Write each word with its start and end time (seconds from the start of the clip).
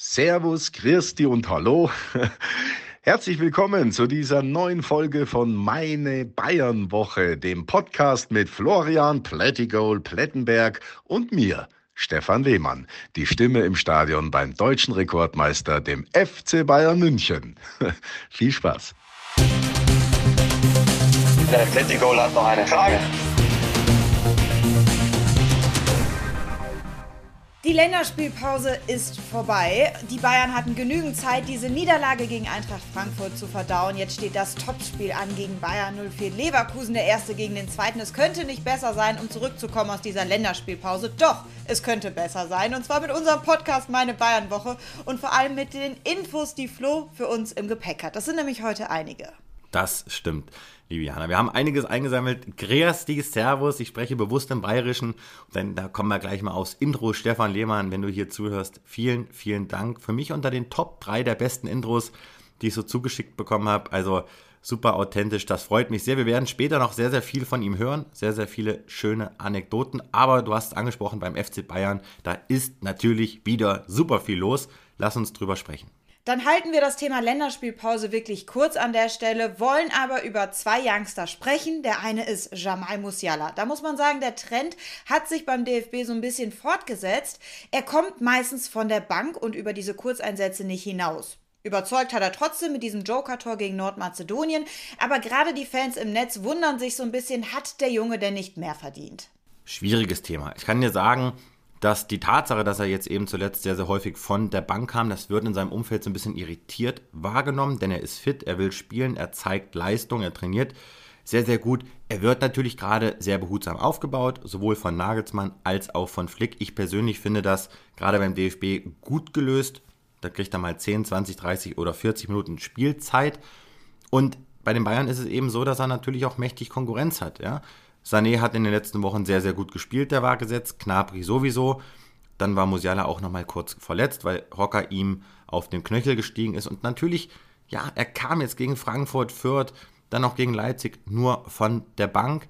Servus, 0.00 0.70
Christi 0.70 1.26
und 1.26 1.48
Hallo. 1.48 1.90
Herzlich 3.02 3.40
willkommen 3.40 3.90
zu 3.90 4.06
dieser 4.06 4.44
neuen 4.44 4.84
Folge 4.84 5.26
von 5.26 5.52
Meine 5.52 6.24
Bayern 6.24 6.92
Woche, 6.92 7.36
dem 7.36 7.66
Podcast 7.66 8.30
mit 8.30 8.48
Florian 8.48 9.24
Plättigol 9.24 9.98
Plettenberg 9.98 10.78
und 11.02 11.32
mir, 11.32 11.66
Stefan 11.94 12.44
Lehmann, 12.44 12.86
die 13.16 13.26
Stimme 13.26 13.62
im 13.62 13.74
Stadion 13.74 14.30
beim 14.30 14.54
deutschen 14.54 14.94
Rekordmeister, 14.94 15.80
dem 15.80 16.06
FC 16.12 16.64
Bayern 16.64 17.00
München. 17.00 17.56
Viel 18.30 18.52
Spaß. 18.52 18.94
Der 21.50 21.66
Plättigol 21.72 22.20
hat 22.20 22.32
noch 22.34 22.46
eine 22.46 22.64
Frage. 22.68 23.00
Die 27.68 27.74
Länderspielpause 27.74 28.80
ist 28.86 29.20
vorbei. 29.20 29.92
Die 30.08 30.16
Bayern 30.16 30.54
hatten 30.54 30.74
genügend 30.74 31.18
Zeit, 31.18 31.46
diese 31.46 31.68
Niederlage 31.68 32.26
gegen 32.26 32.48
Eintracht 32.48 32.80
Frankfurt 32.94 33.36
zu 33.36 33.46
verdauen. 33.46 33.98
Jetzt 33.98 34.14
steht 34.14 34.34
das 34.34 34.54
Topspiel 34.54 35.12
an 35.12 35.36
gegen 35.36 35.60
Bayern 35.60 35.96
04 36.16 36.30
Leverkusen, 36.30 36.94
der 36.94 37.04
erste 37.04 37.34
gegen 37.34 37.56
den 37.56 37.68
zweiten. 37.68 38.00
Es 38.00 38.14
könnte 38.14 38.46
nicht 38.46 38.64
besser 38.64 38.94
sein, 38.94 39.18
um 39.20 39.28
zurückzukommen 39.28 39.90
aus 39.90 40.00
dieser 40.00 40.24
Länderspielpause. 40.24 41.10
Doch, 41.10 41.44
es 41.66 41.82
könnte 41.82 42.10
besser 42.10 42.48
sein. 42.48 42.74
Und 42.74 42.86
zwar 42.86 43.02
mit 43.02 43.10
unserem 43.10 43.42
Podcast 43.42 43.90
Meine 43.90 44.14
Bayern 44.14 44.48
Woche 44.48 44.78
und 45.04 45.20
vor 45.20 45.34
allem 45.34 45.54
mit 45.54 45.74
den 45.74 45.94
Infos, 46.04 46.54
die 46.54 46.68
Flo 46.68 47.10
für 47.12 47.28
uns 47.28 47.52
im 47.52 47.68
Gepäck 47.68 48.02
hat. 48.02 48.16
Das 48.16 48.24
sind 48.24 48.36
nämlich 48.36 48.62
heute 48.62 48.88
einige. 48.88 49.30
Das 49.72 50.06
stimmt, 50.08 50.50
liebe. 50.88 51.04
Wir 51.04 51.38
haben 51.38 51.50
einiges 51.50 51.84
eingesammelt. 51.84 52.56
Grüß 52.56 53.06
Servus. 53.32 53.80
Ich 53.80 53.88
spreche 53.88 54.16
bewusst 54.16 54.50
im 54.50 54.60
Bayerischen. 54.60 55.14
Dann, 55.52 55.74
da 55.74 55.88
kommen 55.88 56.08
wir 56.08 56.18
gleich 56.18 56.42
mal 56.42 56.52
aufs 56.52 56.74
Intro. 56.74 57.12
Stefan 57.12 57.52
Lehmann, 57.52 57.90
wenn 57.90 58.02
du 58.02 58.08
hier 58.08 58.28
zuhörst, 58.28 58.80
vielen, 58.84 59.26
vielen 59.28 59.68
Dank. 59.68 60.00
Für 60.00 60.12
mich 60.12 60.32
unter 60.32 60.50
den 60.50 60.70
Top 60.70 61.00
3 61.00 61.22
der 61.22 61.34
besten 61.34 61.66
Intros, 61.66 62.12
die 62.62 62.68
ich 62.68 62.74
so 62.74 62.82
zugeschickt 62.82 63.36
bekommen 63.36 63.68
habe. 63.68 63.92
Also 63.92 64.24
super 64.62 64.96
authentisch. 64.96 65.46
Das 65.46 65.62
freut 65.62 65.90
mich 65.90 66.04
sehr. 66.04 66.16
Wir 66.16 66.26
werden 66.26 66.46
später 66.46 66.78
noch 66.78 66.92
sehr, 66.92 67.10
sehr 67.10 67.22
viel 67.22 67.44
von 67.44 67.62
ihm 67.62 67.78
hören. 67.78 68.06
Sehr, 68.12 68.32
sehr 68.32 68.48
viele 68.48 68.82
schöne 68.86 69.38
Anekdoten. 69.38 70.02
Aber 70.12 70.42
du 70.42 70.54
hast 70.54 70.68
es 70.68 70.76
angesprochen 70.76 71.20
beim 71.20 71.36
FC 71.36 71.66
Bayern. 71.66 72.00
Da 72.22 72.38
ist 72.48 72.82
natürlich 72.82 73.44
wieder 73.44 73.84
super 73.86 74.20
viel 74.20 74.38
los. 74.38 74.68
Lass 74.96 75.16
uns 75.16 75.32
drüber 75.32 75.56
sprechen. 75.56 75.88
Dann 76.28 76.44
halten 76.44 76.72
wir 76.72 76.82
das 76.82 76.96
Thema 76.96 77.20
Länderspielpause 77.20 78.12
wirklich 78.12 78.46
kurz 78.46 78.76
an 78.76 78.92
der 78.92 79.08
Stelle, 79.08 79.58
wollen 79.58 79.90
aber 79.98 80.24
über 80.24 80.52
zwei 80.52 80.80
Youngster 80.84 81.26
sprechen. 81.26 81.82
Der 81.82 82.00
eine 82.00 82.28
ist 82.28 82.50
Jamal 82.52 82.98
Musiala. 82.98 83.52
Da 83.52 83.64
muss 83.64 83.80
man 83.80 83.96
sagen, 83.96 84.20
der 84.20 84.36
Trend 84.36 84.76
hat 85.06 85.26
sich 85.26 85.46
beim 85.46 85.64
DFB 85.64 86.04
so 86.04 86.12
ein 86.12 86.20
bisschen 86.20 86.52
fortgesetzt. 86.52 87.40
Er 87.70 87.80
kommt 87.80 88.20
meistens 88.20 88.68
von 88.68 88.90
der 88.90 89.00
Bank 89.00 89.38
und 89.38 89.54
über 89.54 89.72
diese 89.72 89.94
Kurzeinsätze 89.94 90.64
nicht 90.64 90.82
hinaus. 90.82 91.38
Überzeugt 91.62 92.12
hat 92.12 92.20
er 92.20 92.32
trotzdem 92.32 92.72
mit 92.72 92.82
diesem 92.82 93.04
Joker-Tor 93.04 93.56
gegen 93.56 93.76
Nordmazedonien, 93.76 94.66
aber 94.98 95.20
gerade 95.20 95.54
die 95.54 95.64
Fans 95.64 95.96
im 95.96 96.12
Netz 96.12 96.42
wundern 96.42 96.78
sich 96.78 96.94
so 96.94 97.04
ein 97.04 97.10
bisschen, 97.10 97.54
hat 97.54 97.80
der 97.80 97.90
Junge 97.90 98.18
denn 98.18 98.34
nicht 98.34 98.58
mehr 98.58 98.74
verdient? 98.74 99.30
Schwieriges 99.64 100.20
Thema. 100.20 100.52
Ich 100.58 100.66
kann 100.66 100.82
dir 100.82 100.90
sagen, 100.90 101.32
dass 101.80 102.06
die 102.06 102.20
Tatsache, 102.20 102.64
dass 102.64 102.80
er 102.80 102.86
jetzt 102.86 103.06
eben 103.06 103.26
zuletzt 103.26 103.62
sehr, 103.62 103.76
sehr 103.76 103.88
häufig 103.88 104.16
von 104.16 104.50
der 104.50 104.60
Bank 104.60 104.90
kam, 104.90 105.10
das 105.10 105.30
wird 105.30 105.46
in 105.46 105.54
seinem 105.54 105.72
Umfeld 105.72 106.02
so 106.02 106.10
ein 106.10 106.12
bisschen 106.12 106.36
irritiert 106.36 107.02
wahrgenommen, 107.12 107.78
denn 107.78 107.90
er 107.90 108.00
ist 108.00 108.18
fit, 108.18 108.42
er 108.42 108.58
will 108.58 108.72
spielen, 108.72 109.16
er 109.16 109.32
zeigt 109.32 109.74
Leistung, 109.74 110.22
er 110.22 110.34
trainiert 110.34 110.74
sehr, 111.28 111.44
sehr 111.44 111.58
gut. 111.58 111.84
Er 112.08 112.22
wird 112.22 112.40
natürlich 112.40 112.78
gerade 112.78 113.14
sehr 113.18 113.36
behutsam 113.36 113.76
aufgebaut, 113.76 114.40
sowohl 114.44 114.76
von 114.76 114.96
Nagelsmann 114.96 115.52
als 115.62 115.94
auch 115.94 116.08
von 116.08 116.26
Flick. 116.26 116.56
Ich 116.58 116.74
persönlich 116.74 117.20
finde 117.20 117.42
das 117.42 117.68
gerade 117.96 118.18
beim 118.18 118.34
DFB 118.34 118.88
gut 119.02 119.34
gelöst. 119.34 119.82
Da 120.22 120.30
kriegt 120.30 120.54
er 120.54 120.58
mal 120.58 120.80
10, 120.80 121.04
20, 121.04 121.36
30 121.36 121.76
oder 121.76 121.92
40 121.92 122.30
Minuten 122.30 122.58
Spielzeit. 122.58 123.40
Und 124.08 124.38
bei 124.64 124.72
den 124.72 124.84
Bayern 124.84 125.06
ist 125.06 125.18
es 125.18 125.26
eben 125.26 125.50
so, 125.50 125.64
dass 125.64 125.80
er 125.80 125.86
natürlich 125.86 126.24
auch 126.24 126.38
mächtig 126.38 126.70
Konkurrenz 126.70 127.20
hat. 127.20 127.40
Ja? 127.40 127.60
Sané 128.08 128.40
hat 128.40 128.54
in 128.54 128.64
den 128.64 128.72
letzten 128.72 129.02
Wochen 129.02 129.26
sehr, 129.26 129.42
sehr 129.42 129.52
gut 129.52 129.70
gespielt, 129.70 130.12
der 130.12 130.22
war 130.22 130.38
gesetzt. 130.38 130.78
Knabri 130.78 131.22
sowieso. 131.22 131.82
Dann 132.38 132.56
war 132.56 132.64
Musiala 132.64 133.04
auch 133.04 133.20
nochmal 133.20 133.44
kurz 133.44 133.76
verletzt, 133.78 134.24
weil 134.24 134.46
Rocker 134.56 134.90
ihm 134.90 135.24
auf 135.46 135.68
den 135.68 135.84
Knöchel 135.84 136.16
gestiegen 136.16 136.54
ist. 136.54 136.66
Und 136.66 136.82
natürlich, 136.82 137.28
ja, 137.68 137.92
er 137.94 138.06
kam 138.06 138.40
jetzt 138.40 138.56
gegen 138.56 138.76
Frankfurt, 138.76 139.30
Fürth, 139.30 139.74
dann 140.08 140.24
auch 140.24 140.36
gegen 140.36 140.54
Leipzig 140.54 141.00
nur 141.06 141.44
von 141.48 141.82
der 141.98 142.06
Bank. 142.06 142.48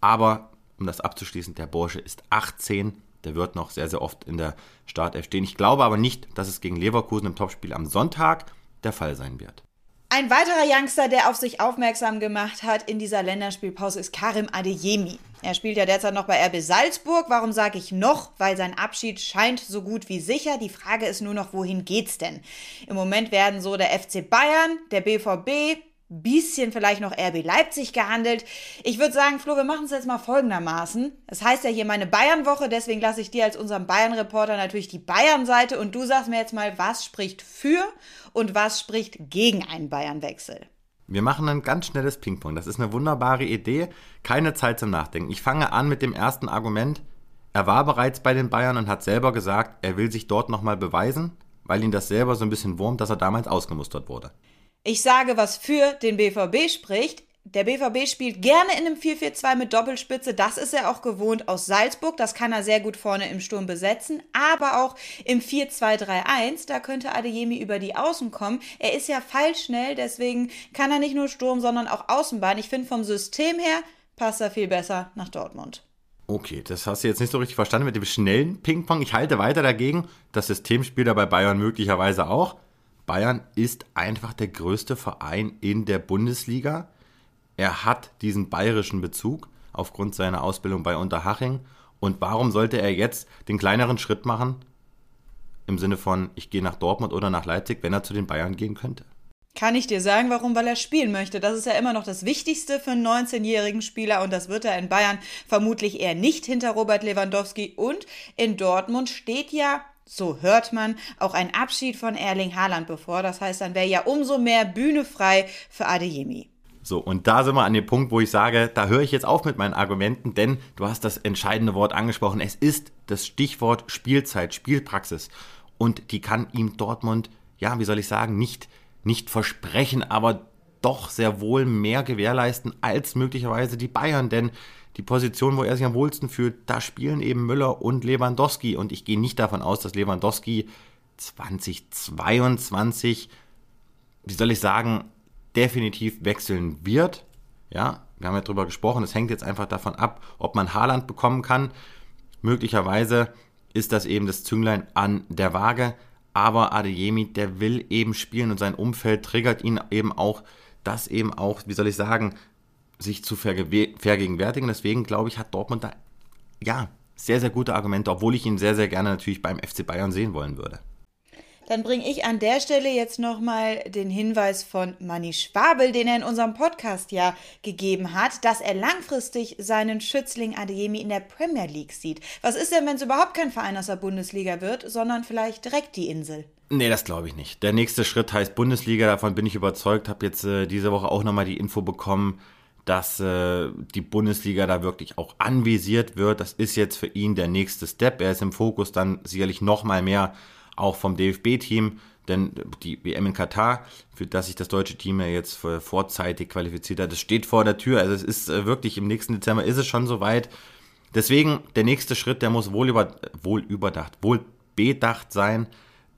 Aber, 0.00 0.52
um 0.78 0.86
das 0.86 1.00
abzuschließen, 1.00 1.56
der 1.56 1.66
Bursche 1.66 1.98
ist 1.98 2.22
18. 2.30 3.02
Der 3.24 3.34
wird 3.34 3.56
noch 3.56 3.70
sehr, 3.70 3.88
sehr 3.88 4.02
oft 4.02 4.22
in 4.24 4.36
der 4.36 4.54
Startelf 4.86 5.24
stehen. 5.24 5.42
Ich 5.42 5.56
glaube 5.56 5.82
aber 5.82 5.96
nicht, 5.96 6.28
dass 6.38 6.46
es 6.46 6.60
gegen 6.60 6.76
Leverkusen 6.76 7.26
im 7.26 7.34
Topspiel 7.34 7.72
am 7.72 7.86
Sonntag 7.86 8.46
der 8.84 8.92
Fall 8.92 9.16
sein 9.16 9.40
wird. 9.40 9.64
Ein 10.12 10.28
weiterer 10.28 10.64
Youngster, 10.66 11.06
der 11.06 11.30
auf 11.30 11.36
sich 11.36 11.60
aufmerksam 11.60 12.18
gemacht 12.18 12.64
hat 12.64 12.90
in 12.90 12.98
dieser 12.98 13.22
Länderspielpause, 13.22 14.00
ist 14.00 14.12
Karim 14.12 14.48
Adeyemi. 14.50 15.20
Er 15.40 15.54
spielt 15.54 15.76
ja 15.76 15.86
derzeit 15.86 16.14
noch 16.14 16.26
bei 16.26 16.44
RB 16.44 16.60
Salzburg. 16.60 17.26
Warum 17.28 17.52
sage 17.52 17.78
ich 17.78 17.92
noch? 17.92 18.32
Weil 18.36 18.56
sein 18.56 18.76
Abschied 18.76 19.20
scheint 19.20 19.60
so 19.60 19.82
gut 19.82 20.08
wie 20.08 20.18
sicher. 20.18 20.58
Die 20.58 20.68
Frage 20.68 21.06
ist 21.06 21.20
nur 21.20 21.32
noch, 21.32 21.52
wohin 21.52 21.84
geht's 21.84 22.18
denn? 22.18 22.40
Im 22.88 22.96
Moment 22.96 23.30
werden 23.30 23.60
so 23.60 23.76
der 23.76 23.90
FC 23.90 24.28
Bayern, 24.28 24.78
der 24.90 25.00
BVB, 25.00 25.80
bisschen 26.10 26.72
vielleicht 26.72 27.00
noch 27.00 27.12
RB 27.12 27.44
Leipzig 27.44 27.92
gehandelt. 27.92 28.44
Ich 28.82 28.98
würde 28.98 29.12
sagen, 29.12 29.38
Flo, 29.38 29.56
wir 29.56 29.64
machen 29.64 29.84
es 29.84 29.92
jetzt 29.92 30.06
mal 30.06 30.18
folgendermaßen. 30.18 31.12
Es 31.26 31.38
das 31.38 31.48
heißt 31.48 31.64
ja 31.64 31.70
hier 31.70 31.84
meine 31.84 32.06
Bayern-Woche, 32.06 32.68
deswegen 32.68 33.00
lasse 33.00 33.20
ich 33.20 33.30
dir 33.30 33.44
als 33.44 33.56
unserem 33.56 33.86
Bayern-Reporter 33.86 34.56
natürlich 34.56 34.88
die 34.88 34.98
Bayern-Seite 34.98 35.78
und 35.78 35.94
du 35.94 36.04
sagst 36.04 36.28
mir 36.28 36.38
jetzt 36.38 36.52
mal, 36.52 36.76
was 36.78 37.04
spricht 37.04 37.42
für 37.42 37.82
und 38.32 38.54
was 38.54 38.80
spricht 38.80 39.30
gegen 39.30 39.64
einen 39.64 39.88
Bayern-Wechsel. 39.88 40.66
Wir 41.06 41.22
machen 41.22 41.48
ein 41.48 41.62
ganz 41.62 41.86
schnelles 41.86 42.18
Ping-Pong. 42.18 42.54
Das 42.54 42.66
ist 42.66 42.78
eine 42.78 42.92
wunderbare 42.92 43.44
Idee. 43.44 43.88
Keine 44.22 44.54
Zeit 44.54 44.78
zum 44.78 44.90
Nachdenken. 44.90 45.30
Ich 45.30 45.42
fange 45.42 45.72
an 45.72 45.88
mit 45.88 46.02
dem 46.02 46.12
ersten 46.12 46.48
Argument. 46.48 47.02
Er 47.52 47.66
war 47.66 47.84
bereits 47.84 48.20
bei 48.20 48.32
den 48.32 48.48
Bayern 48.48 48.76
und 48.76 48.86
hat 48.86 49.02
selber 49.02 49.32
gesagt, 49.32 49.84
er 49.84 49.96
will 49.96 50.12
sich 50.12 50.28
dort 50.28 50.48
nochmal 50.48 50.76
beweisen, 50.76 51.32
weil 51.64 51.82
ihn 51.82 51.90
das 51.90 52.06
selber 52.06 52.36
so 52.36 52.44
ein 52.44 52.50
bisschen 52.50 52.78
wurmt, 52.78 53.00
dass 53.00 53.10
er 53.10 53.16
damals 53.16 53.48
ausgemustert 53.48 54.08
wurde. 54.08 54.30
Ich 54.82 55.02
sage, 55.02 55.36
was 55.36 55.58
für 55.58 55.92
den 56.02 56.16
BVB 56.16 56.70
spricht. 56.70 57.22
Der 57.44 57.64
BVB 57.64 58.06
spielt 58.06 58.42
gerne 58.42 58.72
in 58.78 58.86
einem 58.86 58.96
4-4-2 58.96 59.56
mit 59.56 59.72
Doppelspitze. 59.72 60.34
Das 60.34 60.56
ist 60.56 60.72
er 60.72 60.90
auch 60.90 61.02
gewohnt 61.02 61.48
aus 61.48 61.66
Salzburg. 61.66 62.16
Das 62.16 62.34
kann 62.34 62.52
er 62.52 62.62
sehr 62.62 62.80
gut 62.80 62.96
vorne 62.96 63.28
im 63.30 63.40
Sturm 63.40 63.66
besetzen. 63.66 64.22
Aber 64.32 64.84
auch 64.84 64.94
im 65.24 65.40
4-2-3-1, 65.40 66.66
da 66.66 66.80
könnte 66.80 67.14
Adeyemi 67.14 67.58
über 67.58 67.78
die 67.78 67.96
Außen 67.96 68.30
kommen. 68.30 68.60
Er 68.78 68.94
ist 68.94 69.08
ja 69.08 69.20
feilschnell, 69.20 69.96
deswegen 69.96 70.50
kann 70.72 70.92
er 70.92 70.98
nicht 70.98 71.14
nur 71.14 71.28
Sturm, 71.28 71.60
sondern 71.60 71.88
auch 71.88 72.08
Außenbahn. 72.08 72.58
Ich 72.58 72.68
finde, 72.68 72.88
vom 72.88 73.04
System 73.04 73.58
her 73.58 73.80
passt 74.16 74.40
er 74.40 74.50
viel 74.50 74.68
besser 74.68 75.10
nach 75.14 75.28
Dortmund. 75.28 75.82
Okay, 76.26 76.62
das 76.62 76.86
hast 76.86 77.02
du 77.02 77.08
jetzt 77.08 77.20
nicht 77.20 77.32
so 77.32 77.38
richtig 77.38 77.56
verstanden 77.56 77.86
mit 77.86 77.96
dem 77.96 78.04
schnellen 78.04 78.62
Ping-Pong. 78.62 79.02
Ich 79.02 79.12
halte 79.12 79.38
weiter 79.38 79.62
dagegen. 79.62 80.08
Das 80.32 80.46
System 80.46 80.84
spielt 80.84 81.08
er 81.08 81.14
bei 81.14 81.26
Bayern 81.26 81.58
möglicherweise 81.58 82.28
auch. 82.28 82.56
Bayern 83.10 83.42
ist 83.56 83.86
einfach 83.94 84.34
der 84.34 84.46
größte 84.46 84.94
Verein 84.94 85.56
in 85.60 85.84
der 85.84 85.98
Bundesliga. 85.98 86.90
Er 87.56 87.84
hat 87.84 88.12
diesen 88.22 88.50
bayerischen 88.50 89.00
Bezug 89.00 89.48
aufgrund 89.72 90.14
seiner 90.14 90.44
Ausbildung 90.44 90.84
bei 90.84 90.96
Unterhaching. 90.96 91.58
Und 91.98 92.20
warum 92.20 92.52
sollte 92.52 92.80
er 92.80 92.94
jetzt 92.94 93.26
den 93.48 93.58
kleineren 93.58 93.98
Schritt 93.98 94.26
machen? 94.26 94.64
Im 95.66 95.76
Sinne 95.76 95.96
von, 95.96 96.30
ich 96.36 96.50
gehe 96.50 96.62
nach 96.62 96.76
Dortmund 96.76 97.12
oder 97.12 97.30
nach 97.30 97.46
Leipzig, 97.46 97.78
wenn 97.82 97.92
er 97.92 98.04
zu 98.04 98.14
den 98.14 98.28
Bayern 98.28 98.54
gehen 98.54 98.76
könnte. 98.76 99.04
Kann 99.56 99.74
ich 99.74 99.88
dir 99.88 100.00
sagen, 100.00 100.30
warum? 100.30 100.54
Weil 100.54 100.68
er 100.68 100.76
spielen 100.76 101.10
möchte. 101.10 101.40
Das 101.40 101.58
ist 101.58 101.66
ja 101.66 101.72
immer 101.72 101.92
noch 101.92 102.04
das 102.04 102.24
Wichtigste 102.24 102.78
für 102.78 102.92
einen 102.92 103.04
19-jährigen 103.04 103.82
Spieler 103.82 104.22
und 104.22 104.32
das 104.32 104.48
wird 104.48 104.64
er 104.64 104.78
in 104.78 104.88
Bayern 104.88 105.18
vermutlich 105.48 105.98
eher 105.98 106.14
nicht 106.14 106.46
hinter 106.46 106.70
Robert 106.70 107.02
Lewandowski. 107.02 107.72
Und 107.74 108.06
in 108.36 108.56
Dortmund 108.56 109.08
steht 109.08 109.50
ja 109.50 109.80
so 110.10 110.38
hört 110.40 110.72
man, 110.72 110.96
auch 111.20 111.34
ein 111.34 111.54
Abschied 111.54 111.96
von 111.96 112.16
Erling 112.16 112.56
Haaland 112.56 112.88
bevor. 112.88 113.22
Das 113.22 113.40
heißt, 113.40 113.60
dann 113.60 113.76
wäre 113.76 113.86
ja 113.86 114.00
umso 114.00 114.38
mehr 114.38 114.64
Bühne 114.64 115.04
frei 115.04 115.46
für 115.70 115.86
Adeyemi. 115.86 116.50
So, 116.82 116.98
und 116.98 117.28
da 117.28 117.44
sind 117.44 117.54
wir 117.54 117.62
an 117.62 117.74
dem 117.74 117.86
Punkt, 117.86 118.10
wo 118.10 118.18
ich 118.18 118.30
sage, 118.30 118.70
da 118.74 118.88
höre 118.88 119.02
ich 119.02 119.12
jetzt 119.12 119.26
auf 119.26 119.44
mit 119.44 119.56
meinen 119.56 119.74
Argumenten, 119.74 120.34
denn 120.34 120.58
du 120.74 120.86
hast 120.86 121.04
das 121.04 121.16
entscheidende 121.18 121.74
Wort 121.74 121.92
angesprochen. 121.92 122.40
Es 122.40 122.56
ist 122.56 122.90
das 123.06 123.24
Stichwort 123.24 123.84
Spielzeit, 123.86 124.52
Spielpraxis. 124.52 125.28
Und 125.78 126.10
die 126.10 126.20
kann 126.20 126.48
ihm 126.52 126.76
Dortmund, 126.76 127.30
ja, 127.58 127.78
wie 127.78 127.84
soll 127.84 127.98
ich 128.00 128.08
sagen, 128.08 128.36
nicht, 128.36 128.68
nicht 129.04 129.30
versprechen, 129.30 130.02
aber 130.02 130.46
doch 130.82 131.10
sehr 131.10 131.40
wohl 131.40 131.66
mehr 131.66 132.02
gewährleisten 132.02 132.74
als 132.80 133.14
möglicherweise 133.14 133.76
die 133.76 133.88
Bayern, 133.88 134.28
denn 134.28 134.50
die 135.00 135.06
Position, 135.06 135.56
wo 135.56 135.62
er 135.62 135.78
sich 135.78 135.86
am 135.86 135.94
wohlsten 135.94 136.28
fühlt, 136.28 136.56
da 136.66 136.82
spielen 136.82 137.22
eben 137.22 137.46
Müller 137.46 137.80
und 137.80 138.04
Lewandowski. 138.04 138.76
Und 138.76 138.92
ich 138.92 139.06
gehe 139.06 139.18
nicht 139.18 139.38
davon 139.38 139.62
aus, 139.62 139.80
dass 139.80 139.94
Lewandowski 139.94 140.68
2022, 141.16 143.30
wie 144.24 144.34
soll 144.34 144.50
ich 144.50 144.60
sagen, 144.60 145.04
definitiv 145.56 146.22
wechseln 146.22 146.84
wird. 146.84 147.24
Ja, 147.70 148.04
wir 148.18 148.28
haben 148.28 148.34
ja 148.34 148.42
drüber 148.42 148.66
gesprochen, 148.66 149.02
es 149.02 149.14
hängt 149.14 149.30
jetzt 149.30 149.42
einfach 149.42 149.64
davon 149.64 149.94
ab, 149.94 150.22
ob 150.36 150.54
man 150.54 150.74
Haaland 150.74 151.06
bekommen 151.06 151.40
kann. 151.40 151.70
Möglicherweise 152.42 153.32
ist 153.72 153.92
das 153.92 154.04
eben 154.04 154.26
das 154.26 154.44
Zünglein 154.44 154.86
an 154.92 155.24
der 155.30 155.54
Waage. 155.54 155.94
aber 156.34 156.74
Adeyemi, 156.74 157.32
der 157.32 157.58
will 157.58 157.86
eben 157.88 158.12
spielen 158.12 158.50
und 158.50 158.58
sein 158.58 158.74
Umfeld 158.74 159.24
triggert 159.24 159.64
ihn 159.64 159.80
eben 159.90 160.12
auch, 160.12 160.42
das 160.84 161.08
eben 161.08 161.32
auch, 161.32 161.62
wie 161.64 161.72
soll 161.72 161.88
ich 161.88 161.96
sagen, 161.96 162.34
sich 163.00 163.24
zu 163.24 163.36
vergegenwärtigen. 163.36 164.68
Deswegen 164.68 165.04
glaube 165.04 165.28
ich, 165.28 165.38
hat 165.38 165.54
Dortmund 165.54 165.84
da 165.84 165.92
ja 166.62 166.88
sehr, 167.16 167.40
sehr 167.40 167.50
gute 167.50 167.74
Argumente, 167.74 168.10
obwohl 168.10 168.34
ich 168.34 168.46
ihn 168.46 168.58
sehr, 168.58 168.74
sehr 168.74 168.88
gerne 168.88 169.10
natürlich 169.10 169.42
beim 169.42 169.58
FC 169.58 169.86
Bayern 169.86 170.12
sehen 170.12 170.32
wollen 170.32 170.56
würde. 170.56 170.80
Dann 171.70 171.84
bringe 171.84 172.10
ich 172.10 172.24
an 172.24 172.40
der 172.40 172.58
Stelle 172.60 172.90
jetzt 172.90 173.20
nochmal 173.20 173.84
den 173.86 174.10
Hinweis 174.10 174.64
von 174.64 174.96
Manni 174.98 175.32
Schwabel, 175.32 175.92
den 175.92 176.08
er 176.08 176.16
in 176.16 176.24
unserem 176.24 176.52
Podcast 176.52 177.12
ja 177.12 177.36
gegeben 177.62 178.12
hat, 178.12 178.44
dass 178.44 178.60
er 178.60 178.74
langfristig 178.74 179.54
seinen 179.60 180.00
Schützling 180.00 180.56
Adeyemi 180.56 181.00
in 181.00 181.10
der 181.10 181.20
Premier 181.20 181.66
League 181.66 181.92
sieht. 181.92 182.22
Was 182.42 182.56
ist 182.56 182.72
denn, 182.72 182.86
wenn 182.86 182.96
es 182.96 183.02
überhaupt 183.02 183.34
kein 183.34 183.52
Verein 183.52 183.76
aus 183.76 183.86
der 183.86 183.94
Bundesliga 183.94 184.60
wird, 184.60 184.90
sondern 184.90 185.22
vielleicht 185.22 185.64
direkt 185.64 185.94
die 185.94 186.08
Insel? 186.08 186.44
Nee, 186.70 186.88
das 186.88 187.04
glaube 187.04 187.28
ich 187.28 187.36
nicht. 187.36 187.62
Der 187.62 187.72
nächste 187.72 188.04
Schritt 188.04 188.32
heißt 188.32 188.56
Bundesliga, 188.56 189.06
davon 189.06 189.36
bin 189.36 189.46
ich 189.46 189.54
überzeugt. 189.54 190.08
Habe 190.08 190.26
jetzt 190.26 190.42
äh, 190.42 190.66
diese 190.66 190.90
Woche 190.90 191.08
auch 191.08 191.22
nochmal 191.22 191.44
die 191.44 191.56
Info 191.56 191.82
bekommen, 191.82 192.40
dass 192.84 193.20
äh, 193.20 193.70
die 193.94 194.00
Bundesliga 194.00 194.66
da 194.66 194.82
wirklich 194.82 195.18
auch 195.18 195.34
anvisiert 195.38 196.16
wird. 196.16 196.40
Das 196.40 196.52
ist 196.52 196.76
jetzt 196.76 196.96
für 196.96 197.06
ihn 197.06 197.34
der 197.34 197.48
nächste 197.48 197.86
Step. 197.86 198.20
Er 198.20 198.32
ist 198.32 198.42
im 198.42 198.52
Fokus 198.52 198.92
dann 198.92 199.20
sicherlich 199.24 199.60
nochmal 199.60 200.02
mehr 200.02 200.34
auch 200.76 200.96
vom 200.96 201.16
DFB-Team, 201.16 202.00
denn 202.28 202.52
die 202.82 203.04
WM 203.04 203.26
in 203.26 203.32
Katar, 203.32 203.84
für 204.14 204.26
das 204.26 204.46
sich 204.46 204.54
das 204.54 204.68
deutsche 204.68 204.96
Team 204.96 205.20
ja 205.20 205.26
jetzt 205.26 205.54
vorzeitig 205.54 206.48
qualifiziert 206.48 207.00
hat, 207.00 207.12
das 207.12 207.18
steht 207.18 207.44
vor 207.44 207.64
der 207.64 207.76
Tür. 207.76 208.00
Also 208.00 208.14
es 208.14 208.22
ist 208.22 208.48
äh, 208.48 208.66
wirklich 208.66 208.96
im 208.98 209.06
nächsten 209.06 209.34
Dezember 209.34 209.64
ist 209.64 209.76
es 209.76 209.86
schon 209.86 210.06
soweit. 210.06 210.48
Deswegen 211.14 211.60
der 211.74 211.84
nächste 211.84 212.14
Schritt, 212.14 212.40
der 212.40 212.50
muss 212.50 212.72
wohl, 212.72 212.88
über, 212.88 213.16
wohl 213.42 213.60
überdacht, 213.60 214.18
wohl 214.22 214.44
bedacht 214.76 215.32
sein, 215.32 215.66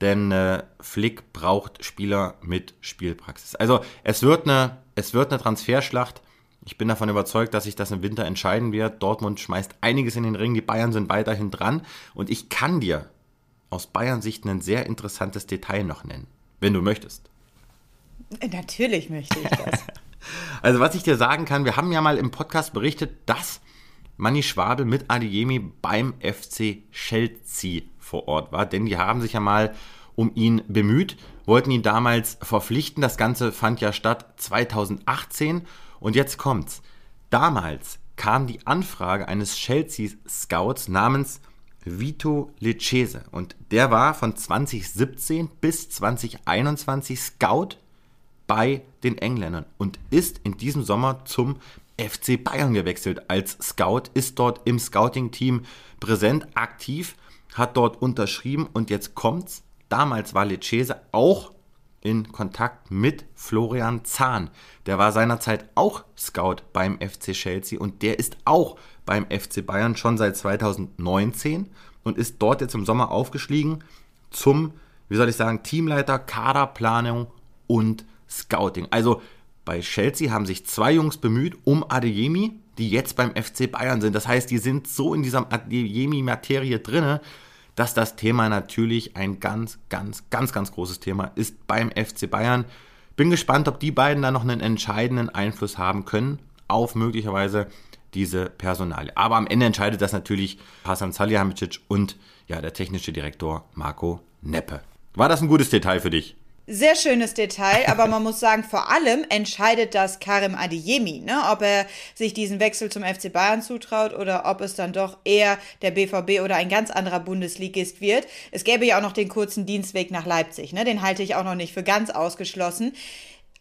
denn 0.01 0.31
äh, 0.31 0.63
Flick 0.79 1.33
braucht 1.33 1.83
Spieler 1.83 2.35
mit 2.41 2.75
Spielpraxis. 2.81 3.55
Also 3.55 3.81
es 4.03 4.21
wird 4.21 4.47
eine, 4.47 4.77
es 4.95 5.13
wird 5.13 5.31
eine 5.31 5.41
Transferschlacht. 5.41 6.21
Ich 6.65 6.77
bin 6.77 6.87
davon 6.87 7.09
überzeugt, 7.09 7.53
dass 7.53 7.65
sich 7.65 7.75
das 7.75 7.91
im 7.91 8.01
Winter 8.01 8.25
entscheiden 8.25 8.71
wird. 8.71 9.03
Dortmund 9.03 9.39
schmeißt 9.39 9.75
einiges 9.81 10.15
in 10.15 10.23
den 10.23 10.35
Ring, 10.35 10.53
die 10.53 10.61
Bayern 10.61 10.93
sind 10.93 11.09
weiterhin 11.09 11.51
dran. 11.51 11.81
Und 12.13 12.29
ich 12.29 12.49
kann 12.49 12.79
dir 12.79 13.09
aus 13.69 13.87
Bayern 13.87 14.21
Sicht 14.21 14.45
ein 14.45 14.61
sehr 14.61 14.85
interessantes 14.85 15.45
Detail 15.45 15.83
noch 15.83 16.03
nennen, 16.03 16.27
wenn 16.61 16.73
du 16.73 16.81
möchtest. 16.81 17.29
Natürlich 18.51 19.09
möchte 19.09 19.39
ich 19.39 19.49
das. 19.49 19.83
also 20.61 20.79
was 20.79 20.95
ich 20.95 21.03
dir 21.03 21.17
sagen 21.17 21.45
kann, 21.45 21.65
wir 21.65 21.75
haben 21.75 21.91
ja 21.91 22.01
mal 22.01 22.17
im 22.17 22.31
Podcast 22.31 22.73
berichtet, 22.73 23.11
dass 23.25 23.61
Manni 24.15 24.43
Schwabel 24.43 24.85
mit 24.85 25.09
Adiemi 25.09 25.59
beim 25.59 26.13
FC 26.19 26.83
Chelsea 26.91 27.81
vor 27.99 28.27
Ort 28.27 28.51
war, 28.51 28.65
denn 28.65 28.85
die 28.85 28.97
haben 28.97 29.21
sich 29.21 29.33
ja 29.33 29.39
mal 29.39 29.73
um 30.15 30.31
ihn 30.35 30.61
bemüht, 30.67 31.17
wollten 31.45 31.71
ihn 31.71 31.81
damals 31.81 32.37
verpflichten. 32.41 33.01
Das 33.01 33.17
Ganze 33.17 33.51
fand 33.51 33.81
ja 33.81 33.91
statt 33.91 34.35
2018 34.37 35.63
und 36.03 36.15
jetzt 36.15 36.37
kommt's. 36.37 36.81
Damals 37.29 37.97
kam 38.17 38.45
die 38.45 38.67
Anfrage 38.67 39.27
eines 39.27 39.55
Chelsea 39.55 40.11
Scouts 40.27 40.89
namens 40.89 41.39
Vito 41.85 42.51
Lecese. 42.59 43.23
Und 43.31 43.55
der 43.71 43.89
war 43.89 44.13
von 44.13 44.35
2017 44.35 45.49
bis 45.61 45.89
2021 45.89 47.19
Scout 47.19 47.77
bei 48.47 48.81
den 49.03 49.17
Engländern 49.17 49.65
und 49.77 49.97
ist 50.09 50.41
in 50.43 50.57
diesem 50.57 50.83
Sommer 50.83 51.23
zum 51.25 51.55
FC 51.97 52.43
Bayern 52.43 52.73
gewechselt 52.73 53.29
als 53.29 53.57
Scout, 53.61 54.03
ist 54.13 54.37
dort 54.39 54.61
im 54.65 54.79
Scouting-Team 54.79 55.63
präsent, 55.99 56.47
aktiv, 56.55 57.15
hat 57.53 57.77
dort 57.77 58.01
unterschrieben 58.01 58.67
und 58.73 58.89
jetzt 58.89 59.15
kommt's. 59.15 59.63
Damals 59.87 60.33
war 60.33 60.43
Lecese 60.43 61.01
auch 61.13 61.53
in 62.03 62.31
Kontakt 62.31 62.91
mit 62.91 63.25
Florian 63.33 64.03
Zahn. 64.03 64.49
Der 64.85 64.97
war 64.97 65.11
seinerzeit 65.11 65.69
auch 65.75 66.03
Scout 66.17 66.57
beim 66.73 66.99
FC 66.99 67.31
Chelsea 67.31 67.79
und 67.79 68.01
der 68.01 68.19
ist 68.19 68.37
auch 68.45 68.77
beim 69.05 69.25
FC 69.25 69.65
Bayern 69.65 69.95
schon 69.95 70.17
seit 70.17 70.37
2019 70.37 71.69
und 72.03 72.17
ist 72.17 72.35
dort 72.39 72.61
jetzt 72.61 72.75
im 72.75 72.85
Sommer 72.85 73.11
aufgestiegen 73.11 73.79
zum, 74.29 74.73
wie 75.09 75.15
soll 75.15 75.29
ich 75.29 75.35
sagen, 75.35 75.63
Teamleiter, 75.63 76.19
Kaderplanung 76.19 77.27
und 77.67 78.05
Scouting. 78.29 78.87
Also 78.91 79.21
bei 79.65 79.79
Chelsea 79.79 80.31
haben 80.31 80.45
sich 80.45 80.65
zwei 80.65 80.91
Jungs 80.91 81.17
bemüht 81.17 81.57
um 81.63 81.89
Adeyemi, 81.89 82.59
die 82.77 82.89
jetzt 82.89 83.15
beim 83.15 83.31
FC 83.35 83.71
Bayern 83.71 84.01
sind. 84.01 84.13
Das 84.13 84.27
heißt, 84.27 84.49
die 84.51 84.57
sind 84.57 84.87
so 84.87 85.13
in 85.13 85.23
dieser 85.23 85.51
Adeyemi-Materie 85.51 86.79
drinne, 86.79 87.21
dass 87.75 87.93
das 87.93 88.15
Thema 88.15 88.49
natürlich 88.49 89.15
ein 89.15 89.39
ganz, 89.39 89.79
ganz, 89.89 90.29
ganz, 90.29 90.53
ganz 90.53 90.71
großes 90.71 90.99
Thema 90.99 91.31
ist 91.35 91.67
beim 91.67 91.89
FC 91.89 92.29
Bayern. 92.29 92.65
Bin 93.15 93.29
gespannt, 93.29 93.67
ob 93.67 93.79
die 93.79 93.91
beiden 93.91 94.23
da 94.23 94.31
noch 94.31 94.43
einen 94.43 94.61
entscheidenden 94.61 95.29
Einfluss 95.29 95.77
haben 95.77 96.05
können 96.05 96.39
auf 96.67 96.95
möglicherweise 96.95 97.67
diese 98.13 98.49
Personalie. 98.49 99.15
Aber 99.15 99.37
am 99.37 99.47
Ende 99.47 99.65
entscheidet 99.65 100.01
das 100.01 100.13
natürlich 100.13 100.59
Hasan 100.83 101.11
Salihamidzic 101.11 101.79
und 101.87 102.17
ja, 102.47 102.61
der 102.61 102.73
technische 102.73 103.13
Direktor 103.13 103.65
Marco 103.73 104.19
Neppe. 104.41 104.81
War 105.15 105.29
das 105.29 105.41
ein 105.41 105.47
gutes 105.47 105.69
Detail 105.69 105.99
für 105.99 106.09
dich? 106.09 106.35
Sehr 106.65 106.95
schönes 106.95 107.33
Detail, 107.33 107.89
aber 107.89 108.07
man 108.07 108.23
muss 108.23 108.39
sagen, 108.39 108.63
vor 108.63 108.89
allem 108.89 109.25
entscheidet 109.27 109.93
das 109.93 110.21
Karim 110.21 110.55
Adeyemi, 110.55 111.19
ne? 111.19 111.41
ob 111.51 111.61
er 111.61 111.85
sich 112.15 112.33
diesen 112.33 112.61
Wechsel 112.61 112.89
zum 112.89 113.03
FC 113.03 113.33
Bayern 113.33 113.61
zutraut 113.61 114.13
oder 114.13 114.45
ob 114.45 114.61
es 114.61 114.73
dann 114.73 114.93
doch 114.93 115.17
eher 115.25 115.57
der 115.81 115.91
BVB 115.91 116.41
oder 116.41 116.55
ein 116.55 116.69
ganz 116.69 116.89
anderer 116.89 117.19
Bundesligist 117.19 117.99
wird. 117.99 118.27
Es 118.51 118.63
gäbe 118.63 118.85
ja 118.85 118.97
auch 118.97 119.01
noch 119.01 119.11
den 119.11 119.27
kurzen 119.27 119.65
Dienstweg 119.65 120.09
nach 120.09 120.25
Leipzig, 120.25 120.71
ne? 120.71 120.85
den 120.85 121.01
halte 121.01 121.21
ich 121.21 121.35
auch 121.35 121.43
noch 121.43 121.55
nicht 121.55 121.73
für 121.73 121.83
ganz 121.83 122.09
ausgeschlossen. 122.09 122.93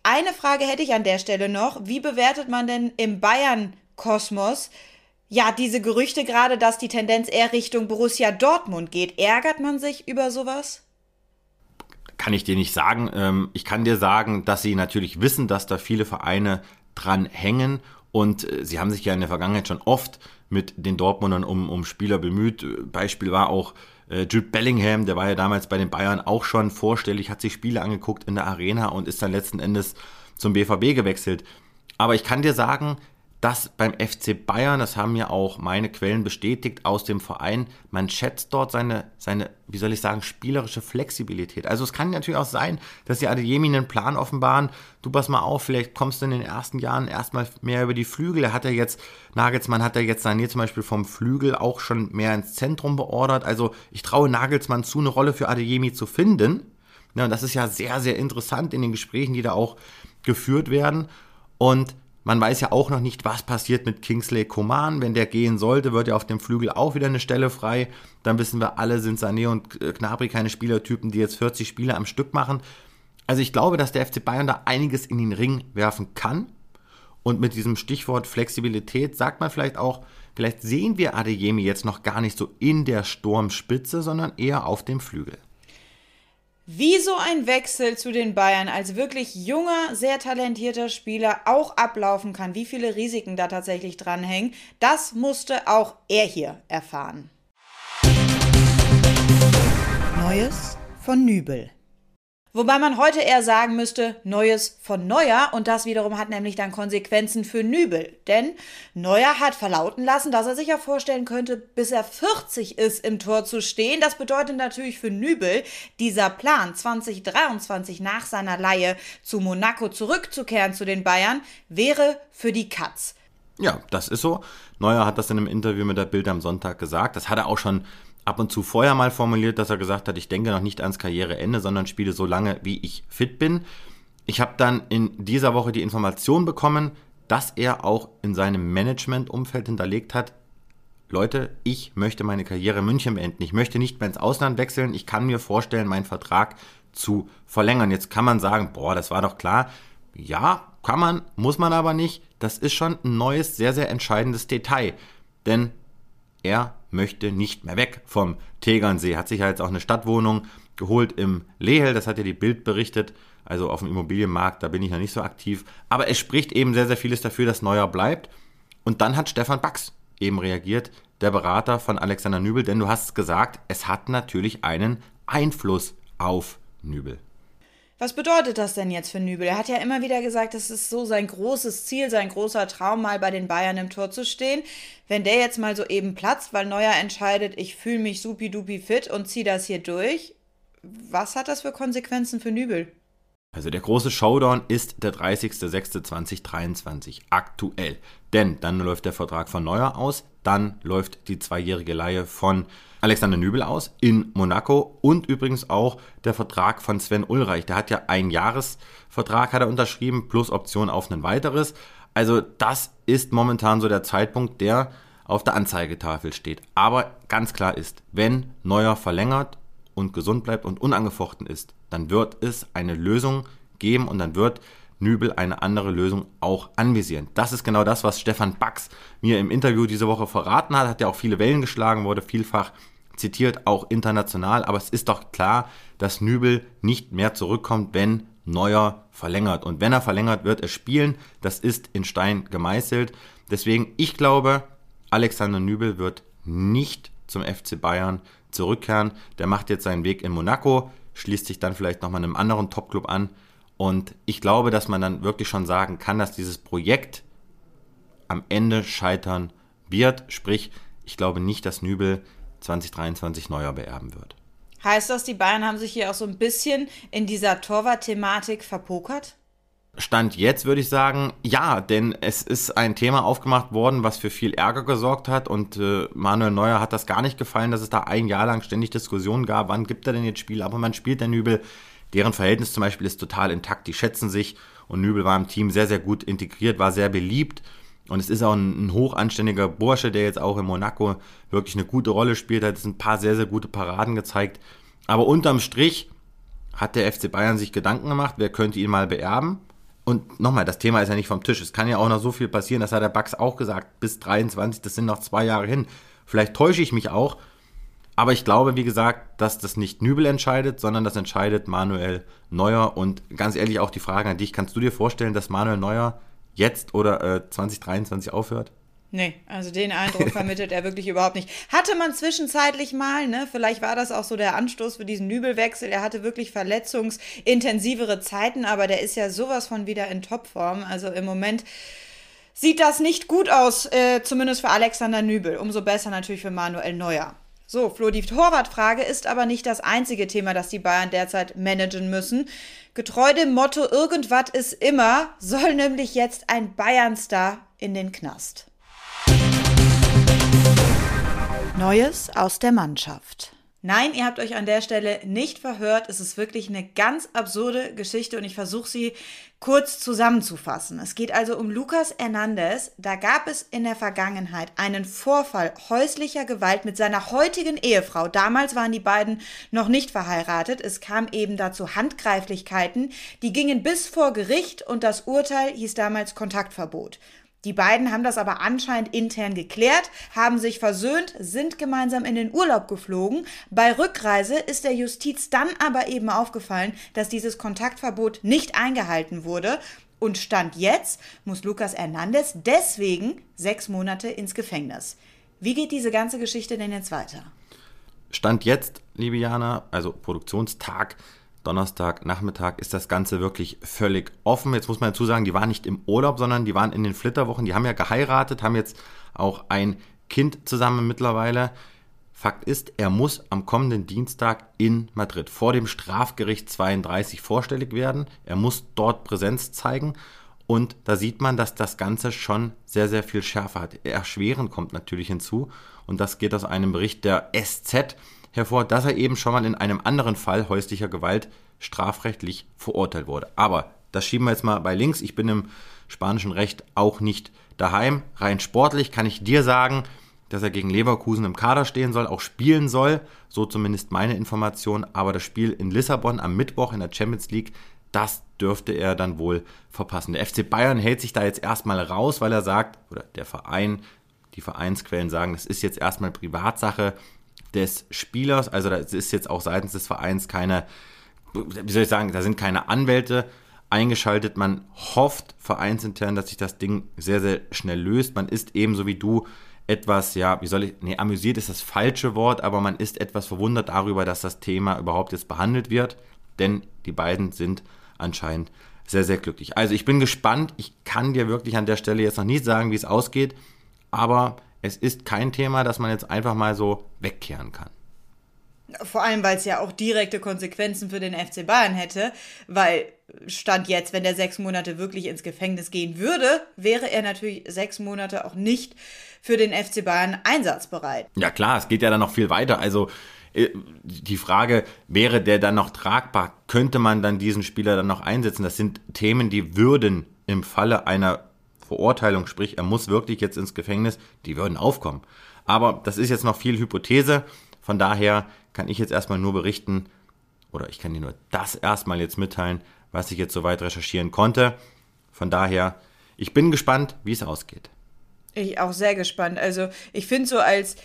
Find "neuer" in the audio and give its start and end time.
105.06-105.48, 108.92-109.40, 124.78-125.06, 167.62-167.88, 186.66-186.94, 199.62-199.96, 218.62-218.94, 238.44-239.04, 263.50-263.72, 276.50-276.80, 312.50-312.96, 315.78-316.20, 336.94-337.36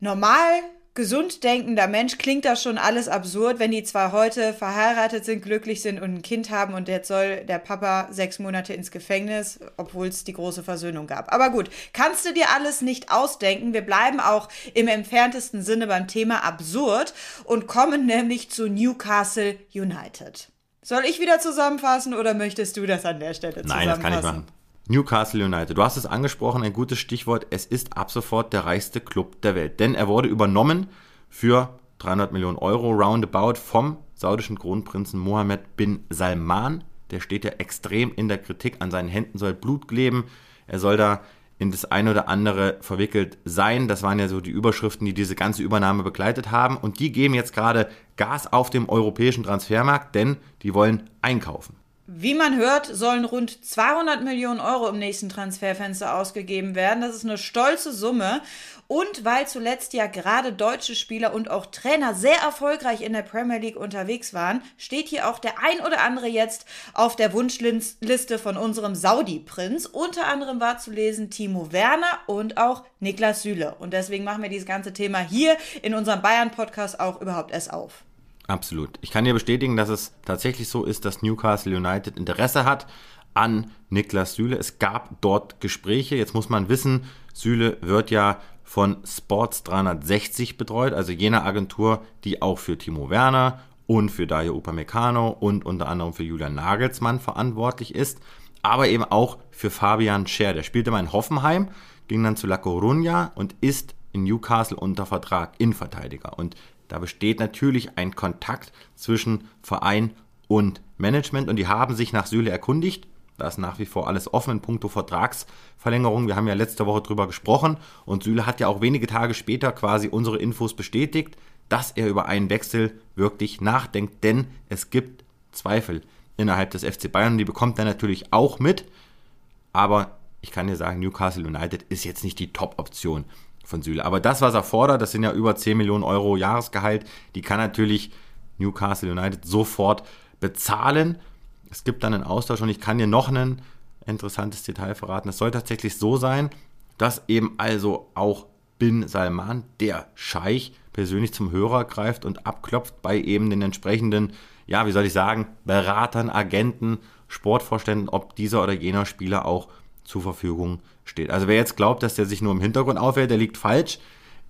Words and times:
normal 0.00 0.62
gesund 0.94 1.42
denkender 1.42 1.88
Mensch 1.88 2.18
klingt 2.18 2.44
das 2.44 2.62
schon 2.62 2.78
alles 2.78 3.08
absurd, 3.08 3.58
wenn 3.58 3.72
die 3.72 3.82
zwar 3.82 4.12
heute 4.12 4.54
verheiratet 4.54 5.24
sind, 5.24 5.42
glücklich 5.42 5.82
sind 5.82 6.00
und 6.00 6.14
ein 6.14 6.22
Kind 6.22 6.50
haben 6.50 6.74
und 6.74 6.88
jetzt 6.88 7.08
soll 7.08 7.44
der 7.44 7.58
Papa 7.58 8.08
sechs 8.10 8.38
Monate 8.38 8.74
ins 8.74 8.92
Gefängnis, 8.92 9.58
obwohl 9.76 10.06
es 10.06 10.22
die 10.22 10.32
große 10.32 10.62
Versöhnung 10.62 11.08
gab. 11.08 11.32
Aber 11.32 11.50
gut, 11.50 11.68
kannst 11.92 12.24
du 12.24 12.32
dir 12.32 12.46
alles 12.54 12.80
nicht 12.80 13.10
ausdenken. 13.10 13.72
Wir 13.72 13.82
bleiben 13.82 14.20
auch 14.20 14.48
im 14.72 14.86
entferntesten 14.86 15.62
Sinne 15.62 15.88
beim 15.88 16.06
Thema 16.06 16.44
absurd 16.44 17.12
und 17.42 17.66
kommen 17.66 18.06
nämlich 18.06 18.50
zu 18.50 18.68
Newcastle 18.68 19.56
United. 19.74 20.48
Soll 20.82 21.04
ich 21.06 21.18
wieder 21.18 21.40
zusammenfassen 21.40 22.14
oder 22.14 22.34
möchtest 22.34 22.76
du 22.76 22.86
das 22.86 23.04
an 23.04 23.18
der 23.18 23.34
Stelle 23.34 23.62
zusammenfassen? 23.62 23.86
Nein, 23.86 23.88
das 23.88 24.00
kann 24.00 24.18
ich 24.18 24.22
machen. 24.22 24.53
Newcastle 24.86 25.42
United. 25.42 25.78
Du 25.78 25.82
hast 25.82 25.96
es 25.96 26.04
angesprochen, 26.04 26.62
ein 26.62 26.74
gutes 26.74 26.98
Stichwort. 26.98 27.46
Es 27.48 27.64
ist 27.64 27.96
ab 27.96 28.10
sofort 28.10 28.52
der 28.52 28.66
reichste 28.66 29.00
Club 29.00 29.40
der 29.40 29.54
Welt, 29.54 29.80
denn 29.80 29.94
er 29.94 30.08
wurde 30.08 30.28
übernommen 30.28 30.88
für 31.30 31.78
300 31.98 32.32
Millionen 32.32 32.58
Euro 32.58 32.90
roundabout 32.90 33.54
vom 33.54 33.96
saudischen 34.14 34.58
Kronprinzen 34.58 35.18
Mohammed 35.18 35.76
bin 35.76 36.04
Salman. 36.10 36.84
Der 37.10 37.20
steht 37.20 37.44
ja 37.46 37.52
extrem 37.52 38.12
in 38.14 38.28
der 38.28 38.38
Kritik. 38.38 38.76
An 38.80 38.90
seinen 38.90 39.08
Händen 39.08 39.38
soll 39.38 39.54
Blut 39.54 39.88
kleben. 39.88 40.24
Er 40.66 40.78
soll 40.78 40.98
da 40.98 41.22
in 41.58 41.70
das 41.70 41.86
eine 41.86 42.10
oder 42.10 42.28
andere 42.28 42.76
verwickelt 42.80 43.38
sein. 43.46 43.88
Das 43.88 44.02
waren 44.02 44.18
ja 44.18 44.28
so 44.28 44.42
die 44.42 44.50
Überschriften, 44.50 45.06
die 45.06 45.14
diese 45.14 45.34
ganze 45.34 45.62
Übernahme 45.62 46.02
begleitet 46.02 46.50
haben. 46.50 46.76
Und 46.76 46.98
die 46.98 47.10
geben 47.10 47.32
jetzt 47.32 47.54
gerade 47.54 47.88
Gas 48.16 48.52
auf 48.52 48.68
dem 48.68 48.88
europäischen 48.88 49.44
Transfermarkt, 49.44 50.14
denn 50.14 50.36
die 50.62 50.74
wollen 50.74 51.08
einkaufen. 51.22 51.76
Wie 52.06 52.34
man 52.34 52.56
hört, 52.58 52.84
sollen 52.84 53.24
rund 53.24 53.64
200 53.64 54.22
Millionen 54.22 54.60
Euro 54.60 54.88
im 54.90 54.98
nächsten 54.98 55.30
Transferfenster 55.30 56.14
ausgegeben 56.14 56.74
werden. 56.74 57.00
Das 57.00 57.14
ist 57.16 57.24
eine 57.24 57.38
stolze 57.38 57.94
Summe. 57.94 58.42
Und 58.88 59.24
weil 59.24 59.48
zuletzt 59.48 59.94
ja 59.94 60.06
gerade 60.06 60.52
deutsche 60.52 60.94
Spieler 60.94 61.32
und 61.32 61.50
auch 61.50 61.64
Trainer 61.64 62.14
sehr 62.14 62.36
erfolgreich 62.36 63.00
in 63.00 63.14
der 63.14 63.22
Premier 63.22 63.56
League 63.56 63.76
unterwegs 63.76 64.34
waren, 64.34 64.60
steht 64.76 65.08
hier 65.08 65.30
auch 65.30 65.38
der 65.38 65.54
ein 65.60 65.80
oder 65.80 66.02
andere 66.02 66.26
jetzt 66.26 66.66
auf 66.92 67.16
der 67.16 67.32
Wunschliste 67.32 68.38
von 68.38 68.58
unserem 68.58 68.94
Saudi-Prinz. 68.94 69.86
Unter 69.86 70.26
anderem 70.26 70.60
war 70.60 70.76
zu 70.76 70.90
lesen 70.90 71.30
Timo 71.30 71.72
Werner 71.72 72.18
und 72.26 72.58
auch 72.58 72.84
Niklas 73.00 73.40
Süle. 73.40 73.76
Und 73.78 73.94
deswegen 73.94 74.24
machen 74.24 74.42
wir 74.42 74.50
dieses 74.50 74.66
ganze 74.66 74.92
Thema 74.92 75.20
hier 75.20 75.56
in 75.80 75.94
unserem 75.94 76.20
Bayern-Podcast 76.20 77.00
auch 77.00 77.22
überhaupt 77.22 77.50
erst 77.50 77.72
auf. 77.72 78.04
Absolut. 78.46 78.98
Ich 79.00 79.10
kann 79.10 79.24
dir 79.24 79.32
bestätigen, 79.32 79.76
dass 79.76 79.88
es 79.88 80.12
tatsächlich 80.24 80.68
so 80.68 80.84
ist, 80.84 81.04
dass 81.04 81.22
Newcastle 81.22 81.76
United 81.76 82.18
Interesse 82.18 82.64
hat 82.64 82.86
an 83.32 83.70
Niklas 83.88 84.34
Süle. 84.34 84.56
Es 84.56 84.78
gab 84.78 85.20
dort 85.20 85.60
Gespräche. 85.60 86.16
Jetzt 86.16 86.34
muss 86.34 86.48
man 86.48 86.68
wissen, 86.68 87.04
Süle 87.32 87.78
wird 87.80 88.10
ja 88.10 88.38
von 88.62 88.98
Sports 89.04 89.62
360 89.64 90.56
betreut, 90.56 90.94
also 90.94 91.12
jener 91.12 91.44
Agentur, 91.44 92.02
die 92.24 92.42
auch 92.42 92.58
für 92.58 92.78
Timo 92.78 93.10
Werner 93.10 93.60
und 93.86 94.10
für 94.10 94.26
Dario 94.26 94.56
Upamecano 94.56 95.28
und 95.28 95.66
unter 95.66 95.88
anderem 95.88 96.14
für 96.14 96.22
Julian 96.22 96.54
Nagelsmann 96.54 97.20
verantwortlich 97.20 97.94
ist, 97.94 98.20
aber 98.62 98.88
eben 98.88 99.04
auch 99.04 99.38
für 99.50 99.70
Fabian 99.70 100.26
Scher. 100.26 100.54
Der 100.54 100.62
spielte 100.62 100.90
mal 100.90 101.00
in 101.00 101.12
Hoffenheim, 101.12 101.68
ging 102.08 102.24
dann 102.24 102.36
zu 102.36 102.46
La 102.46 102.56
Coruña 102.56 103.32
und 103.34 103.54
ist 103.60 103.94
in 104.12 104.24
Newcastle 104.24 104.76
unter 104.76 105.06
Vertrag, 105.06 105.54
Innenverteidiger. 105.58 106.38
Und 106.38 106.54
da 106.94 107.00
besteht 107.00 107.40
natürlich 107.40 107.98
ein 107.98 108.14
Kontakt 108.14 108.72
zwischen 108.94 109.48
Verein 109.62 110.12
und 110.46 110.80
Management 110.96 111.48
und 111.48 111.56
die 111.56 111.66
haben 111.66 111.96
sich 111.96 112.12
nach 112.12 112.26
Süle 112.26 112.52
erkundigt. 112.52 113.08
Da 113.36 113.48
ist 113.48 113.58
nach 113.58 113.80
wie 113.80 113.84
vor 113.84 114.06
alles 114.06 114.32
offen 114.32 114.52
in 114.52 114.60
puncto 114.60 114.86
Vertragsverlängerung. 114.86 116.28
Wir 116.28 116.36
haben 116.36 116.46
ja 116.46 116.54
letzte 116.54 116.86
Woche 116.86 117.02
drüber 117.02 117.26
gesprochen 117.26 117.78
und 118.06 118.22
Süle 118.22 118.46
hat 118.46 118.60
ja 118.60 118.68
auch 118.68 118.80
wenige 118.80 119.08
Tage 119.08 119.34
später 119.34 119.72
quasi 119.72 120.06
unsere 120.06 120.36
Infos 120.36 120.76
bestätigt, 120.76 121.36
dass 121.68 121.90
er 121.90 122.06
über 122.06 122.26
einen 122.26 122.48
Wechsel 122.48 123.00
wirklich 123.16 123.60
nachdenkt, 123.60 124.22
denn 124.22 124.46
es 124.68 124.90
gibt 124.90 125.24
Zweifel 125.50 126.00
innerhalb 126.36 126.70
des 126.70 126.84
FC 126.84 127.10
Bayern. 127.10 127.38
Die 127.38 127.44
bekommt 127.44 127.76
er 127.80 127.86
natürlich 127.86 128.32
auch 128.32 128.60
mit, 128.60 128.84
aber 129.72 130.16
ich 130.42 130.52
kann 130.52 130.68
dir 130.68 130.76
sagen, 130.76 131.00
Newcastle 131.00 131.44
United 131.44 131.82
ist 131.88 132.04
jetzt 132.04 132.22
nicht 132.22 132.38
die 132.38 132.52
Top-Option 132.52 133.24
von 133.64 133.82
Süle. 133.82 134.04
Aber 134.04 134.20
das, 134.20 134.40
was 134.40 134.54
er 134.54 134.62
fordert, 134.62 135.02
das 135.02 135.12
sind 135.12 135.22
ja 135.22 135.32
über 135.32 135.56
10 135.56 135.76
Millionen 135.76 136.04
Euro 136.04 136.36
Jahresgehalt, 136.36 137.04
die 137.34 137.42
kann 137.42 137.58
natürlich 137.58 138.10
Newcastle 138.58 139.10
United 139.10 139.44
sofort 139.44 140.04
bezahlen. 140.40 141.18
Es 141.70 141.84
gibt 141.84 142.04
dann 142.04 142.14
einen 142.14 142.24
Austausch 142.24 142.60
und 142.60 142.68
ich 142.68 142.80
kann 142.80 142.98
dir 142.98 143.06
noch 143.06 143.28
ein 143.28 143.62
interessantes 144.06 144.62
Detail 144.62 144.94
verraten. 144.94 145.28
Es 145.28 145.38
soll 145.38 145.50
tatsächlich 145.50 145.98
so 145.98 146.16
sein, 146.16 146.50
dass 146.98 147.22
eben 147.26 147.54
also 147.56 148.10
auch 148.14 148.46
Bin 148.78 149.08
Salman, 149.08 149.64
der 149.80 150.06
Scheich, 150.14 150.72
persönlich 150.92 151.34
zum 151.34 151.50
Hörer 151.50 151.84
greift 151.84 152.24
und 152.24 152.46
abklopft 152.46 153.02
bei 153.02 153.18
eben 153.18 153.50
den 153.50 153.62
entsprechenden, 153.62 154.32
ja, 154.66 154.86
wie 154.86 154.92
soll 154.92 155.06
ich 155.06 155.12
sagen, 155.12 155.48
Beratern, 155.64 156.30
Agenten, 156.30 156.98
Sportvorständen, 157.26 158.08
ob 158.08 158.36
dieser 158.36 158.62
oder 158.62 158.72
jener 158.72 159.04
Spieler 159.06 159.44
auch 159.44 159.68
zur 160.04 160.22
Verfügung 160.22 160.76
steht. 160.76 160.93
Also 161.28 161.48
wer 161.48 161.56
jetzt 161.56 161.76
glaubt, 161.76 162.02
dass 162.02 162.14
der 162.14 162.26
sich 162.26 162.42
nur 162.42 162.52
im 162.52 162.60
Hintergrund 162.60 162.98
aufhält, 162.98 163.30
der 163.30 163.38
liegt 163.38 163.56
falsch. 163.56 163.98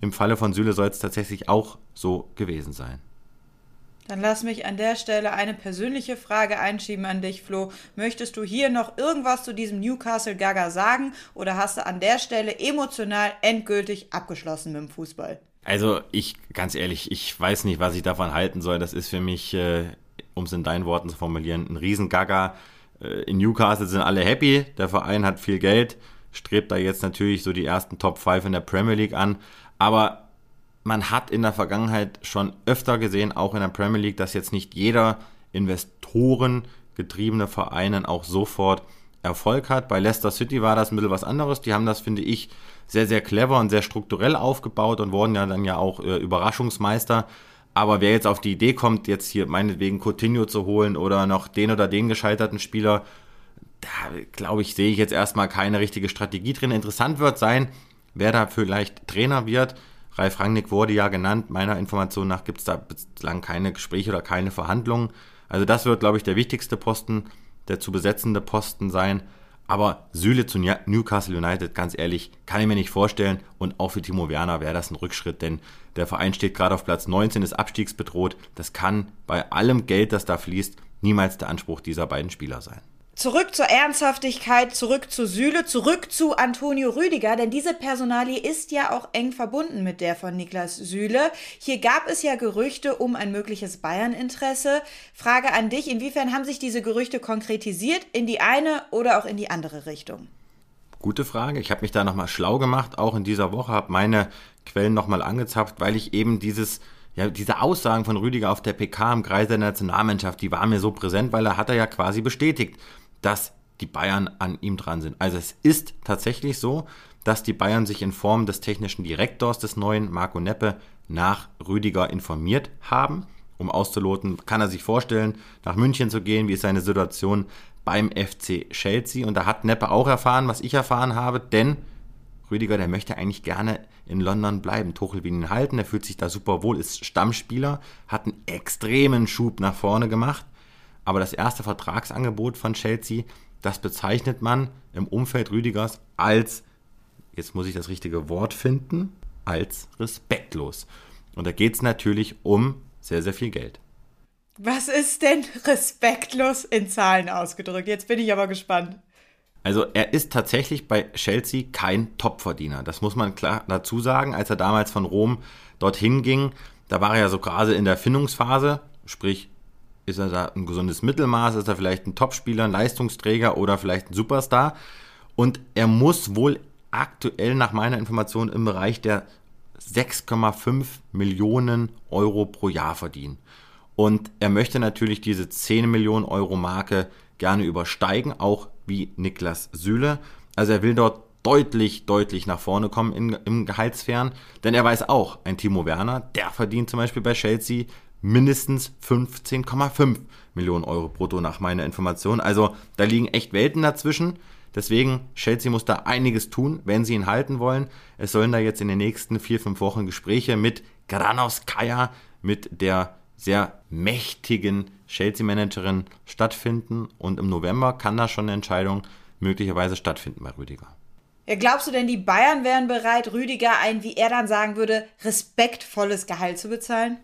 Im 0.01 0.11
Falle 0.11 0.37
von 0.37 0.53
Süle 0.53 0.73
soll 0.73 0.87
es 0.87 0.99
tatsächlich 0.99 1.49
auch 1.49 1.77
so 1.93 2.29
gewesen 2.35 2.73
sein. 2.73 2.99
Dann 4.07 4.21
lass 4.21 4.43
mich 4.43 4.67
an 4.67 4.77
der 4.77 4.95
Stelle 4.95 5.33
eine 5.33 5.55
persönliche 5.55 6.15
Frage 6.15 6.59
einschieben 6.59 7.05
an 7.05 7.21
dich, 7.21 7.41
Flo. 7.41 7.71
Möchtest 7.95 8.37
du 8.37 8.43
hier 8.43 8.69
noch 8.69 8.97
irgendwas 8.97 9.43
zu 9.43 9.53
diesem 9.53 9.79
Newcastle 9.79 10.35
Gaga 10.35 10.69
sagen 10.69 11.13
oder 11.33 11.57
hast 11.57 11.77
du 11.77 11.85
an 11.85 11.99
der 11.99 12.19
Stelle 12.19 12.59
emotional 12.59 13.31
endgültig 13.41 14.13
abgeschlossen 14.13 14.73
mit 14.73 14.81
dem 14.81 14.89
Fußball? 14.89 15.39
Also 15.63 16.01
ich, 16.11 16.35
ganz 16.53 16.75
ehrlich, 16.75 17.11
ich 17.11 17.39
weiß 17.39 17.63
nicht, 17.63 17.79
was 17.79 17.95
ich 17.95 18.03
davon 18.03 18.31
halten 18.31 18.61
soll. 18.61 18.77
Das 18.77 18.93
ist 18.93 19.09
für 19.09 19.19
mich, 19.19 19.55
äh, 19.55 19.85
um 20.35 20.43
es 20.43 20.53
in 20.53 20.63
deinen 20.63 20.85
Worten 20.85 21.09
zu 21.09 21.17
formulieren, 21.17 21.65
ein 21.67 21.77
Riesengaga. 21.77 22.55
Äh, 23.01 23.23
in 23.23 23.37
Newcastle 23.39 23.87
sind 23.87 24.01
alle 24.01 24.23
happy, 24.23 24.67
der 24.77 24.87
Verein 24.87 25.25
hat 25.25 25.39
viel 25.39 25.57
Geld, 25.57 25.97
strebt 26.35 26.71
da 26.71 26.77
jetzt 26.77 27.03
natürlich 27.03 27.43
so 27.43 27.53
die 27.53 27.65
ersten 27.65 27.97
Top 27.97 28.17
5 28.17 28.45
in 28.45 28.51
der 28.51 28.59
Premier 28.59 28.95
League 28.95 29.13
an. 29.13 29.37
Aber 29.77 30.29
man 30.83 31.09
hat 31.09 31.31
in 31.31 31.41
der 31.41 31.53
Vergangenheit 31.53 32.19
schon 32.21 32.53
öfter 32.65 32.97
gesehen, 32.97 33.31
auch 33.31 33.53
in 33.53 33.61
der 33.61 33.69
Premier 33.69 33.99
League, 34.01 34.17
dass 34.17 34.33
jetzt 34.33 34.53
nicht 34.53 34.75
jeder 34.75 35.17
Investoren 35.51 36.63
getriebene 36.95 37.47
Verein 37.47 38.05
auch 38.05 38.23
sofort 38.23 38.83
Erfolg 39.23 39.69
hat. 39.69 39.87
Bei 39.87 39.99
Leicester 39.99 40.31
City 40.31 40.61
war 40.61 40.75
das 40.75 40.91
ein 40.91 40.95
bisschen 40.95 41.11
was 41.11 41.23
anderes. 41.23 41.61
Die 41.61 41.73
haben 41.73 41.85
das, 41.85 41.99
finde 41.99 42.21
ich, 42.21 42.49
sehr, 42.87 43.07
sehr 43.07 43.21
clever 43.21 43.59
und 43.59 43.69
sehr 43.69 43.81
strukturell 43.81 44.35
aufgebaut 44.35 44.99
und 45.01 45.11
wurden 45.11 45.35
ja 45.35 45.45
dann 45.45 45.65
ja 45.65 45.77
auch 45.77 45.99
äh, 45.99 46.17
Überraschungsmeister. 46.17 47.27
Aber 47.73 47.99
wer 47.99 48.11
jetzt 48.11 48.27
auf 48.27 48.39
die 48.39 48.53
Idee 48.53 48.73
kommt, 48.73 49.07
jetzt 49.07 49.29
hier 49.29 49.47
meinetwegen 49.47 49.99
Coutinho 49.99 50.45
zu 50.45 50.65
holen 50.65 50.95
oder 50.95 51.25
noch 51.25 51.47
den 51.47 51.71
oder 51.71 51.87
den 51.87 52.07
gescheiterten 52.07 52.59
Spieler, 52.59 53.03
da 53.85 54.19
glaube 54.31 54.61
ich, 54.61 54.75
sehe 54.75 54.91
ich 54.91 54.97
jetzt 54.97 55.13
erstmal 55.13 55.47
keine 55.47 55.79
richtige 55.79 56.09
Strategie 56.09 56.53
drin. 56.53 56.71
Interessant 56.71 57.19
wird 57.19 57.37
sein, 57.37 57.69
wer 58.13 58.31
da 58.31 58.47
vielleicht 58.47 59.07
Trainer 59.07 59.45
wird. 59.45 59.75
Ralf 60.13 60.39
Rangnick 60.39 60.71
wurde 60.71 60.93
ja 60.93 61.09
genannt. 61.09 61.49
Meiner 61.49 61.77
Information 61.77 62.27
nach 62.27 62.43
gibt 62.43 62.59
es 62.59 62.63
da 62.65 62.77
bislang 62.77 63.41
keine 63.41 63.73
Gespräche 63.73 64.09
oder 64.09 64.21
keine 64.21 64.51
Verhandlungen. 64.51 65.09
Also 65.49 65.65
das 65.65 65.85
wird, 65.85 65.99
glaube 65.99 66.17
ich, 66.17 66.23
der 66.23 66.35
wichtigste 66.35 66.77
Posten, 66.77 67.25
der 67.67 67.79
zu 67.79 67.91
besetzende 67.91 68.41
Posten 68.41 68.89
sein. 68.89 69.23
Aber 69.67 70.07
Süle 70.13 70.45
zu 70.45 70.59
Newcastle 70.59 71.37
United, 71.37 71.73
ganz 71.73 71.97
ehrlich, 71.97 72.31
kann 72.45 72.61
ich 72.61 72.67
mir 72.67 72.75
nicht 72.75 72.91
vorstellen. 72.91 73.39
Und 73.57 73.79
auch 73.79 73.89
für 73.89 74.01
Timo 74.01 74.29
Werner 74.29 74.61
wäre 74.61 74.73
das 74.73 74.91
ein 74.91 74.95
Rückschritt, 74.95 75.41
denn 75.41 75.59
der 75.95 76.07
Verein 76.07 76.33
steht 76.33 76.55
gerade 76.55 76.75
auf 76.75 76.85
Platz 76.85 77.07
19, 77.07 77.41
ist 77.41 77.53
abstiegsbedroht. 77.53 78.37
Das 78.53 78.73
kann 78.73 79.11
bei 79.27 79.51
allem 79.51 79.85
Geld, 79.87 80.13
das 80.13 80.25
da 80.25 80.37
fließt, 80.37 80.77
niemals 81.01 81.37
der 81.37 81.49
Anspruch 81.49 81.81
dieser 81.81 82.05
beiden 82.05 82.29
Spieler 82.29 82.61
sein. 82.61 82.81
Zurück 83.15 83.55
zur 83.55 83.67
Ernsthaftigkeit, 83.67 84.75
zurück 84.75 85.09
zu 85.09 85.25
Süle, 85.25 85.63
zurück 85.63 86.11
zu 86.11 86.35
Antonio 86.35 86.89
Rüdiger, 86.89 87.37
denn 87.37 87.49
diese 87.49 87.73
Personalie 87.73 88.37
ist 88.37 88.73
ja 88.73 88.91
auch 88.91 89.07
eng 89.13 89.31
verbunden 89.31 89.83
mit 89.83 90.01
der 90.01 90.17
von 90.17 90.35
Niklas 90.35 90.75
Süle. 90.75 91.31
Hier 91.57 91.77
gab 91.77 92.09
es 92.09 92.23
ja 92.23 92.35
Gerüchte 92.35 92.97
um 92.97 93.15
ein 93.15 93.31
mögliches 93.31 93.77
Bayern-Interesse. 93.77 94.81
Frage 95.13 95.53
an 95.53 95.69
dich, 95.69 95.89
inwiefern 95.89 96.33
haben 96.33 96.43
sich 96.43 96.59
diese 96.59 96.81
Gerüchte 96.81 97.21
konkretisiert 97.21 98.05
in 98.11 98.27
die 98.27 98.41
eine 98.41 98.81
oder 98.91 99.17
auch 99.17 99.25
in 99.25 99.37
die 99.37 99.49
andere 99.49 99.85
Richtung? 99.85 100.27
Gute 100.99 101.23
Frage. 101.23 101.61
Ich 101.61 101.71
habe 101.71 101.83
mich 101.83 101.91
da 101.91 102.03
nochmal 102.03 102.27
schlau 102.27 102.59
gemacht, 102.59 102.97
auch 102.97 103.15
in 103.15 103.23
dieser 103.23 103.53
Woche, 103.53 103.71
habe 103.71 103.93
meine 103.93 104.27
Quellen 104.65 104.93
nochmal 104.93 105.21
angezapft, 105.21 105.75
weil 105.79 105.95
ich 105.95 106.13
eben 106.13 106.39
dieses 106.39 106.81
ja, 107.15 107.29
diese 107.29 107.61
Aussagen 107.61 108.03
von 108.03 108.17
Rüdiger 108.17 108.51
auf 108.51 108.61
der 108.61 108.73
PK 108.73 109.13
im 109.13 109.23
Kreis 109.23 109.47
der 109.47 109.57
Nationalmannschaft, 109.57 110.41
die 110.41 110.51
waren 110.51 110.69
mir 110.69 110.81
so 110.81 110.91
präsent, 110.91 111.31
weil 111.31 111.45
er 111.45 111.55
hat 111.55 111.69
er 111.69 111.75
ja 111.75 111.87
quasi 111.87 112.19
bestätigt 112.19 112.77
dass 113.25 113.53
die 113.81 113.87
Bayern 113.87 114.29
an 114.39 114.57
ihm 114.61 114.77
dran 114.77 115.01
sind. 115.01 115.15
Also 115.19 115.37
es 115.37 115.55
ist 115.63 115.95
tatsächlich 116.03 116.59
so, 116.59 116.87
dass 117.23 117.41
die 117.41 117.53
Bayern 117.53 117.87
sich 117.87 118.03
in 118.03 118.11
Form 118.11 118.45
des 118.45 118.61
technischen 118.61 119.03
Direktors 119.03 119.57
des 119.57 119.75
neuen 119.75 120.11
Marco 120.11 120.39
Neppe 120.39 120.77
nach 121.07 121.49
Rüdiger 121.67 122.09
informiert 122.09 122.69
haben, 122.81 123.25
um 123.57 123.71
auszuloten, 123.71 124.37
kann 124.45 124.61
er 124.61 124.67
sich 124.67 124.83
vorstellen, 124.83 125.39
nach 125.63 125.75
München 125.75 126.09
zu 126.09 126.21
gehen, 126.21 126.47
wie 126.47 126.53
ist 126.53 126.61
seine 126.61 126.81
Situation 126.81 127.45
beim 127.83 128.11
FC 128.11 128.69
Chelsea. 128.69 129.25
Und 129.25 129.33
da 129.33 129.45
hat 129.45 129.65
Neppe 129.65 129.89
auch 129.89 130.07
erfahren, 130.07 130.47
was 130.47 130.61
ich 130.61 130.75
erfahren 130.75 131.15
habe, 131.15 131.39
denn 131.39 131.77
Rüdiger, 132.51 132.77
der 132.77 132.87
möchte 132.87 133.17
eigentlich 133.17 133.41
gerne 133.41 133.79
in 134.05 134.21
London 134.21 134.61
bleiben. 134.61 134.93
Tuchel 134.93 135.23
will 135.23 135.33
ihn 135.33 135.49
halten, 135.49 135.79
er 135.79 135.85
fühlt 135.85 136.05
sich 136.05 136.17
da 136.17 136.29
super 136.29 136.61
wohl, 136.61 136.77
ist 136.77 137.03
Stammspieler, 137.03 137.81
hat 138.07 138.25
einen 138.25 138.43
extremen 138.45 139.25
Schub 139.25 139.59
nach 139.59 139.73
vorne 139.73 140.07
gemacht 140.09 140.45
aber 141.05 141.19
das 141.19 141.33
erste 141.33 141.63
Vertragsangebot 141.63 142.57
von 142.57 142.73
Chelsea, 142.73 143.23
das 143.61 143.79
bezeichnet 143.79 144.41
man 144.41 144.69
im 144.93 145.07
Umfeld 145.07 145.51
Rüdigers 145.51 146.01
als, 146.17 146.63
jetzt 147.35 147.55
muss 147.55 147.67
ich 147.67 147.73
das 147.73 147.87
richtige 147.87 148.27
Wort 148.27 148.53
finden, 148.53 149.15
als 149.45 149.87
respektlos. 149.99 150.87
Und 151.35 151.47
da 151.47 151.51
geht 151.51 151.75
es 151.75 151.81
natürlich 151.81 152.35
um 152.43 152.81
sehr, 152.99 153.21
sehr 153.21 153.33
viel 153.33 153.51
Geld. 153.51 153.79
Was 154.57 154.87
ist 154.87 155.21
denn 155.21 155.45
respektlos 155.65 156.63
in 156.63 156.89
Zahlen 156.89 157.29
ausgedrückt? 157.29 157.87
Jetzt 157.87 158.07
bin 158.07 158.19
ich 158.19 158.31
aber 158.31 158.47
gespannt. 158.47 158.97
Also 159.63 159.85
er 159.93 160.13
ist 160.13 160.31
tatsächlich 160.31 160.87
bei 160.87 161.11
Chelsea 161.13 161.65
kein 161.71 162.17
Topverdiener. 162.17 162.83
Das 162.83 163.01
muss 163.01 163.15
man 163.15 163.35
klar 163.35 163.63
dazu 163.67 163.99
sagen. 163.99 164.33
Als 164.33 164.49
er 164.49 164.55
damals 164.55 164.91
von 164.91 165.05
Rom 165.05 165.39
dorthin 165.79 166.21
ging, 166.21 166.51
da 166.87 167.01
war 167.01 167.15
er 167.15 167.21
ja 167.21 167.29
so 167.29 167.39
gerade 167.39 167.73
in 167.73 167.83
der 167.83 167.97
Findungsphase, 167.97 168.79
sprich 169.05 169.49
ist 170.05 170.19
er 170.19 170.29
da 170.29 170.45
ein 170.55 170.65
gesundes 170.65 171.01
Mittelmaß? 171.01 171.55
Ist 171.55 171.67
er 171.67 171.75
vielleicht 171.75 172.07
ein 172.07 172.15
Topspieler, 172.15 172.65
ein 172.65 172.71
Leistungsträger 172.71 173.57
oder 173.57 173.77
vielleicht 173.77 174.11
ein 174.11 174.13
Superstar? 174.13 174.75
Und 175.35 175.59
er 175.73 175.87
muss 175.87 176.35
wohl 176.35 176.59
aktuell 176.91 177.55
nach 177.55 177.73
meiner 177.73 177.97
Information 177.97 178.49
im 178.49 178.65
Bereich 178.65 179.01
der 179.01 179.23
6,5 179.79 180.85
Millionen 181.11 181.89
Euro 182.09 182.45
pro 182.45 182.69
Jahr 182.69 182.95
verdienen. 182.95 183.37
Und 183.95 184.31
er 184.39 184.49
möchte 184.49 184.79
natürlich 184.79 185.21
diese 185.21 185.49
10 185.49 185.89
Millionen 185.89 186.25
Euro 186.25 186.55
Marke 186.55 187.07
gerne 187.37 187.63
übersteigen, 187.63 188.33
auch 188.37 188.69
wie 188.85 189.13
Niklas 189.15 189.69
Süle. 189.73 190.19
Also 190.55 190.73
er 190.73 190.81
will 190.83 190.95
dort 190.95 191.23
deutlich, 191.43 192.05
deutlich 192.05 192.47
nach 192.47 192.59
vorne 192.59 192.89
kommen 192.89 193.13
in, 193.13 193.37
im 193.45 193.65
Gehaltssphären. 193.65 194.31
Denn 194.63 194.73
er 194.73 194.83
weiß 194.83 195.09
auch, 195.09 195.39
ein 195.43 195.57
Timo 195.57 195.85
Werner, 195.85 196.21
der 196.35 196.49
verdient 196.49 196.89
zum 196.89 196.97
Beispiel 196.97 197.21
bei 197.21 197.33
Chelsea 197.33 197.85
mindestens 198.25 198.91
15,5 199.07 200.17
Millionen 200.55 200.83
Euro 200.83 201.09
brutto 201.09 201.41
nach 201.41 201.59
meiner 201.59 201.85
Information. 201.85 202.39
Also 202.39 202.75
da 202.97 203.03
liegen 203.03 203.27
echt 203.27 203.53
Welten 203.53 203.83
dazwischen. 203.83 204.39
Deswegen, 204.73 205.29
Chelsea 205.35 205.71
muss 205.71 205.85
da 205.85 205.93
einiges 206.05 206.49
tun, 206.49 206.81
wenn 206.85 207.05
sie 207.05 207.13
ihn 207.13 207.27
halten 207.27 207.59
wollen. 207.59 207.87
Es 208.17 208.31
sollen 208.31 208.51
da 208.51 208.57
jetzt 208.57 208.81
in 208.81 208.87
den 208.87 208.97
nächsten 208.97 209.39
vier, 209.39 209.59
fünf 209.59 209.79
Wochen 209.79 210.07
Gespräche 210.07 210.57
mit 210.57 210.83
Granovskaya, 211.07 212.11
mit 212.41 212.81
der 212.81 213.15
sehr 213.37 213.79
mächtigen 213.91 214.89
Chelsea-Managerin 215.07 216.05
stattfinden. 216.25 217.09
Und 217.19 217.39
im 217.39 217.47
November 217.47 217.93
kann 217.93 218.17
da 218.17 218.27
schon 218.27 218.45
eine 218.45 218.53
Entscheidung 218.53 219.03
möglicherweise 219.39 219.95
stattfinden 219.95 220.43
bei 220.43 220.51
Rüdiger. 220.57 220.87
Ja, 221.47 221.55
glaubst 221.55 221.85
du 221.85 221.91
denn, 221.91 222.07
die 222.07 222.17
Bayern 222.17 222.63
wären 222.63 222.87
bereit, 222.87 223.31
Rüdiger 223.33 223.79
ein, 223.83 224.01
wie 224.01 224.15
er 224.15 224.29
dann 224.29 224.47
sagen 224.47 224.77
würde, 224.77 225.07
respektvolles 225.23 226.25
Gehalt 226.25 226.57
zu 226.57 226.69
bezahlen? 226.69 227.17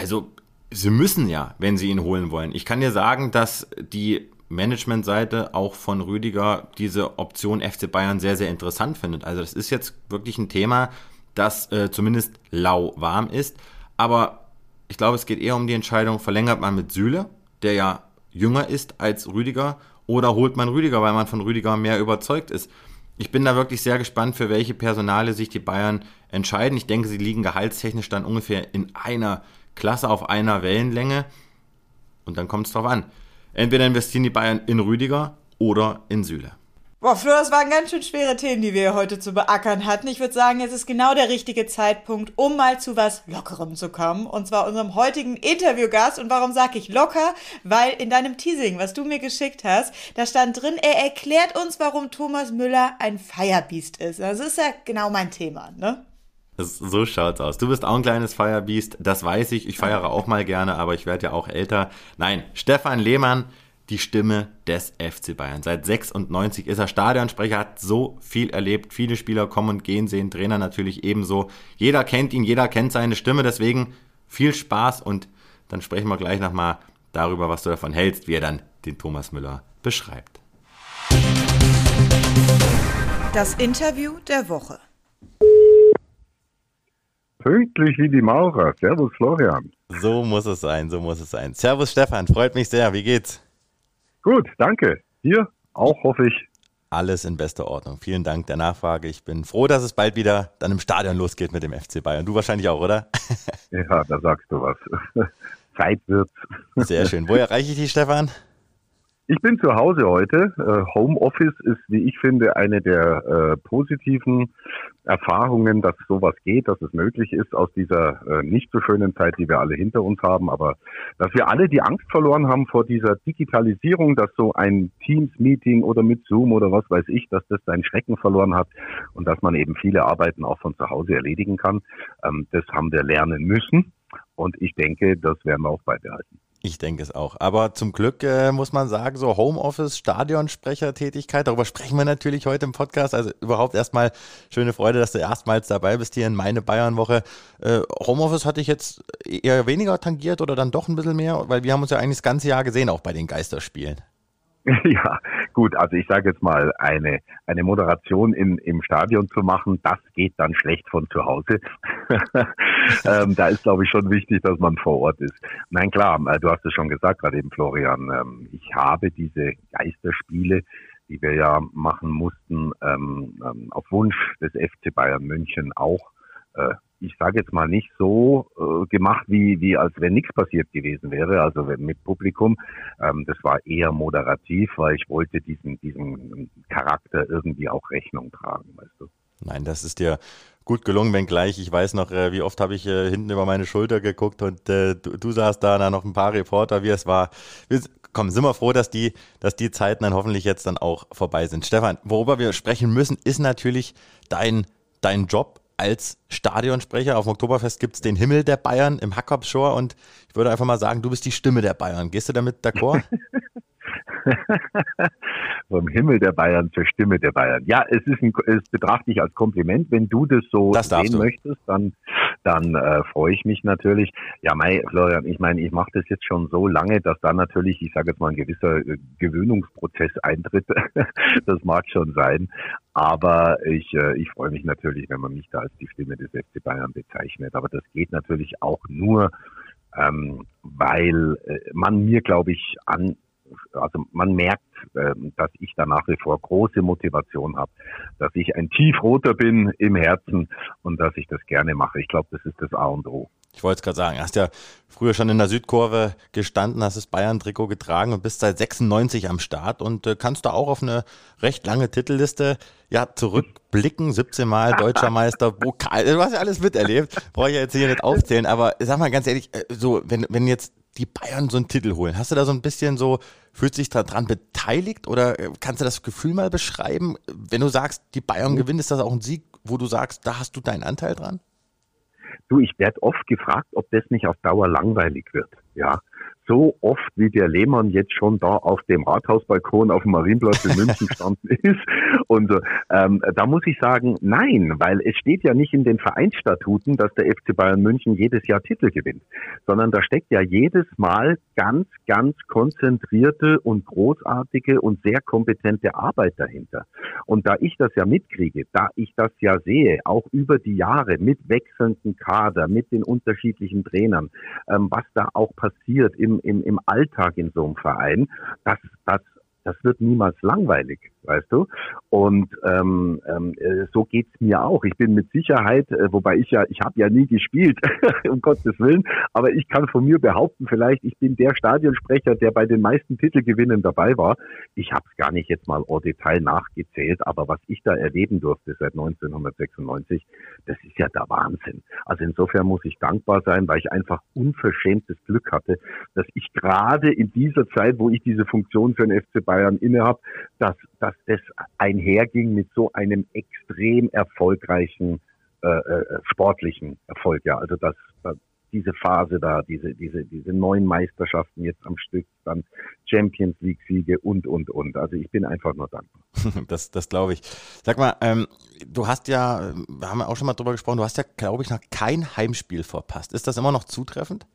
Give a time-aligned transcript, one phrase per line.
[0.00, 0.32] Also,
[0.70, 2.54] sie müssen ja, wenn sie ihn holen wollen.
[2.54, 8.38] Ich kann dir sagen, dass die Managementseite auch von Rüdiger diese Option FC Bayern sehr,
[8.38, 9.24] sehr interessant findet.
[9.24, 10.88] Also das ist jetzt wirklich ein Thema,
[11.34, 13.58] das äh, zumindest lauwarm ist.
[13.98, 14.46] Aber
[14.88, 17.26] ich glaube, es geht eher um die Entscheidung, verlängert man mit Süle,
[17.60, 22.00] der ja jünger ist als Rüdiger, oder holt man Rüdiger, weil man von Rüdiger mehr
[22.00, 22.70] überzeugt ist.
[23.18, 26.78] Ich bin da wirklich sehr gespannt, für welche Personale sich die Bayern entscheiden.
[26.78, 29.42] Ich denke, sie liegen gehaltstechnisch dann ungefähr in einer
[29.80, 31.24] Klasse auf einer Wellenlänge.
[32.24, 33.06] Und dann kommt es drauf an.
[33.52, 36.52] Entweder investieren die Bayern in Rüdiger oder in Süle.
[37.00, 40.06] Boah, Flo, das waren ganz schön schwere Themen, die wir heute zu beackern hatten.
[40.06, 43.88] Ich würde sagen, jetzt ist genau der richtige Zeitpunkt, um mal zu was Lockerem zu
[43.88, 44.26] kommen.
[44.26, 46.18] Und zwar unserem heutigen Interviewgast.
[46.18, 47.34] Und warum sage ich locker?
[47.64, 51.80] Weil in deinem Teasing, was du mir geschickt hast, da stand drin, er erklärt uns,
[51.80, 54.20] warum Thomas Müller ein Firebeast ist.
[54.20, 56.04] Das ist ja genau mein Thema, ne?
[56.64, 57.58] So schaut's aus.
[57.58, 59.68] Du bist auch ein kleines Firebeast, das weiß ich.
[59.68, 61.90] Ich feiere auch mal gerne, aber ich werde ja auch älter.
[62.16, 63.46] Nein, Stefan Lehmann,
[63.90, 65.62] die Stimme des FC Bayern.
[65.62, 68.94] Seit 96 ist er Stadionsprecher, hat so viel erlebt.
[68.94, 71.50] Viele Spieler kommen und gehen sehen, Trainer natürlich ebenso.
[71.76, 73.42] Jeder kennt ihn, jeder kennt seine Stimme.
[73.42, 73.94] Deswegen
[74.28, 75.28] viel Spaß und
[75.68, 76.78] dann sprechen wir gleich nochmal
[77.12, 80.40] darüber, was du davon hältst, wie er dann den Thomas Müller beschreibt.
[83.32, 84.78] Das Interview der Woche.
[87.40, 88.74] Pünktlich wie die Maurer.
[88.78, 89.70] Servus Florian.
[89.88, 91.54] So muss es sein, so muss es sein.
[91.54, 92.92] Servus Stefan, freut mich sehr.
[92.92, 93.42] Wie geht's?
[94.22, 95.00] Gut, danke.
[95.22, 96.48] Dir auch, hoffe ich.
[96.90, 97.98] Alles in bester Ordnung.
[98.02, 99.08] Vielen Dank der Nachfrage.
[99.08, 102.26] Ich bin froh, dass es bald wieder dann im Stadion losgeht mit dem FC Bayern.
[102.26, 103.08] Du wahrscheinlich auch, oder?
[103.70, 104.76] ja, da sagst du was.
[105.76, 106.32] Zeit wird's.
[106.76, 107.28] Sehr schön.
[107.28, 108.30] Wo erreiche ich dich, Stefan?
[109.32, 110.52] Ich bin zu Hause heute.
[110.58, 114.52] Äh, Homeoffice ist, wie ich finde, eine der äh, positiven
[115.04, 119.36] Erfahrungen, dass sowas geht, dass es möglich ist aus dieser äh, nicht so schönen Zeit,
[119.38, 120.74] die wir alle hinter uns haben, aber
[121.18, 126.02] dass wir alle die Angst verloren haben vor dieser Digitalisierung, dass so ein Teams-Meeting oder
[126.02, 128.66] mit Zoom oder was weiß ich, dass das seinen Schrecken verloren hat
[129.14, 131.82] und dass man eben viele Arbeiten auch von zu Hause erledigen kann.
[132.24, 133.92] Ähm, das haben wir lernen müssen
[134.34, 136.40] und ich denke, das werden wir auch beibehalten.
[136.62, 137.36] Ich denke es auch.
[137.38, 142.66] Aber zum Glück äh, muss man sagen, so Homeoffice, Stadionsprechertätigkeit, darüber sprechen wir natürlich heute
[142.66, 143.14] im Podcast.
[143.14, 144.16] Also überhaupt erstmals
[144.50, 147.22] schöne Freude, dass du erstmals dabei bist hier in meine Bayernwoche.
[147.60, 151.62] Äh, Homeoffice hatte ich jetzt eher weniger tangiert oder dann doch ein bisschen mehr, weil
[151.62, 153.96] wir haben uns ja eigentlich das ganze Jahr gesehen, auch bei den Geisterspielen.
[154.84, 155.18] Ja,
[155.52, 159.98] gut, also ich sage jetzt mal, eine, eine Moderation in, im Stadion zu machen, das
[160.14, 161.60] geht dann schlecht von zu Hause.
[163.04, 165.34] ähm, da ist, glaube ich, schon wichtig, dass man vor Ort ist.
[165.70, 169.52] Nein, klar, äh, du hast es schon gesagt, gerade eben Florian, ähm, ich habe diese
[169.72, 170.62] Geisterspiele,
[171.08, 176.12] die wir ja machen mussten, ähm, ähm auf Wunsch des FC Bayern München auch
[176.54, 180.70] äh, ich sage jetzt mal nicht so äh, gemacht, wie, wie als wenn nichts passiert
[180.72, 182.56] gewesen wäre, also mit Publikum.
[183.00, 188.68] Ähm, das war eher moderativ, weil ich wollte diesen, diesen Charakter irgendwie auch Rechnung tragen,
[188.76, 189.08] weißt du.
[189.42, 190.18] Nein, das ist dir
[190.64, 193.64] gut gelungen, wenngleich ich weiß noch, äh, wie oft habe ich äh, hinten über meine
[193.64, 197.06] Schulter geguckt und äh, du, du saßt da, da noch ein paar Reporter, wie es
[197.06, 197.30] war.
[197.68, 197.80] Wir,
[198.12, 201.46] komm, sind wir froh, dass die, dass die Zeiten dann hoffentlich jetzt dann auch vorbei
[201.46, 201.64] sind.
[201.64, 203.94] Stefan, worüber wir sprechen müssen, ist natürlich
[204.28, 204.66] dein,
[205.00, 207.16] dein Job als Stadionsprecher.
[207.16, 209.96] Auf dem Oktoberfest gibt es den Himmel der Bayern im Hackop Shore und
[210.28, 212.10] ich würde einfach mal sagen, du bist die Stimme der Bayern.
[212.10, 213.02] Gehst du damit d'accord?
[215.68, 217.62] Vom Himmel der Bayern zur Stimme der Bayern.
[217.66, 219.90] Ja, es ist ein, es betrachte ich als Kompliment.
[219.90, 221.18] Wenn du das so das sehen du.
[221.18, 221.92] möchtest, dann,
[222.42, 224.12] dann äh, freue ich mich natürlich.
[224.42, 227.80] Ja, Mai, Florian, ich meine, ich mache das jetzt schon so lange, dass da natürlich,
[227.82, 230.66] ich sage jetzt mal, ein gewisser äh, Gewöhnungsprozess eintritt.
[231.46, 232.48] das mag schon sein.
[232.92, 236.30] Aber ich, äh, ich freue mich natürlich, wenn man mich da als die Stimme des
[236.30, 237.54] FC Bayern bezeichnet.
[237.54, 239.30] Aber das geht natürlich auch nur,
[239.96, 243.16] ähm, weil äh, man mir, glaube ich, an
[243.72, 244.62] also man merkt,
[244.96, 247.70] ähm, dass ich da nach wie vor große Motivation habe,
[248.18, 250.48] dass ich ein Tiefroter bin im Herzen
[250.82, 252.00] und dass ich das gerne mache.
[252.00, 253.30] Ich glaube, das ist das A und O.
[253.52, 254.48] Ich wollte es gerade sagen, hast ja
[254.88, 259.38] früher schon in der Südkurve gestanden, hast das Bayern-Trikot getragen und bist seit 96 am
[259.38, 261.04] Start und äh, kannst da auch auf eine
[261.40, 262.58] recht lange Titelliste
[262.90, 264.12] ja zurückblicken.
[264.12, 267.88] 17 Mal deutscher Meister, Pokal, du hast ja alles miterlebt, brauche ich ja jetzt hier
[267.88, 271.56] nicht aufzählen, aber sag mal ganz ehrlich, äh, so, wenn, wenn jetzt die Bayern so
[271.56, 273.20] einen Titel holen, hast du da so ein bisschen so
[273.52, 277.16] Fühlt sich daran beteiligt oder äh, kannst du das Gefühl mal beschreiben?
[277.26, 280.38] Wenn du sagst, die Bayern gewinnen, ist das auch ein Sieg, wo du sagst, da
[280.38, 281.40] hast du deinen Anteil dran?
[282.48, 285.50] Du, ich werde oft gefragt, ob das nicht auf Dauer langweilig wird.
[285.74, 286.00] Ja,
[286.50, 290.76] so oft, wie der Lehmann jetzt schon da auf dem Rathausbalkon auf dem Marienplatz in
[290.76, 291.80] München gestanden ist.
[292.26, 292.50] Und
[292.90, 297.14] ähm, da muss ich sagen, nein, weil es steht ja nicht in den Vereinsstatuten, dass
[297.14, 299.22] der FC Bayern München jedes Jahr Titel gewinnt,
[299.66, 306.34] sondern da steckt ja jedes Mal ganz, ganz konzentrierte und großartige und sehr kompetente Arbeit
[306.36, 306.86] dahinter.
[307.26, 311.18] Und da ich das ja mitkriege, da ich das ja sehe, auch über die Jahre
[311.18, 314.30] mit wechselnden Kader, mit den unterschiedlichen Trainern,
[314.68, 318.28] ähm, was da auch passiert im im, im Alltag in so einem Verein,
[318.64, 319.20] das, das,
[319.64, 321.66] das wird niemals langweilig weißt du?
[322.08, 324.84] Und ähm, ähm, äh, so geht's mir auch.
[324.84, 327.78] Ich bin mit Sicherheit, äh, wobei ich ja, ich habe ja nie gespielt,
[328.30, 332.50] um Gottes Willen, aber ich kann von mir behaupten, vielleicht, ich bin der Stadionsprecher, der
[332.50, 334.36] bei den meisten Titelgewinnen dabei war.
[334.74, 338.40] Ich habe es gar nicht jetzt mal au Detail nachgezählt, aber was ich da erleben
[338.40, 340.26] durfte seit 1996,
[340.66, 341.82] das ist ja der Wahnsinn.
[342.04, 345.78] Also insofern muss ich dankbar sein, weil ich einfach unverschämtes Glück hatte,
[346.14, 350.20] dass ich gerade in dieser Zeit, wo ich diese Funktion für den FC Bayern innehabe,
[350.58, 355.20] dass, dass dass das einherging mit so einem extrem erfolgreichen
[355.62, 357.42] äh, äh, sportlichen Erfolg.
[357.44, 358.36] Ja, also dass, dass
[358.72, 362.64] diese Phase da, diese, diese, diese neun Meisterschaften jetzt am Stück, dann
[363.04, 364.96] Champions League Siege und, und, und.
[364.96, 366.22] Also ich bin einfach nur dankbar.
[366.68, 367.42] Das, das glaube ich.
[367.84, 368.46] Sag mal, ähm,
[368.86, 371.62] du hast ja, wir haben ja auch schon mal drüber gesprochen, du hast ja, glaube
[371.62, 373.32] ich, noch kein Heimspiel verpasst.
[373.32, 374.46] Ist das immer noch zutreffend?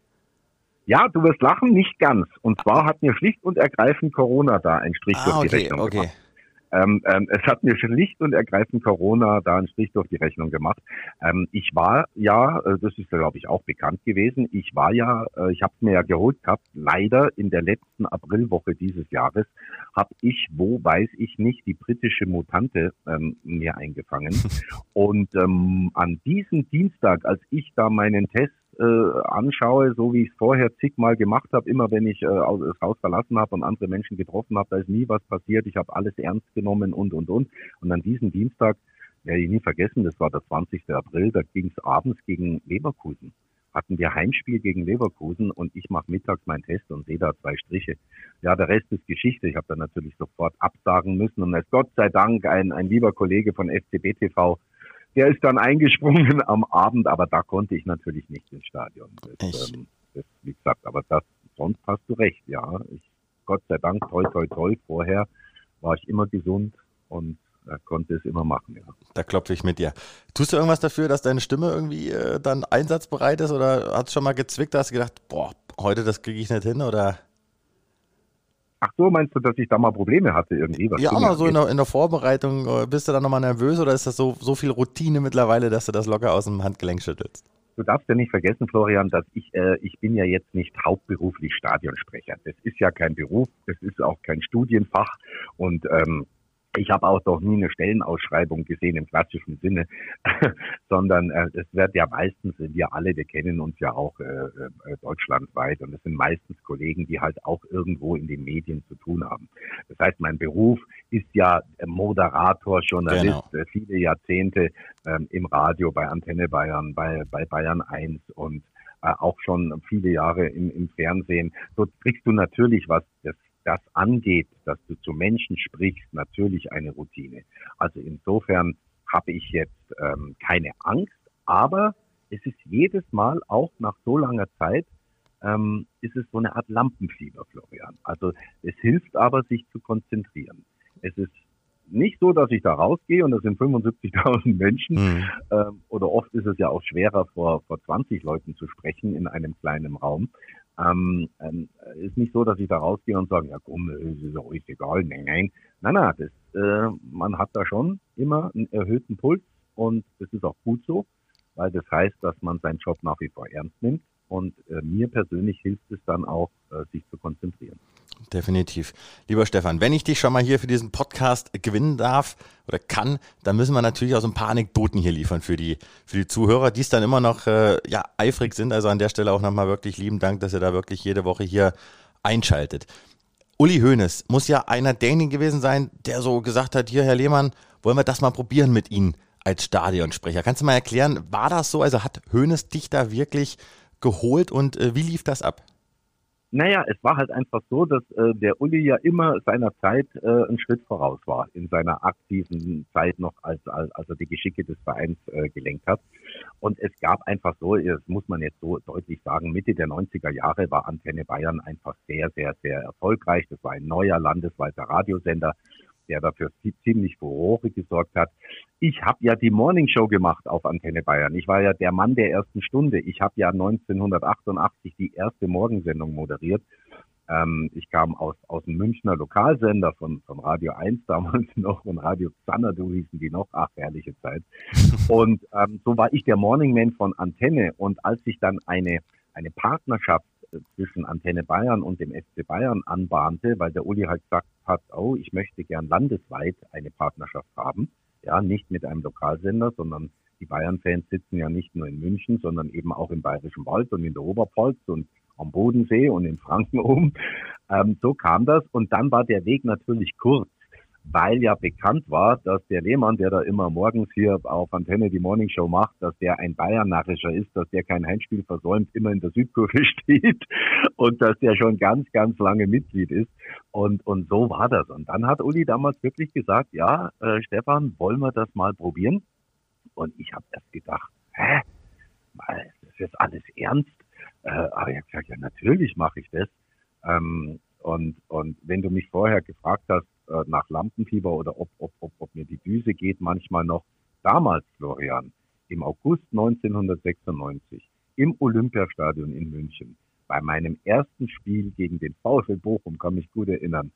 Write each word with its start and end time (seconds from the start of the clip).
Ja, 0.85 1.07
du 1.07 1.23
wirst 1.23 1.41
lachen, 1.41 1.71
nicht 1.71 1.97
ganz. 1.99 2.27
Und 2.41 2.61
zwar 2.61 2.85
hat 2.85 3.01
mir 3.01 3.13
schlicht 3.15 3.43
und 3.43 3.57
ergreifend 3.57 4.13
Corona 4.13 4.59
da 4.59 4.77
einen 4.77 4.95
Strich 4.95 5.17
Ah, 5.17 5.25
durch 5.25 5.49
die 5.49 5.55
okay, 5.55 5.63
Rechnung 5.63 5.79
okay. 5.81 5.97
gemacht. 5.97 6.24
Ähm, 6.71 7.01
ähm, 7.05 7.27
es 7.29 7.41
hat 7.43 7.63
mir 7.63 7.77
schlicht 7.77 8.19
und 8.21 8.33
ergreifend 8.33 8.83
Corona 8.83 9.41
da 9.41 9.57
einen 9.57 9.67
Strich 9.67 9.91
durch 9.93 10.07
die 10.07 10.17
Rechnung 10.17 10.51
gemacht. 10.51 10.79
Ähm, 11.21 11.47
ich 11.51 11.71
war 11.73 12.05
ja, 12.15 12.59
äh, 12.59 12.77
das 12.81 12.97
ist 12.97 13.11
ja 13.11 13.17
glaube 13.17 13.37
ich 13.37 13.47
auch 13.47 13.63
bekannt 13.63 14.03
gewesen, 14.05 14.47
ich 14.51 14.71
war 14.73 14.93
ja, 14.93 15.25
äh, 15.37 15.51
ich 15.51 15.61
habe 15.61 15.73
es 15.75 15.81
mir 15.81 15.93
ja 15.93 16.01
geholt 16.01 16.41
gehabt, 16.43 16.65
leider 16.73 17.29
in 17.37 17.49
der 17.49 17.61
letzten 17.61 18.05
Aprilwoche 18.05 18.75
dieses 18.75 19.09
Jahres 19.11 19.45
habe 19.95 20.13
ich, 20.21 20.47
wo 20.51 20.83
weiß 20.83 21.09
ich 21.17 21.37
nicht, 21.37 21.65
die 21.65 21.73
britische 21.73 22.25
Mutante 22.25 22.93
ähm, 23.07 23.37
mir 23.43 23.77
eingefangen. 23.77 24.33
und 24.93 25.33
ähm, 25.35 25.91
an 25.93 26.19
diesem 26.25 26.69
Dienstag, 26.69 27.25
als 27.25 27.41
ich 27.49 27.71
da 27.75 27.89
meinen 27.89 28.27
Test 28.27 28.53
äh, 28.79 29.19
anschaue, 29.25 29.93
so 29.95 30.13
wie 30.13 30.23
ich 30.23 30.29
es 30.29 30.37
vorher 30.37 30.75
zigmal 30.77 31.15
gemacht 31.15 31.49
habe, 31.53 31.69
immer 31.69 31.89
wenn 31.91 32.07
ich 32.07 32.21
äh, 32.21 32.27
das 32.27 32.81
Haus 32.81 32.97
verlassen 32.99 33.37
habe 33.37 33.55
und 33.55 33.63
andere 33.63 33.87
Menschen 33.87 34.17
getroffen 34.17 34.57
habe, 34.57 34.67
da 34.71 34.77
ist 34.77 34.89
nie 34.89 35.07
was 35.07 35.23
passiert, 35.23 35.67
ich 35.67 35.75
habe 35.75 35.95
alles 35.95 36.17
ernst 36.17 36.53
genommen 36.53 36.93
und, 36.93 37.13
und, 37.13 37.29
und. 37.29 37.49
Und 37.81 37.91
an 37.91 38.01
diesem 38.01 38.31
Dienstag, 38.31 38.77
werde 39.25 39.41
ich 39.41 39.49
nie 39.49 39.59
vergessen, 39.59 40.03
das 40.03 40.19
war 40.19 40.29
der 40.29 40.41
20. 40.47 40.89
April, 40.89 41.31
da 41.31 41.41
ging 41.53 41.71
es 41.75 41.83
abends 41.83 42.19
gegen 42.25 42.61
Leverkusen. 42.65 43.33
Hatten 43.73 43.97
wir 43.97 44.13
Heimspiel 44.13 44.59
gegen 44.59 44.85
Leverkusen 44.85 45.51
und 45.51 45.75
ich 45.75 45.89
mache 45.89 46.09
mittags 46.09 46.45
meinen 46.45 46.63
Test 46.63 46.89
und 46.91 47.05
sehe 47.05 47.17
da 47.17 47.33
zwei 47.41 47.57
Striche. 47.57 47.95
Ja, 48.41 48.55
der 48.55 48.69
Rest 48.69 48.89
ist 48.91 49.05
Geschichte. 49.05 49.49
Ich 49.49 49.57
habe 49.57 49.65
dann 49.67 49.79
natürlich 49.79 50.15
sofort 50.17 50.55
absagen 50.59 51.17
müssen 51.17 51.43
und 51.43 51.51
da 51.51 51.57
ist 51.57 51.71
Gott 51.71 51.89
sei 51.97 52.07
Dank 52.07 52.45
ein, 52.45 52.71
ein 52.71 52.87
lieber 52.87 53.11
Kollege 53.11 53.51
von 53.51 53.69
FCB 53.69 54.17
TV, 54.17 54.57
der 55.15 55.27
ist 55.27 55.43
dann 55.43 55.57
eingesprungen 55.57 56.41
am 56.47 56.63
Abend, 56.65 57.07
aber 57.07 57.25
da 57.27 57.41
konnte 57.41 57.75
ich 57.75 57.85
natürlich 57.85 58.29
nicht 58.29 58.51
ins 58.51 58.65
Stadion. 58.65 59.09
Das, 59.39 59.71
ähm, 59.71 59.87
das, 60.13 60.25
wie 60.43 60.53
gesagt, 60.53 60.85
aber 60.85 61.01
das, 61.07 61.23
sonst 61.57 61.79
hast 61.87 62.01
du 62.07 62.13
recht, 62.13 62.41
ja. 62.47 62.79
Ich, 62.91 63.01
Gott 63.45 63.61
sei 63.69 63.77
Dank, 63.77 64.07
toi, 64.09 64.23
toi, 64.23 64.47
toi, 64.47 64.75
vorher 64.87 65.27
war 65.81 65.95
ich 65.95 66.07
immer 66.07 66.25
gesund 66.27 66.75
und 67.09 67.37
äh, 67.67 67.77
konnte 67.85 68.15
es 68.15 68.25
immer 68.25 68.43
machen, 68.43 68.75
ja. 68.75 68.93
Da 69.13 69.23
klopfe 69.23 69.53
ich 69.53 69.63
mit 69.63 69.79
dir. 69.79 69.93
Tust 70.33 70.51
du 70.51 70.57
irgendwas 70.57 70.79
dafür, 70.79 71.07
dass 71.07 71.21
deine 71.21 71.41
Stimme 71.41 71.71
irgendwie 71.71 72.09
äh, 72.09 72.39
dann 72.39 72.63
einsatzbereit 72.65 73.41
ist 73.41 73.51
oder 73.51 73.95
hat 73.97 74.07
es 74.07 74.13
schon 74.13 74.23
mal 74.23 74.33
gezwickt, 74.33 74.75
hast 74.75 74.91
du 74.91 74.95
gedacht, 74.95 75.13
boah, 75.29 75.51
heute 75.79 76.03
das 76.03 76.21
kriege 76.21 76.39
ich 76.39 76.49
nicht 76.49 76.63
hin 76.63 76.81
oder? 76.81 77.19
Ach 78.79 78.89
so, 78.97 79.09
meinst 79.09 79.35
du, 79.35 79.39
dass 79.39 79.57
ich 79.57 79.67
da 79.67 79.77
mal 79.77 79.91
Probleme 79.91 80.33
hatte 80.33 80.55
irgendwie? 80.55 80.89
Ja, 80.97 81.11
aber 81.11 81.35
so 81.35 81.47
in 81.47 81.53
der, 81.53 81.69
in 81.69 81.77
der 81.77 81.85
Vorbereitung, 81.85 82.67
äh, 82.67 82.85
bist 82.87 83.07
du 83.07 83.11
dann 83.11 83.23
nochmal 83.23 83.41
nervös 83.41 83.79
oder 83.79 83.93
ist 83.93 84.05
das 84.05 84.17
so, 84.17 84.35
so 84.39 84.55
viel 84.55 84.69
Routine 84.69 85.21
mittlerweile, 85.21 85.69
dass 85.69 85.85
du 85.85 85.91
das 85.91 86.05
locker 86.05 86.33
aus 86.33 86.45
dem 86.45 86.63
Handgelenk 86.63 87.01
schüttelst? 87.01 87.45
Du 87.77 87.83
darfst 87.83 88.07
ja 88.07 88.15
nicht 88.15 88.31
vergessen, 88.31 88.67
Florian, 88.67 89.09
dass 89.09 89.25
ich, 89.33 89.53
äh, 89.53 89.77
ich 89.81 89.99
bin 89.99 90.15
ja 90.15 90.23
jetzt 90.23 90.53
nicht 90.53 90.73
hauptberuflich 90.85 91.53
Stadionsprecher. 91.53 92.35
Das 92.45 92.55
ist 92.63 92.79
ja 92.79 92.89
kein 92.91 93.15
Beruf, 93.15 93.49
das 93.67 93.75
ist 93.81 94.01
auch 94.01 94.21
kein 94.23 94.41
Studienfach 94.41 95.13
und 95.57 95.85
ähm, 95.91 96.25
ich 96.77 96.89
habe 96.89 97.07
auch 97.07 97.23
noch 97.25 97.39
nie 97.39 97.55
eine 97.55 97.69
Stellenausschreibung 97.69 98.65
gesehen 98.65 98.95
im 98.95 99.05
klassischen 99.05 99.57
Sinne, 99.61 99.85
sondern 100.89 101.29
äh, 101.31 101.47
es 101.53 101.67
wird 101.73 101.95
ja 101.95 102.07
meistens, 102.07 102.55
wir 102.57 102.93
alle, 102.93 103.15
wir 103.15 103.25
kennen 103.25 103.59
uns 103.59 103.79
ja 103.79 103.93
auch 103.93 104.19
äh, 104.19 104.23
äh, 104.23 104.97
deutschlandweit 105.01 105.81
und 105.81 105.93
es 105.93 106.01
sind 106.03 106.15
meistens 106.15 106.61
Kollegen, 106.63 107.05
die 107.05 107.19
halt 107.19 107.43
auch 107.45 107.63
irgendwo 107.69 108.15
in 108.15 108.27
den 108.27 108.43
Medien 108.43 108.83
zu 108.87 108.95
tun 108.95 109.23
haben. 109.23 109.49
Das 109.89 109.97
heißt, 109.99 110.19
mein 110.19 110.37
Beruf 110.37 110.79
ist 111.09 111.27
ja 111.33 111.61
Moderator, 111.85 112.81
Journalist, 112.81 113.25
Genau. 113.51 113.63
äh, 113.63 113.65
viele 113.71 113.97
Jahrzehnte 113.97 114.69
ähm, 115.05 115.27
im 115.31 115.45
Radio 115.45 115.91
bei 115.91 116.07
Antenne 116.07 116.47
Bayern, 116.49 116.93
bei, 116.93 117.23
bei 117.29 117.45
Bayern 117.45 117.81
1 117.81 118.21
und 118.35 118.63
äh, 119.01 119.11
auch 119.19 119.39
schon 119.41 119.81
viele 119.87 120.09
Jahre 120.09 120.47
im, 120.47 120.71
im 120.71 120.89
Fernsehen. 120.89 121.53
So 121.75 121.87
kriegst 122.01 122.25
du 122.25 122.31
natürlich, 122.31 122.87
was 122.87 123.03
das, 123.23 123.35
das 123.65 123.81
angeht, 123.93 124.47
dass 124.63 124.77
du 124.87 124.95
zu 125.01 125.11
Menschen 125.11 125.57
sprichst, 125.57 126.13
natürlich 126.13 126.71
eine 126.71 126.91
Routine. 126.91 127.43
Also 127.77 127.99
insofern 127.99 128.77
habe 129.11 129.31
ich 129.31 129.49
jetzt 129.49 129.93
ähm, 129.99 130.35
keine 130.39 130.71
Angst, 130.79 131.13
aber 131.45 131.95
es 132.29 132.45
ist 132.45 132.57
jedes 132.65 133.03
Mal, 133.11 133.41
auch 133.47 133.71
nach 133.79 133.95
so 134.05 134.17
langer 134.17 134.47
Zeit, 134.57 134.85
ähm, 135.43 135.87
ist 136.01 136.15
es 136.15 136.25
so 136.31 136.37
eine 136.37 136.55
Art 136.55 136.67
Lampenfieber, 136.69 137.45
Florian. 137.51 137.97
Also 138.03 138.31
es 138.61 138.75
hilft 138.79 139.15
aber, 139.15 139.43
sich 139.43 139.65
zu 139.71 139.79
konzentrieren. 139.79 140.65
Es 141.01 141.15
ist 141.17 141.31
nicht 141.87 142.19
so, 142.19 142.31
dass 142.33 142.49
ich 142.51 142.63
da 142.63 142.73
rausgehe 142.73 143.23
und 143.23 143.31
das 143.31 143.41
sind 143.41 143.59
75.000 143.59 144.55
Menschen, 144.57 144.97
Hm. 144.97 145.23
ähm, 145.51 145.81
oder 145.89 146.09
oft 146.09 146.33
ist 146.33 146.47
es 146.47 146.57
ja 146.57 146.69
auch 146.69 146.81
schwerer, 146.83 147.25
vor, 147.33 147.61
vor 147.63 147.79
20 147.83 148.23
Leuten 148.23 148.55
zu 148.55 148.67
sprechen 148.67 149.15
in 149.15 149.27
einem 149.27 149.55
kleinen 149.59 149.95
Raum. 149.95 150.29
Ähm, 150.77 151.29
ähm, 151.39 151.69
ist 151.95 152.17
nicht 152.17 152.33
so, 152.33 152.43
dass 152.43 152.59
ich 152.59 152.67
da 152.67 152.77
rausgehe 152.77 153.17
und 153.17 153.29
sage, 153.29 153.47
ja 153.47 153.57
komm, 153.63 153.89
es 153.89 154.21
ist 154.21 154.35
auch 154.37 154.51
ist 154.51 154.67
egal, 154.67 155.03
nein, 155.03 155.23
nein. 155.25 155.51
Nein, 155.81 155.93
nein, 155.93 156.13
das, 156.17 156.31
äh, 156.53 156.89
man 157.11 157.37
hat 157.37 157.49
da 157.53 157.65
schon 157.65 157.99
immer 158.15 158.51
einen 158.53 158.71
erhöhten 158.71 159.15
Puls 159.15 159.41
und 159.75 160.03
das 160.19 160.31
ist 160.33 160.43
auch 160.43 160.55
gut 160.63 160.83
so, 160.85 161.05
weil 161.55 161.71
das 161.71 161.89
heißt, 161.89 162.15
dass 162.21 162.35
man 162.41 162.59
seinen 162.59 162.79
Job 162.79 162.97
nach 163.03 163.19
wie 163.19 163.29
vor 163.29 163.47
ernst 163.49 163.81
nimmt 163.81 164.01
und 164.27 164.53
äh, 164.69 164.81
mir 164.81 165.07
persönlich 165.07 165.59
hilft 165.61 165.89
es 165.91 165.99
dann 166.05 166.25
auch, 166.25 166.49
äh, 166.71 166.83
sich 166.91 167.07
zu 167.09 167.17
konzentrieren. 167.17 167.79
Definitiv. 168.33 168.93
Lieber 169.27 169.45
Stefan, 169.45 169.81
wenn 169.81 169.93
ich 169.93 170.03
dich 170.03 170.19
schon 170.19 170.33
mal 170.33 170.43
hier 170.43 170.59
für 170.59 170.67
diesen 170.67 170.91
Podcast 170.91 171.51
gewinnen 171.61 171.97
darf 171.97 172.35
oder 172.67 172.79
kann, 172.79 173.19
dann 173.43 173.55
müssen 173.55 173.73
wir 173.73 173.81
natürlich 173.81 174.15
auch 174.15 174.21
so 174.21 174.27
ein 174.27 174.33
paar 174.33 174.49
Anekdoten 174.49 174.99
hier 174.99 175.11
liefern 175.11 175.41
für 175.41 175.55
die, 175.55 175.77
für 176.05 176.17
die 176.17 176.27
Zuhörer, 176.27 176.71
die 176.71 176.81
es 176.81 176.89
dann 176.89 177.03
immer 177.03 177.19
noch 177.19 177.47
äh, 177.47 177.77
ja, 177.87 178.03
eifrig 178.17 178.55
sind. 178.55 178.73
Also 178.73 178.89
an 178.89 178.99
der 178.99 179.09
Stelle 179.09 179.31
auch 179.31 179.41
nochmal 179.41 179.67
wirklich 179.67 179.97
lieben 179.97 180.19
Dank, 180.19 180.39
dass 180.39 180.53
ihr 180.53 180.59
da 180.59 180.73
wirklich 180.73 181.03
jede 181.03 181.23
Woche 181.23 181.43
hier 181.43 181.73
einschaltet. 182.23 182.87
Uli 183.57 183.79
Hoeneß 183.79 184.25
muss 184.27 184.47
ja 184.47 184.67
einer 184.67 184.93
derjenigen 184.93 185.29
gewesen 185.29 185.61
sein, 185.61 185.89
der 186.05 186.21
so 186.21 186.41
gesagt 186.41 186.75
hat, 186.75 186.89
hier, 186.89 187.03
Herr 187.03 187.15
Lehmann, 187.15 187.51
wollen 187.83 187.97
wir 187.97 188.03
das 188.03 188.19
mal 188.19 188.31
probieren 188.31 188.73
mit 188.73 188.91
Ihnen 188.91 189.15
als 189.45 189.63
Stadionsprecher. 189.63 190.43
Kannst 190.43 190.61
du 190.61 190.65
mal 190.65 190.73
erklären, 190.73 191.23
war 191.29 191.49
das 191.49 191.71
so? 191.71 191.83
Also 191.83 192.03
hat 192.03 192.21
Hoeneß 192.33 192.67
dich 192.67 192.89
da 192.89 193.11
wirklich 193.11 193.57
geholt 194.01 194.51
und 194.51 194.75
äh, 194.77 194.95
wie 194.95 195.03
lief 195.03 195.23
das 195.23 195.41
ab? 195.41 195.63
Naja, 196.57 196.85
es 196.87 196.95
war 197.03 197.17
halt 197.17 197.31
einfach 197.31 197.59
so, 197.69 197.83
dass 197.83 198.01
äh, 198.11 198.33
der 198.33 198.61
Uli 198.61 198.79
ja 198.79 198.95
immer 199.03 199.41
seiner 199.45 199.75
Zeit 199.81 200.07
äh, 200.23 200.25
einen 200.25 200.57
Schritt 200.57 200.81
voraus 200.87 201.19
war, 201.25 201.49
in 201.53 201.67
seiner 201.67 202.01
aktiven 202.05 202.85
Zeit 202.93 203.19
noch, 203.19 203.33
als, 203.41 203.59
als, 203.67 203.91
als 203.91 204.07
er 204.07 204.15
die 204.15 204.25
Geschicke 204.25 204.63
des 204.63 204.77
Vereins 204.85 205.17
äh, 205.33 205.49
gelenkt 205.49 205.85
hat. 205.85 205.99
Und 206.61 206.79
es 206.79 206.97
gab 207.01 207.23
einfach 207.23 207.57
so, 207.59 207.75
das 207.75 207.99
muss 208.07 208.25
man 208.29 208.39
jetzt 208.39 208.61
so 208.61 208.79
deutlich 208.85 209.21
sagen, 209.23 209.51
Mitte 209.51 209.75
der 209.75 209.87
90er 209.87 210.31
Jahre 210.31 210.71
war 210.71 210.87
Antenne 210.87 211.25
Bayern 211.25 211.59
einfach 211.59 211.95
sehr, 212.07 212.29
sehr, 212.29 212.55
sehr 212.61 212.83
erfolgreich. 212.83 213.45
Das 213.49 213.61
war 213.61 213.73
ein 213.73 213.85
neuer 213.85 214.17
landesweiter 214.17 214.83
Radiosender, 214.83 215.55
der 216.07 216.21
dafür 216.21 216.49
zie- 216.61 216.73
ziemlich 216.83 217.17
Furore 217.17 217.69
gesorgt 217.69 218.15
hat. 218.15 218.29
Ich 218.79 219.01
habe 219.01 219.17
ja 219.21 219.35
die 219.35 219.51
Morning 219.51 219.87
Show 219.87 220.07
gemacht 220.07 220.47
auf 220.47 220.65
Antenne 220.65 221.03
Bayern. 221.03 221.35
Ich 221.35 221.47
war 221.47 221.61
ja 221.61 221.73
der 221.73 221.91
Mann 221.91 222.15
der 222.15 222.31
ersten 222.31 222.61
Stunde. 222.61 222.99
Ich 222.99 223.21
habe 223.21 223.33
ja 223.37 223.49
1988 223.49 224.95
die 224.97 225.13
erste 225.13 225.47
Morgensendung 225.47 226.13
moderiert. 226.13 226.61
Ähm, 227.27 227.71
ich 227.73 227.89
kam 227.89 228.15
aus, 228.15 228.35
aus 228.47 228.63
dem 228.65 228.77
Münchner 228.77 229.15
Lokalsender 229.15 229.93
von, 229.93 230.21
von 230.27 230.39
Radio 230.39 230.73
1 230.73 231.05
damals 231.07 231.45
noch 231.55 231.83
und 231.85 231.97
Radio 231.97 232.29
Xanadu 232.45 232.91
hießen 232.91 233.19
die 233.19 233.31
noch. 233.31 233.47
Ach, 233.51 233.69
herrliche 233.75 234.15
Zeit. 234.21 234.43
Und 235.09 235.41
ähm, 235.53 235.79
so 235.83 235.97
war 235.97 236.13
ich 236.13 236.23
der 236.23 236.35
Morning 236.35 236.73
Man 236.73 236.91
von 236.91 237.13
Antenne. 237.17 237.71
Und 237.77 238.03
als 238.05 238.23
sich 238.23 238.37
dann 238.39 238.59
eine, 238.67 238.99
eine 239.33 239.49
Partnerschaft 239.51 240.25
zwischen 240.75 241.05
Antenne 241.05 241.43
Bayern 241.43 241.81
und 241.81 241.99
dem 241.99 242.11
FC 242.11 242.45
Bayern 242.45 242.81
anbahnte, 242.85 243.55
weil 243.57 243.71
der 243.71 243.85
Uli 243.85 244.03
halt 244.03 244.23
gesagt 244.23 244.47
hat, 244.65 244.81
oh, 244.95 245.15
ich 245.15 245.33
möchte 245.33 245.63
gern 245.63 245.87
landesweit 245.87 246.55
eine 246.71 246.91
Partnerschaft 246.91 247.49
haben. 247.55 247.89
Ja, 248.23 248.41
nicht 248.41 248.71
mit 248.71 248.85
einem 248.85 249.01
Lokalsender, 249.01 249.71
sondern 249.75 250.09
die 250.39 250.45
Bayern-Fans 250.45 251.05
sitzen 251.09 251.37
ja 251.37 251.49
nicht 251.49 251.75
nur 251.75 251.87
in 251.87 251.99
München, 251.99 252.39
sondern 252.39 252.69
eben 252.69 252.91
auch 252.91 253.11
im 253.11 253.21
Bayerischen 253.21 253.65
Wald 253.65 253.91
und 253.91 254.03
in 254.03 254.13
der 254.13 254.23
Oberpfalz 254.23 254.77
und 254.87 255.07
am 255.37 255.51
Bodensee 255.51 256.09
und 256.09 256.25
in 256.25 256.37
Franken 256.37 256.79
oben. 256.81 257.13
Ähm, 257.69 257.97
so 258.01 258.13
kam 258.13 258.45
das. 258.45 258.63
Und 258.71 258.91
dann 258.91 259.11
war 259.11 259.23
der 259.23 259.45
Weg 259.45 259.65
natürlich 259.65 260.17
kurz, 260.17 260.49
weil 261.11 261.41
ja 261.41 261.55
bekannt 261.55 262.09
war, 262.09 262.37
dass 262.43 262.65
der 262.67 262.81
Lehmann, 262.81 263.17
der 263.17 263.29
da 263.29 263.41
immer 263.41 263.69
morgens 263.69 264.09
hier 264.13 264.39
auf 264.43 264.73
Antenne 264.73 265.09
die 265.09 265.19
Morning 265.19 265.49
Show 265.49 265.67
macht, 265.67 265.95
dass 265.99 266.17
der 266.17 266.39
ein 266.39 266.55
Bayern-Narrischer 266.55 267.31
ist, 267.31 267.55
dass 267.55 267.69
der 267.69 267.83
kein 267.83 268.05
Heimspiel 268.05 268.43
versäumt, 268.43 268.89
immer 268.93 269.11
in 269.11 269.19
der 269.19 269.31
Südkurve 269.31 269.85
steht 270.01 270.43
und 270.95 271.21
dass 271.21 271.37
der 271.39 271.55
schon 271.55 271.77
ganz, 271.77 272.11
ganz 272.11 272.37
lange 272.39 272.67
Mitglied 272.67 273.11
ist. 273.11 273.29
Und, 273.71 274.05
und 274.05 274.27
so 274.29 274.49
war 274.49 274.67
das. 274.69 274.89
Und 274.89 275.07
dann 275.07 275.25
hat 275.25 275.41
Uli 275.41 275.65
damals 275.65 276.01
wirklich 276.03 276.33
gesagt, 276.33 276.69
ja, 276.73 277.11
äh, 277.19 277.41
Stefan, 277.43 277.95
wollen 277.97 278.19
wir 278.19 278.31
das 278.31 278.53
mal 278.53 278.73
probieren? 278.73 279.23
Und 279.93 280.13
ich 280.19 280.33
habe 280.33 280.45
erst 280.51 280.71
gedacht, 280.71 281.11
hä? 281.33 281.61
Mal, 282.33 282.71
Das 282.81 282.89
ist 282.89 282.99
jetzt 282.99 283.19
alles 283.19 283.43
ernst? 283.55 283.89
Äh, 284.43 284.49
aber 284.49 284.89
ich 284.89 284.97
habe 284.97 285.05
gesagt, 285.05 285.29
ja, 285.29 285.37
natürlich 285.37 285.95
mache 285.95 286.19
ich 286.19 286.29
das. 286.31 286.49
Ähm, 287.07 287.59
und, 287.79 288.17
und 288.27 288.57
wenn 288.63 288.81
du 288.81 288.89
mich 288.89 289.07
vorher 289.11 289.41
gefragt 289.41 289.83
hast 289.89 290.07
äh, 290.29 290.43
nach 290.47 290.69
Lampenfieber 290.69 291.31
oder 291.31 291.59
ob, 291.59 291.69
ob, 291.77 291.91
ob, 291.99 292.11
ob 292.19 292.35
mir 292.35 292.45
die 292.45 292.57
Düse 292.57 292.93
geht, 292.93 293.21
manchmal 293.21 293.63
noch 293.63 293.83
damals, 294.23 294.65
Florian, 294.77 295.31
im 295.69 295.83
August 295.83 296.23
1996 296.31 297.83
im 298.17 298.35
Olympiastadion 298.39 299.31
in 299.33 299.51
München, 299.51 299.97
bei 300.27 300.41
meinem 300.41 300.77
ersten 300.85 301.27
Spiel 301.29 301.71
gegen 301.71 301.99
den 301.99 302.15
VfL 302.23 302.57
Bochum, 302.57 302.97
kann 302.97 303.15
mich 303.15 303.29
gut 303.31 303.49
erinnern, 303.49 303.91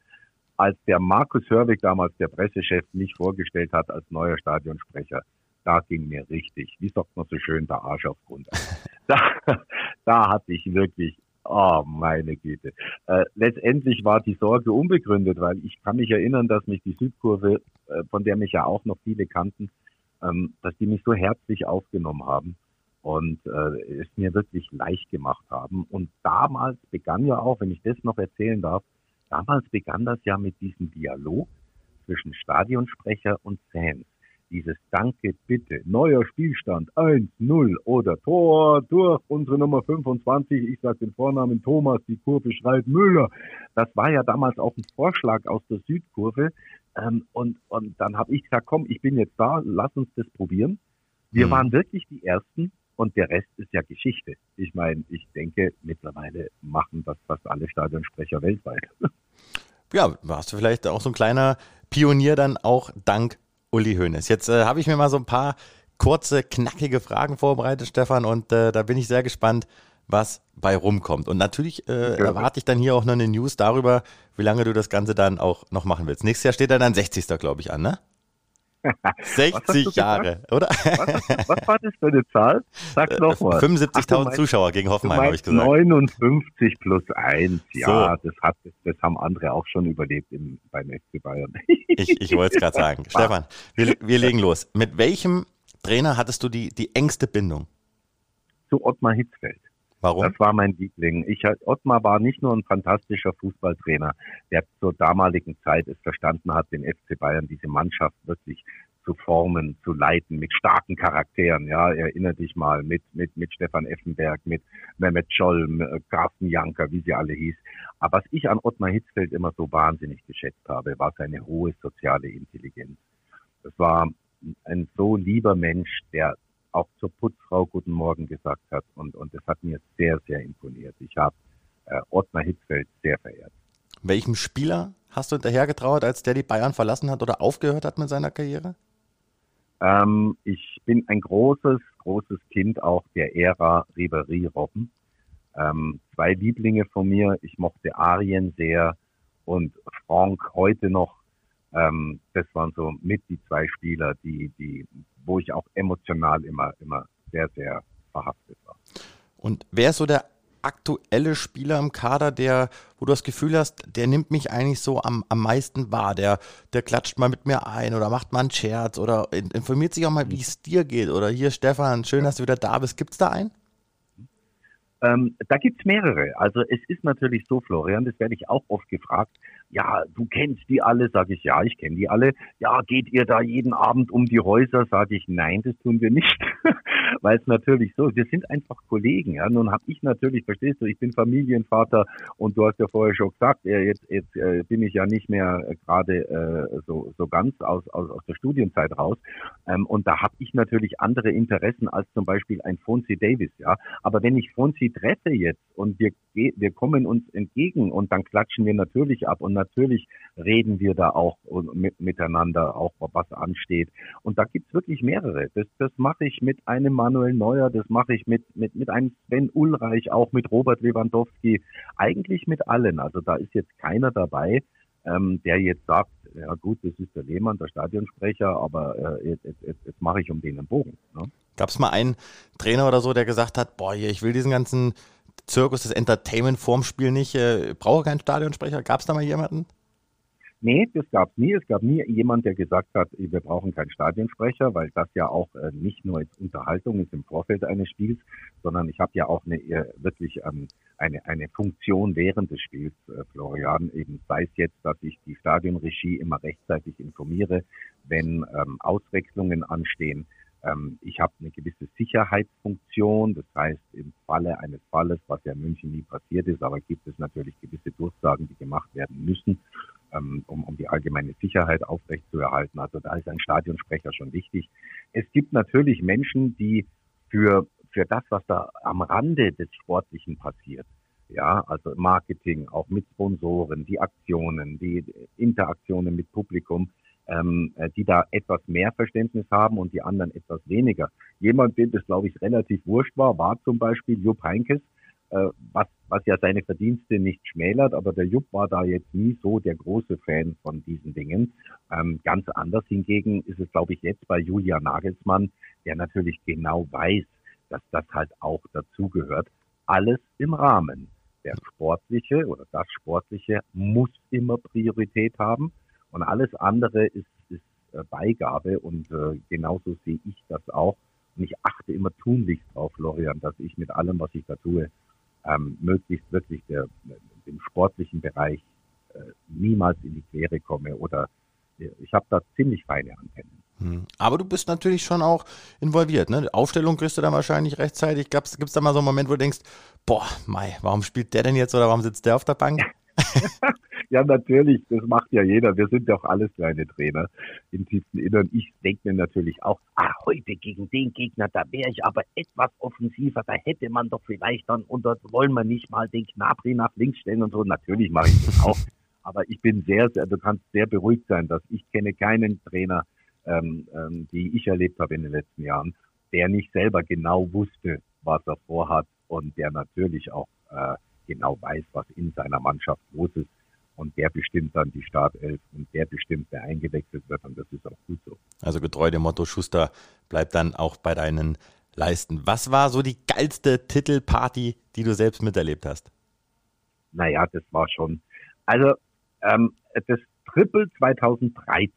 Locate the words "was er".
368.24-368.58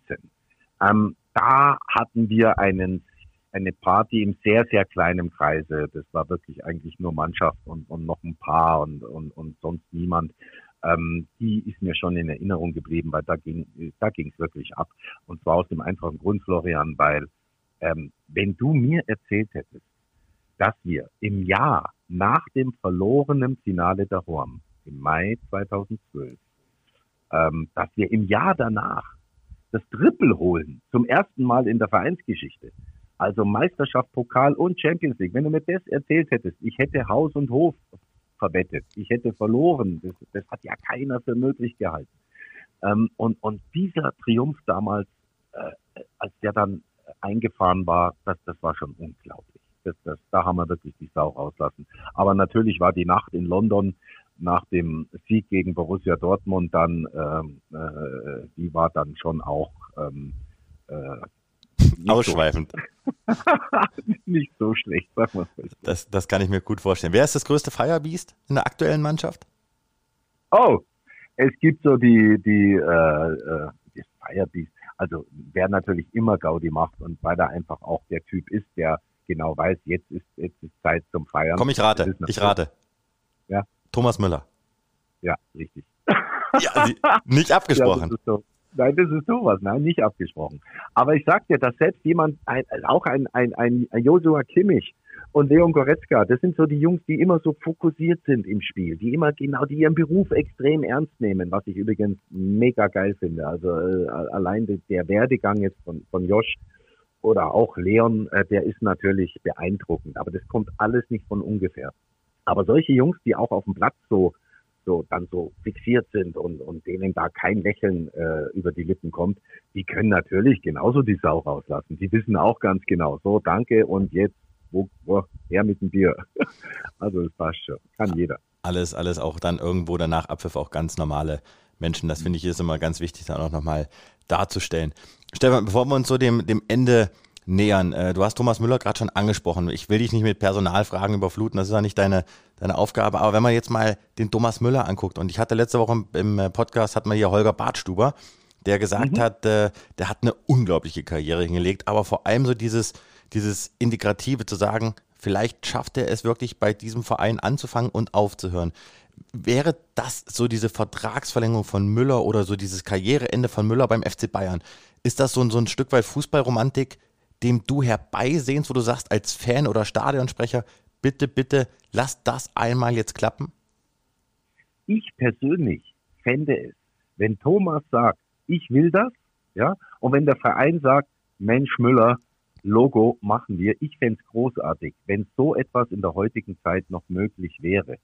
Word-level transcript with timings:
Ähm, 0.80 1.16
da 1.34 1.78
hatten 1.88 2.28
wir 2.28 2.59
einen 2.59 3.05
eine 3.53 3.72
Party 3.72 4.22
im 4.22 4.36
sehr, 4.42 4.64
sehr 4.70 4.84
kleinen 4.84 5.30
Kreise. 5.30 5.86
Das 5.92 6.05
war 6.12 6.28
wirklich 6.28 6.64
eigentlich 6.64 6.98
nur 6.98 7.12
Mannschaft 7.12 7.59
und, 7.64 7.88
und 7.90 8.07
noch 8.07 8.22
ein 8.24 8.34
paar 8.36 8.80
und, 8.80 9.03
und, 9.05 9.30
und 9.36 9.57
sonst 9.61 9.84
niemand. 9.92 10.32
Ähm, 10.84 11.26
die 11.38 11.68
ist 11.68 11.80
mir 11.80 11.94
schon 11.94 12.16
in 12.16 12.28
Erinnerung 12.28 12.72
geblieben, 12.72 13.12
weil 13.12 13.22
da 13.22 13.36
ging 13.36 13.66
da 14.00 14.08
wirklich 14.38 14.76
ab. 14.76 14.88
Und 15.26 15.40
zwar 15.42 15.56
aus 15.56 15.68
dem 15.68 15.80
einfachen 15.80 16.18
Grund, 16.18 16.42
Florian, 16.42 16.94
weil 16.96 17.26
ähm, 17.80 18.12
wenn 18.28 18.56
du 18.56 18.72
mir 18.72 19.02
erzählt 19.06 19.48
hättest, 19.52 19.84
dass 20.58 20.74
wir 20.84 21.08
im 21.20 21.42
Jahr 21.42 21.92
nach 22.08 22.44
dem 22.54 22.72
verlorenen 22.80 23.56
Finale 23.58 24.06
der 24.06 24.24
Horm 24.26 24.60
im 24.84 24.98
Mai 25.00 25.36
2012, 25.50 26.38
ähm, 27.32 27.68
dass 27.74 27.88
wir 27.96 28.10
im 28.12 28.26
Jahr 28.26 28.54
danach 28.54 29.16
das 29.72 29.82
Triple 29.90 30.38
holen, 30.38 30.82
zum 30.90 31.06
ersten 31.06 31.42
Mal 31.42 31.66
in 31.66 31.78
der 31.78 31.88
Vereinsgeschichte, 31.88 32.72
also 33.18 33.44
Meisterschaft, 33.44 34.12
Pokal 34.12 34.52
und 34.52 34.80
Champions 34.80 35.18
League. 35.18 35.34
Wenn 35.34 35.44
du 35.44 35.50
mir 35.50 35.62
das 35.62 35.86
erzählt 35.86 36.30
hättest, 36.30 36.56
ich 36.60 36.76
hätte 36.78 37.08
Haus 37.08 37.34
und 37.34 37.50
Hof 37.50 37.74
verwettet, 38.43 38.84
ich 38.97 39.09
hätte 39.09 39.32
verloren, 39.32 40.01
das, 40.03 40.14
das 40.32 40.45
hat 40.49 40.64
ja 40.64 40.74
keiner 40.88 41.20
für 41.20 41.36
möglich 41.36 41.78
gehalten. 41.78 42.11
Ähm, 42.82 43.09
und, 43.16 43.40
und 43.40 43.62
dieser 43.72 44.12
Triumph 44.24 44.59
damals, 44.66 45.07
äh, 45.53 45.70
als 46.18 46.32
der 46.43 46.53
dann 46.53 46.82
eingefahren 47.20 47.86
war, 47.86 48.16
das, 48.24 48.36
das 48.45 48.61
war 48.61 48.74
schon 48.74 48.97
unglaublich. 48.99 49.62
Das, 49.84 49.95
das, 50.03 50.18
da 50.32 50.45
haben 50.45 50.57
wir 50.57 50.68
wirklich 50.68 50.95
die 50.99 51.11
Sau 51.14 51.28
rauslassen. 51.28 51.86
Aber 52.14 52.34
natürlich 52.34 52.80
war 52.80 52.93
die 52.93 53.05
Nacht 53.05 53.32
in 53.32 53.45
London 53.45 53.95
nach 54.38 54.64
dem 54.66 55.09
Sieg 55.28 55.49
gegen 55.49 55.74
Borussia 55.74 56.16
Dortmund 56.16 56.74
dann, 56.74 57.07
ähm, 57.14 57.61
äh, 57.70 58.49
die 58.57 58.74
war 58.74 58.90
dann 58.90 59.14
schon 59.16 59.40
auch 59.40 59.72
ähm, 59.97 60.32
äh, 60.88 61.20
Ausschweifend. 62.09 62.72
Nicht 64.26 64.53
so 64.59 64.74
schlecht, 64.74 65.11
sag 65.16 65.34
mal. 65.34 65.47
Das, 65.82 66.09
das 66.09 66.28
kann 66.28 66.43
ich 66.43 66.49
mir 66.49 66.61
gut 66.61 66.80
vorstellen. 66.80 67.12
Wer 67.12 67.24
ist 67.24 67.34
das 67.34 67.45
größte 67.45 67.70
Firebeast 67.70 68.34
in 68.49 68.57
der 68.57 68.66
aktuellen 68.66 69.03
Mannschaft? 69.03 69.47
Oh, 70.51 70.80
es 71.36 71.51
gibt 71.61 71.82
so 71.82 71.97
die, 71.97 72.36
die, 72.45 72.74
äh, 72.74 73.32
äh, 73.32 73.70
das 73.95 74.07
Firebeast. 74.26 74.72
Also 74.97 75.26
wer 75.53 75.68
natürlich 75.68 76.07
immer 76.12 76.38
Gaudi 76.38 76.70
macht 76.70 77.01
und 77.01 77.18
weil 77.22 77.38
er 77.38 77.51
einfach 77.51 77.80
auch 77.82 78.03
der 78.11 78.24
Typ 78.24 78.49
ist, 78.51 78.66
der 78.76 79.01
genau 79.26 79.57
weiß, 79.57 79.78
jetzt 79.84 80.11
ist, 80.11 80.26
jetzt 80.36 80.62
ist 80.62 80.72
Zeit 80.82 81.05
zum 81.11 81.26
Feiern. 81.26 81.57
Komm, 81.57 81.70
ich 81.70 81.80
rate, 81.80 82.14
ich 82.26 82.40
rate. 82.40 82.70
Ja. 83.49 83.64
Thomas 83.90 84.18
Müller. 84.18 84.47
Ja, 85.22 85.36
richtig. 85.55 85.84
Ja, 86.61 86.88
nicht 87.24 87.53
abgesprochen. 87.53 88.11
Ja, 88.11 88.16
so. 88.24 88.45
Nein, 88.74 88.96
das 88.96 89.10
ist 89.10 89.26
sowas. 89.26 89.58
Nein, 89.60 89.82
nicht 89.82 90.02
abgesprochen. 90.02 90.60
Aber 90.94 91.14
ich 91.14 91.24
sag 91.24 91.46
dir, 91.48 91.58
dass 91.58 91.76
selbst 91.76 92.04
jemand, 92.04 92.38
ein, 92.46 92.64
auch 92.84 93.04
ein, 93.04 93.26
ein, 93.32 93.54
ein 93.54 93.88
Joshua 93.92 94.42
Kimmich 94.42 94.94
und 95.32 95.50
Leon 95.50 95.72
Goretzka, 95.72 96.24
das 96.24 96.40
sind 96.40 96.56
so 96.56 96.66
die 96.66 96.78
Jungs, 96.78 97.02
die 97.06 97.20
immer 97.20 97.40
so 97.40 97.54
fokussiert 97.60 98.20
sind 98.24 98.46
im 98.46 98.60
Spiel, 98.60 98.96
die 98.96 99.12
immer 99.12 99.32
genau, 99.32 99.64
die 99.64 99.76
ihren 99.76 99.94
Beruf 99.94 100.30
extrem 100.30 100.84
ernst 100.84 101.18
nehmen, 101.20 101.50
was 101.50 101.66
ich 101.66 101.76
übrigens 101.76 102.18
mega 102.30 102.86
geil 102.88 103.14
finde. 103.18 103.46
Also 103.46 103.68
äh, 103.68 104.08
allein 104.08 104.66
der 104.88 105.08
Werdegang 105.08 105.58
jetzt 105.58 105.80
von, 105.84 106.04
von 106.10 106.24
Josh 106.24 106.54
oder 107.20 107.54
auch 107.54 107.76
Leon, 107.76 108.28
äh, 108.32 108.44
der 108.46 108.64
ist 108.64 108.80
natürlich 108.82 109.38
beeindruckend. 109.42 110.16
Aber 110.16 110.30
das 110.30 110.46
kommt 110.48 110.70
alles 110.78 111.04
nicht 111.10 111.26
von 111.26 111.40
ungefähr. 111.40 111.92
Aber 112.44 112.64
solche 112.64 112.92
Jungs, 112.92 113.16
die 113.24 113.36
auch 113.36 113.50
auf 113.50 113.64
dem 113.64 113.74
Platz 113.74 113.94
so 114.08 114.32
so 114.84 115.04
dann 115.10 115.28
so 115.30 115.52
fixiert 115.62 116.06
sind 116.12 116.36
und, 116.36 116.60
und 116.60 116.86
denen 116.86 117.14
da 117.14 117.28
kein 117.28 117.62
Lächeln 117.62 118.08
äh, 118.14 118.44
über 118.54 118.72
die 118.72 118.82
Lippen 118.82 119.10
kommt, 119.10 119.38
die 119.74 119.84
können 119.84 120.08
natürlich 120.08 120.62
genauso 120.62 121.02
die 121.02 121.18
Sau 121.22 121.38
rauslassen. 121.38 121.98
Die 121.98 122.10
wissen 122.12 122.36
auch 122.36 122.60
ganz 122.60 122.82
genau, 122.86 123.20
so 123.22 123.38
danke 123.38 123.86
und 123.86 124.12
jetzt 124.12 124.36
wo, 124.72 124.88
wo 125.04 125.24
her 125.48 125.64
mit 125.64 125.80
dem 125.80 125.90
Bier. 125.90 126.16
also 126.98 127.22
das 127.22 127.32
passt 127.34 127.64
schon, 127.64 127.78
kann 127.96 128.16
jeder. 128.16 128.38
Alles, 128.62 128.94
alles 128.94 129.18
auch 129.18 129.38
dann 129.38 129.58
irgendwo 129.58 129.96
danach 129.96 130.26
Abpfiff 130.26 130.56
auch 130.56 130.70
ganz 130.70 130.96
normale 130.96 131.42
Menschen. 131.78 132.08
Das 132.08 132.22
finde 132.22 132.38
ich 132.38 132.44
ist 132.44 132.60
immer 132.60 132.78
ganz 132.78 133.00
wichtig, 133.00 133.26
dann 133.26 133.40
auch 133.40 133.52
nochmal 133.52 133.88
darzustellen. 134.28 134.92
Stefan, 135.34 135.64
bevor 135.64 135.84
wir 135.86 135.94
uns 135.94 136.08
so 136.08 136.16
dem, 136.16 136.46
dem 136.46 136.62
Ende 136.68 137.10
nähern. 137.47 137.93
Äh, 137.93 138.14
du 138.14 138.24
hast 138.24 138.34
Thomas 138.34 138.61
Müller 138.61 138.78
gerade 138.78 138.99
schon 138.99 139.11
angesprochen. 139.11 139.68
Ich 139.70 139.88
will 139.88 139.99
dich 139.99 140.12
nicht 140.12 140.22
mit 140.22 140.38
Personalfragen 140.38 141.14
überfluten, 141.14 141.59
das 141.59 141.68
ist 141.68 141.72
ja 141.72 141.80
nicht 141.80 141.99
deine, 141.99 142.24
deine 142.57 142.76
Aufgabe. 142.76 143.20
Aber 143.20 143.32
wenn 143.32 143.43
man 143.43 143.53
jetzt 143.53 143.70
mal 143.70 143.99
den 144.18 144.30
Thomas 144.30 144.61
Müller 144.61 144.88
anguckt, 144.88 145.18
und 145.18 145.30
ich 145.30 145.38
hatte 145.38 145.55
letzte 145.55 145.78
Woche 145.78 146.05
im 146.12 146.38
äh, 146.38 146.51
Podcast, 146.51 146.97
hat 146.97 147.07
man 147.07 147.16
hier 147.16 147.30
Holger 147.30 147.53
Bartstuber, 147.53 148.14
der 148.66 148.78
gesagt 148.78 149.12
mhm. 149.12 149.20
hat, 149.20 149.45
äh, 149.45 149.70
der 149.99 150.09
hat 150.09 150.18
eine 150.22 150.34
unglaubliche 150.47 151.03
Karriere 151.03 151.43
hingelegt, 151.45 151.88
aber 151.88 152.05
vor 152.05 152.26
allem 152.26 152.47
so 152.47 152.55
dieses, 152.55 152.93
dieses 153.32 153.72
Integrative 153.78 154.47
zu 154.47 154.57
sagen, 154.57 154.95
vielleicht 155.18 155.66
schafft 155.66 155.97
er 155.97 156.09
es 156.11 156.24
wirklich 156.24 156.59
bei 156.59 156.72
diesem 156.72 157.03
Verein 157.03 157.40
anzufangen 157.40 157.90
und 157.90 158.14
aufzuhören. 158.14 158.72
Wäre 159.32 159.76
das 159.95 160.24
so 160.28 160.49
diese 160.49 160.68
Vertragsverlängerung 160.68 161.64
von 161.64 161.86
Müller 161.86 162.24
oder 162.24 162.45
so 162.45 162.57
dieses 162.57 162.84
Karriereende 162.84 163.49
von 163.49 163.66
Müller 163.66 163.86
beim 163.86 164.03
FC 164.03 164.30
Bayern? 164.30 164.62
Ist 165.03 165.20
das 165.20 165.32
so, 165.32 165.49
so 165.51 165.59
ein 165.59 165.66
Stück 165.66 165.93
weit 165.93 166.05
Fußballromantik, 166.05 166.99
dem 167.43 167.62
du 167.66 167.82
herbeisehnst, 167.82 168.70
wo 168.70 168.74
du 168.74 168.80
sagst, 168.80 169.11
als 169.11 169.34
Fan 169.34 169.66
oder 169.66 169.84
Stadionsprecher, 169.84 170.64
bitte, 171.01 171.28
bitte, 171.28 171.68
lass 171.93 172.22
das 172.22 172.55
einmal 172.55 172.95
jetzt 172.95 173.14
klappen? 173.14 173.53
Ich 174.86 175.11
persönlich 175.16 175.95
fände 176.22 176.57
es, 176.57 176.74
wenn 177.16 177.38
Thomas 177.38 177.82
sagt, 177.90 178.18
ich 178.47 178.70
will 178.70 178.90
das, 178.90 179.12
ja, 179.55 179.74
und 180.01 180.12
wenn 180.12 180.26
der 180.26 180.36
Verein 180.36 180.80
sagt, 180.80 181.09
Mensch 181.38 181.78
Müller, 181.78 182.18
Logo 182.62 183.18
machen 183.20 183.59
wir, 183.59 183.74
ich 183.80 183.99
fände 183.99 184.20
es 184.20 184.26
großartig, 184.30 184.95
wenn 185.07 185.26
so 185.36 185.57
etwas 185.57 185.90
in 185.90 186.01
der 186.01 186.14
heutigen 186.14 186.57
Zeit 186.62 186.88
noch 186.90 187.03
möglich 187.09 187.57
wäre. 187.61 187.97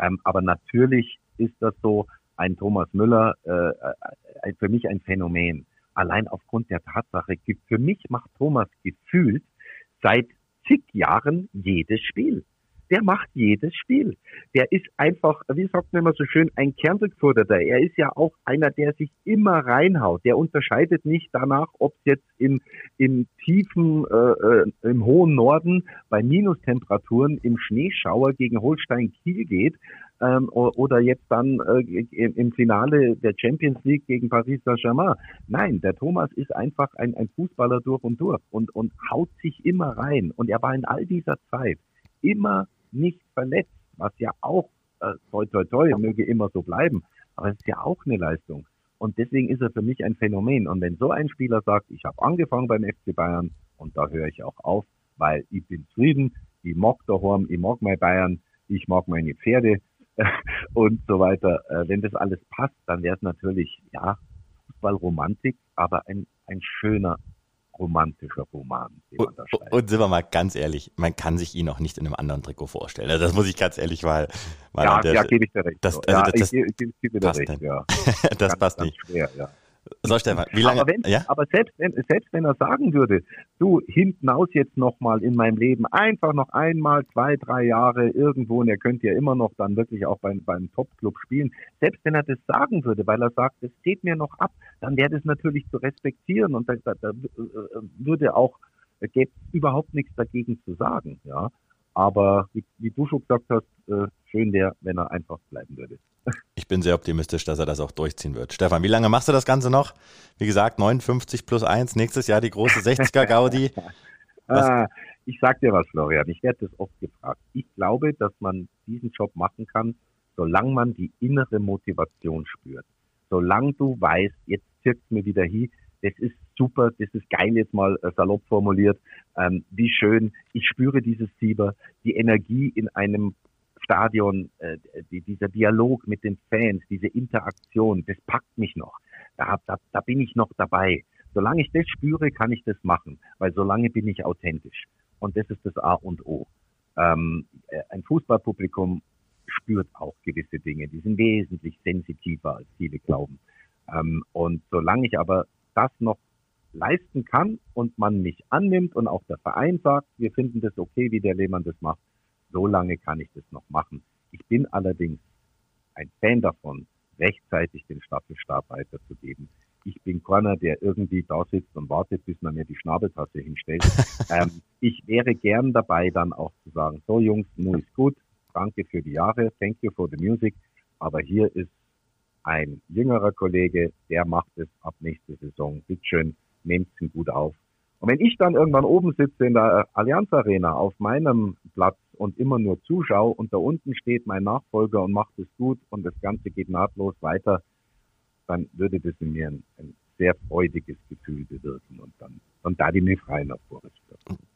Ähm, 0.00 0.20
aber 0.22 0.42
natürlich 0.42 1.18
ist 1.38 1.54
das 1.60 1.74
so, 1.82 2.06
ein 2.36 2.56
Thomas 2.56 2.88
Müller, 2.92 3.34
äh, 3.44 4.48
äh 4.48 4.52
für 4.58 4.68
mich 4.68 4.88
ein 4.88 5.00
Phänomen 5.00 5.66
allein 5.96 6.28
aufgrund 6.28 6.70
der 6.70 6.82
Tatsache, 6.82 7.36
für 7.66 7.78
mich 7.78 8.04
macht 8.08 8.30
Thomas 8.36 8.68
gefühlt 8.82 9.44
seit 10.02 10.28
zig 10.66 10.82
Jahren 10.92 11.48
jedes 11.52 12.00
Spiel. 12.02 12.44
Der 12.90 13.02
macht 13.02 13.28
jedes 13.34 13.74
Spiel. 13.74 14.16
Der 14.54 14.70
ist 14.70 14.86
einfach, 14.96 15.42
wie 15.52 15.68
sagt 15.72 15.92
man 15.92 16.02
immer 16.02 16.12
so 16.12 16.24
schön, 16.24 16.50
ein 16.56 16.74
Kerndurchforderter. 16.76 17.60
Er 17.60 17.80
ist 17.80 17.96
ja 17.96 18.10
auch 18.14 18.32
einer, 18.44 18.70
der 18.70 18.92
sich 18.94 19.10
immer 19.24 19.58
reinhaut. 19.58 20.24
Der 20.24 20.38
unterscheidet 20.38 21.04
nicht 21.04 21.28
danach, 21.32 21.68
ob 21.78 21.94
es 21.94 22.04
jetzt 22.04 22.28
im, 22.38 22.60
im 22.98 23.26
tiefen, 23.44 24.04
äh, 24.10 24.14
äh, 24.14 24.72
im 24.82 25.04
hohen 25.04 25.34
Norden 25.34 25.84
bei 26.08 26.22
Minustemperaturen 26.22 27.38
im 27.42 27.58
Schneeschauer 27.58 28.32
gegen 28.34 28.60
Holstein 28.60 29.12
Kiel 29.22 29.44
geht 29.44 29.74
ähm, 30.20 30.48
oder 30.50 31.00
jetzt 31.00 31.24
dann 31.28 31.60
äh, 31.60 32.06
im 32.12 32.52
Finale 32.52 33.16
der 33.16 33.34
Champions 33.36 33.78
League 33.84 34.06
gegen 34.06 34.28
Paris 34.28 34.60
Saint-Germain. 34.64 35.14
Nein, 35.48 35.80
der 35.80 35.94
Thomas 35.94 36.30
ist 36.32 36.54
einfach 36.54 36.94
ein, 36.94 37.14
ein 37.14 37.28
Fußballer 37.36 37.80
durch 37.80 38.02
und 38.02 38.20
durch 38.20 38.40
und, 38.50 38.74
und 38.74 38.92
haut 39.10 39.28
sich 39.42 39.64
immer 39.64 39.96
rein. 39.96 40.32
Und 40.36 40.48
er 40.48 40.62
war 40.62 40.74
in 40.74 40.84
all 40.84 41.04
dieser 41.06 41.36
Zeit 41.50 41.78
immer 42.22 42.68
nicht 42.92 43.20
verletzt, 43.34 43.72
was 43.96 44.12
ja 44.18 44.30
auch, 44.40 44.70
äh, 45.00 45.12
toi 45.30 45.46
toi 45.46 45.64
toi, 45.64 45.90
möge 45.98 46.24
immer 46.24 46.48
so 46.50 46.62
bleiben, 46.62 47.02
aber 47.34 47.48
es 47.48 47.56
ist 47.56 47.66
ja 47.66 47.80
auch 47.82 47.98
eine 48.06 48.16
Leistung. 48.16 48.66
Und 48.98 49.18
deswegen 49.18 49.48
ist 49.48 49.60
er 49.60 49.70
für 49.70 49.82
mich 49.82 50.04
ein 50.04 50.14
Phänomen. 50.14 50.66
Und 50.66 50.80
wenn 50.80 50.96
so 50.96 51.10
ein 51.10 51.28
Spieler 51.28 51.60
sagt, 51.62 51.90
ich 51.90 52.04
habe 52.04 52.16
angefangen 52.22 52.66
beim 52.66 52.82
FC 52.82 53.14
Bayern 53.14 53.50
und 53.76 53.96
da 53.96 54.08
höre 54.08 54.26
ich 54.26 54.42
auch 54.42 54.56
auf, 54.58 54.86
weil 55.18 55.44
ich 55.50 55.66
bin 55.66 55.86
zufrieden, 55.88 56.34
ich 56.62 56.74
mag 56.74 56.96
daheim, 57.06 57.46
ich 57.50 57.58
mag 57.58 57.82
mein 57.82 57.98
Bayern, 57.98 58.40
ich 58.68 58.88
mag 58.88 59.06
meine 59.06 59.34
Pferde 59.34 59.78
und 60.74 61.02
so 61.06 61.18
weiter. 61.18 61.60
Äh, 61.68 61.88
wenn 61.88 62.00
das 62.00 62.14
alles 62.14 62.40
passt, 62.50 62.74
dann 62.86 63.02
wäre 63.02 63.16
es 63.16 63.22
natürlich, 63.22 63.82
ja, 63.92 64.18
Fußballromantik, 64.66 65.56
aber 65.74 66.02
ein, 66.08 66.26
ein 66.46 66.60
schöner 66.62 67.18
romantischer 67.78 68.44
Roman, 68.52 69.02
schreibt. 69.14 69.72
Und 69.72 69.90
sind 69.90 69.98
wir 69.98 70.08
mal 70.08 70.22
ganz 70.22 70.54
ehrlich, 70.54 70.92
man 70.96 71.14
kann 71.16 71.38
sich 71.38 71.54
ihn 71.54 71.68
auch 71.68 71.78
nicht 71.78 71.98
in 71.98 72.06
einem 72.06 72.14
anderen 72.14 72.42
Trikot 72.42 72.66
vorstellen. 72.66 73.10
Also 73.10 73.24
das 73.24 73.34
muss 73.34 73.46
ich 73.46 73.56
ganz 73.56 73.78
ehrlich 73.78 74.02
mal. 74.02 74.28
mal 74.72 74.84
ja, 74.84 75.12
ja, 75.12 75.22
gebe 75.24 75.44
ich 75.44 75.52
dir 75.52 75.64
recht. 75.64 75.78
Das, 75.80 75.96
also 75.96 76.10
ja, 76.10 76.22
das, 76.22 76.32
das, 76.40 76.52
ich, 76.52 76.64
ich, 76.64 76.80
ich 76.80 77.00
gebe 77.00 77.20
dir 77.20 77.34
recht, 77.34 77.60
ja. 77.60 77.84
das 78.22 78.38
ganz, 78.38 78.56
passt 78.58 78.80
nicht. 78.80 78.98
Schwer, 79.06 79.30
ja. 79.36 79.50
So, 80.02 80.18
Stefan, 80.18 80.46
wie 80.52 80.62
lange? 80.62 80.80
Aber, 80.80 80.92
wenn, 80.92 81.02
ja? 81.10 81.24
aber 81.28 81.46
selbst, 81.46 81.74
wenn, 81.78 81.92
selbst 82.08 82.32
wenn 82.32 82.44
er 82.44 82.54
sagen 82.54 82.92
würde, 82.92 83.22
du, 83.58 83.80
hinten 83.86 84.28
aus 84.28 84.48
jetzt 84.52 84.76
nochmal 84.76 85.22
in 85.22 85.34
meinem 85.34 85.56
Leben, 85.56 85.86
einfach 85.86 86.32
noch 86.32 86.48
einmal, 86.50 87.06
zwei, 87.12 87.36
drei 87.36 87.64
Jahre 87.64 88.08
irgendwo, 88.08 88.60
und 88.60 88.68
er 88.68 88.78
könnte 88.78 89.06
ja 89.06 89.14
immer 89.14 89.34
noch 89.34 89.52
dann 89.56 89.76
wirklich 89.76 90.06
auch 90.06 90.18
beim, 90.18 90.42
beim 90.44 90.70
Top-Club 90.72 91.16
spielen, 91.24 91.52
selbst 91.80 92.04
wenn 92.04 92.14
er 92.14 92.22
das 92.22 92.38
sagen 92.46 92.84
würde, 92.84 93.06
weil 93.06 93.22
er 93.22 93.30
sagt, 93.30 93.62
es 93.62 93.70
geht 93.82 94.02
mir 94.04 94.16
noch 94.16 94.38
ab, 94.38 94.52
dann 94.80 94.96
wäre 94.96 95.10
das 95.10 95.24
natürlich 95.24 95.68
zu 95.70 95.76
respektieren 95.78 96.54
und 96.54 96.68
da, 96.68 96.74
da, 96.84 96.94
da 97.00 97.12
würde 97.98 98.34
auch, 98.34 98.58
gäbe 99.12 99.30
überhaupt 99.52 99.94
nichts 99.94 100.14
dagegen 100.16 100.60
zu 100.64 100.74
sagen, 100.74 101.20
ja. 101.24 101.50
Aber 101.96 102.50
wie, 102.52 102.62
wie 102.76 102.90
du 102.90 103.06
schon 103.06 103.20
gesagt 103.22 103.46
hast, 103.48 103.64
äh, 103.88 104.06
schön 104.26 104.52
wäre, 104.52 104.72
wenn 104.82 104.98
er 104.98 105.10
einfach 105.10 105.38
bleiben 105.50 105.76
würde. 105.76 105.98
Ich 106.54 106.66
bin 106.68 106.82
sehr 106.82 106.94
optimistisch, 106.94 107.44
dass 107.44 107.58
er 107.60 107.66
das 107.66 107.78
auch 107.78 107.92
durchziehen 107.92 108.34
wird. 108.34 108.52
Stefan, 108.52 108.82
wie 108.82 108.88
lange 108.88 109.08
machst 109.08 109.28
du 109.28 109.32
das 109.32 109.46
Ganze 109.46 109.70
noch? 109.70 109.94
Wie 110.36 110.46
gesagt, 110.46 110.80
59 110.80 111.46
plus 111.46 111.62
1, 111.62 111.94
nächstes 111.94 112.26
Jahr 112.26 112.40
die 112.40 112.50
große 112.50 112.80
60er 112.80 113.26
Gaudi. 113.26 113.70
ah, 114.48 114.86
ich 115.24 115.38
sag 115.40 115.60
dir 115.60 115.72
was, 115.72 115.86
Florian, 115.88 116.28
ich 116.28 116.42
werde 116.42 116.66
das 116.66 116.80
oft 116.80 116.98
gefragt. 117.00 117.40
Ich 117.52 117.64
glaube, 117.76 118.12
dass 118.14 118.32
man 118.40 118.68
diesen 118.86 119.12
Job 119.12 119.30
machen 119.36 119.66
kann, 119.66 119.94
solange 120.36 120.72
man 120.72 120.94
die 120.94 121.12
innere 121.20 121.60
Motivation 121.60 122.44
spürt. 122.46 122.84
Solange 123.30 123.72
du 123.74 123.96
weißt, 124.00 124.34
jetzt 124.46 124.66
zirkt 124.82 125.08
mir 125.10 125.24
wieder 125.24 125.44
hin, 125.44 125.70
das 126.02 126.12
ist 126.18 126.34
super, 126.56 126.90
das 126.98 127.08
ist 127.12 127.28
geil 127.30 127.56
jetzt 127.56 127.74
mal 127.74 127.98
äh, 128.02 128.10
salopp 128.16 128.42
formuliert, 128.48 128.98
ähm, 129.36 129.64
wie 129.70 129.88
schön, 129.88 130.32
ich 130.52 130.66
spüre 130.66 131.02
dieses 131.02 131.30
Fieber, 131.38 131.74
die 132.04 132.16
Energie 132.16 132.68
in 132.68 132.88
einem 132.90 133.34
Stadion, 133.82 134.50
äh, 134.58 134.78
die, 135.10 135.20
dieser 135.20 135.48
Dialog 135.48 136.06
mit 136.06 136.24
den 136.24 136.38
Fans, 136.50 136.82
diese 136.90 137.06
Interaktion, 137.06 138.04
das 138.06 138.16
packt 138.26 138.58
mich 138.58 138.74
noch. 138.76 138.98
Da, 139.36 139.58
da, 139.66 139.76
da 139.92 140.00
bin 140.00 140.20
ich 140.20 140.34
noch 140.34 140.50
dabei. 140.56 141.04
Solange 141.34 141.62
ich 141.62 141.70
das 141.72 141.86
spüre, 141.88 142.30
kann 142.30 142.50
ich 142.52 142.64
das 142.64 142.76
machen, 142.82 143.18
weil 143.38 143.52
solange 143.52 143.90
bin 143.90 144.08
ich 144.08 144.24
authentisch. 144.24 144.84
Und 145.18 145.36
das 145.36 145.48
ist 145.50 145.64
das 145.64 145.76
A 145.78 145.94
und 145.94 146.24
O. 146.26 146.46
Ähm, 146.96 147.46
äh, 147.68 147.82
ein 147.90 148.02
Fußballpublikum 148.02 149.02
spürt 149.46 149.88
auch 149.94 150.14
gewisse 150.24 150.58
Dinge, 150.58 150.88
die 150.88 151.00
sind 151.00 151.18
wesentlich 151.18 151.78
sensitiver, 151.84 152.56
als 152.56 152.66
viele 152.78 152.98
glauben. 152.98 153.38
Ähm, 153.92 154.24
und 154.32 154.62
solange 154.70 155.06
ich 155.06 155.18
aber 155.18 155.46
das 155.76 155.92
noch 156.00 156.18
leisten 156.72 157.24
kann 157.24 157.58
und 157.74 157.96
man 157.98 158.20
mich 158.20 158.44
annimmt 158.50 158.96
und 158.96 159.08
auch 159.08 159.22
der 159.24 159.38
Verein 159.38 159.78
sagt, 159.82 160.08
wir 160.18 160.32
finden 160.32 160.60
das 160.60 160.76
okay, 160.78 161.10
wie 161.10 161.20
der 161.20 161.34
Lehmann 161.34 161.64
das 161.64 161.76
macht, 161.80 162.00
so 162.50 162.66
lange 162.66 162.98
kann 162.98 163.20
ich 163.20 163.30
das 163.34 163.44
noch 163.50 163.64
machen. 163.68 164.02
Ich 164.32 164.44
bin 164.46 164.66
allerdings 164.66 165.20
ein 165.94 166.10
Fan 166.20 166.40
davon, 166.40 166.86
rechtzeitig 167.18 167.84
den 167.86 168.02
Staffelstab 168.02 168.68
weiterzugeben. 168.68 169.48
Ich 169.84 170.02
bin 170.02 170.22
keiner, 170.22 170.56
der 170.56 170.82
irgendwie 170.82 171.22
da 171.22 171.44
sitzt 171.50 171.74
und 171.76 171.88
wartet, 171.88 172.24
bis 172.26 172.40
man 172.42 172.54
mir 172.54 172.64
die 172.64 172.76
Schnabeltasse 172.76 173.40
hinstellt. 173.40 173.84
ähm, 174.30 174.50
ich 174.80 175.02
wäre 175.06 175.34
gern 175.34 175.72
dabei, 175.72 176.10
dann 176.10 176.32
auch 176.32 176.52
zu 176.64 176.70
sagen, 176.70 177.02
so 177.06 177.20
Jungs, 177.20 177.46
nun 177.56 177.80
ist 177.80 177.94
gut, 177.94 178.16
danke 178.52 178.84
für 178.84 179.00
die 179.00 179.12
Jahre, 179.12 179.52
thank 179.60 179.78
you 179.82 179.90
for 179.92 180.08
the 180.10 180.22
music, 180.22 180.54
aber 180.98 181.20
hier 181.20 181.54
ist 181.54 181.70
ein 182.46 182.80
jüngerer 182.88 183.32
Kollege, 183.32 183.92
der 184.08 184.24
macht 184.24 184.56
es 184.56 184.68
ab 184.80 184.94
nächste 185.00 185.34
Saison. 185.36 185.82
Bitteschön, 185.86 186.36
nehmt 186.64 186.88
ihn 187.00 187.10
gut 187.12 187.28
auf. 187.28 187.54
Und 187.98 188.10
wenn 188.10 188.20
ich 188.20 188.36
dann 188.38 188.54
irgendwann 188.54 188.84
oben 188.84 189.14
sitze 189.16 189.46
in 189.46 189.54
der 189.54 189.88
Allianz 189.94 190.32
Arena 190.32 190.74
auf 190.74 190.94
meinem 190.98 191.56
Platz 191.74 191.96
und 192.12 192.38
immer 192.38 192.58
nur 192.58 192.80
zuschaue 192.82 193.34
und 193.34 193.52
da 193.52 193.56
unten 193.56 193.94
steht 193.96 194.26
mein 194.26 194.44
Nachfolger 194.44 195.02
und 195.02 195.12
macht 195.12 195.36
es 195.38 195.46
gut 195.58 195.78
und 195.90 196.04
das 196.04 196.14
Ganze 196.20 196.50
geht 196.50 196.68
nahtlos 196.68 197.14
weiter, 197.20 197.62
dann 198.46 198.68
würde 198.74 199.00
das 199.00 199.14
in 199.18 199.32
mir 199.32 199.48
ein, 199.48 199.64
ein 199.78 199.94
sehr 200.18 200.34
freudiges 200.48 200.96
Gefühl 201.08 201.44
bewirken 201.46 201.98
und 201.98 202.12
dann, 202.18 202.40
dann 202.62 202.76
da 202.76 202.92
die 202.92 203.00
mich 203.00 203.20
frei 203.20 203.42
nach 203.44 203.58
vorne. 203.68 203.90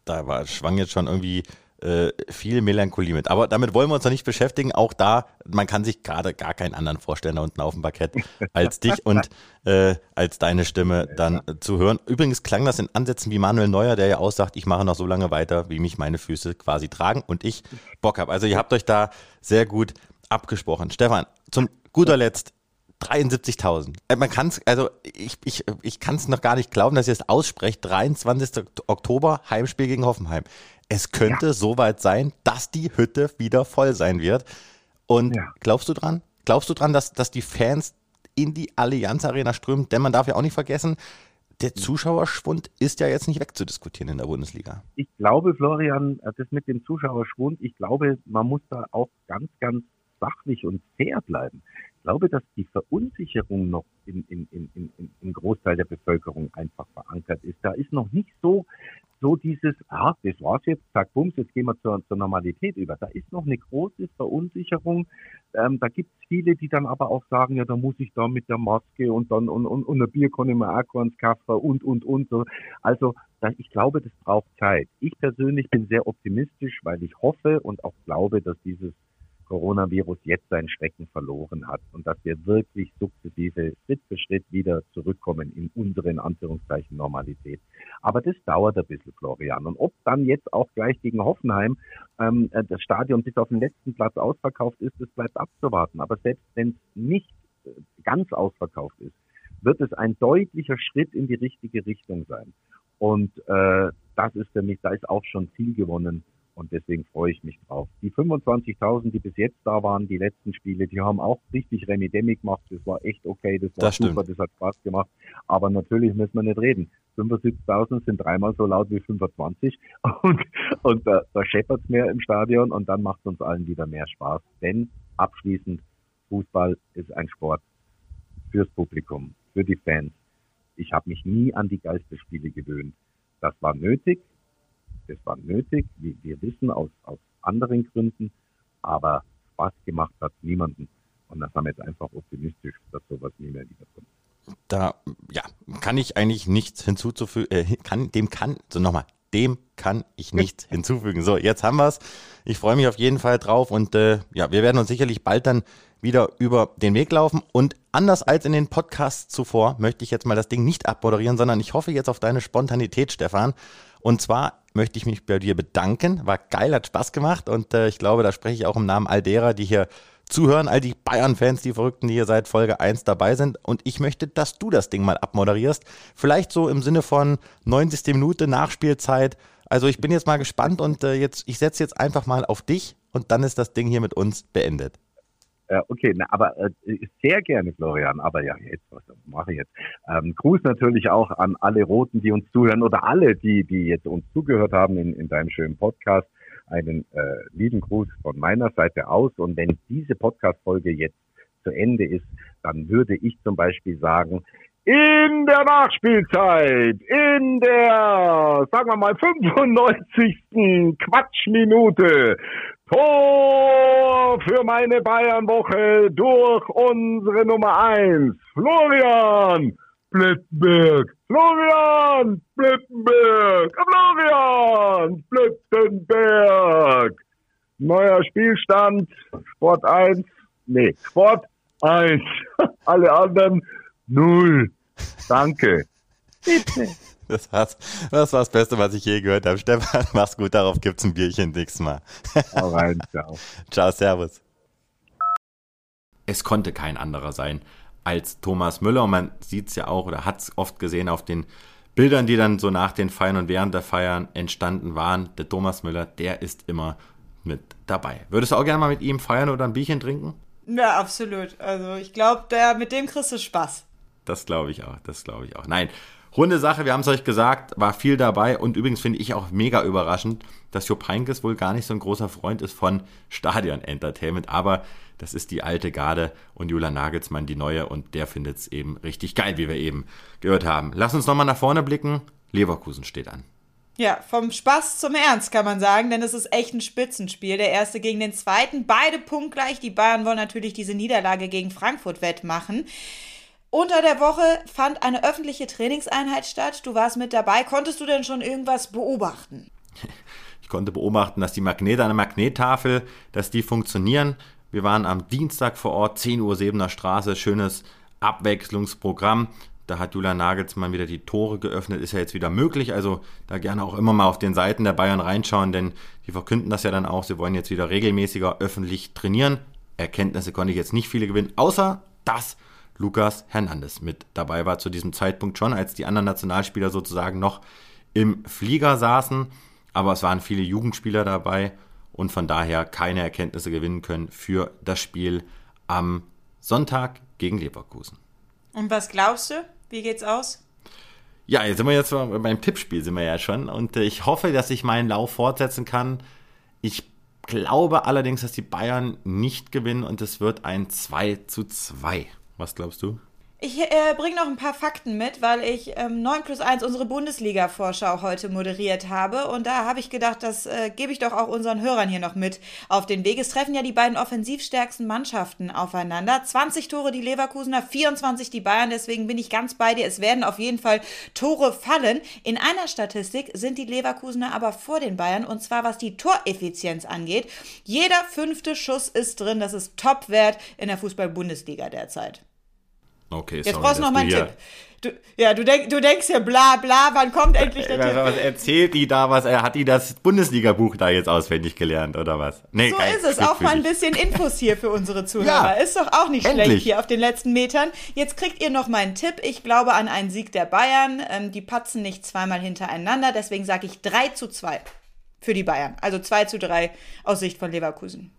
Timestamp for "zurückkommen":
84.93-85.53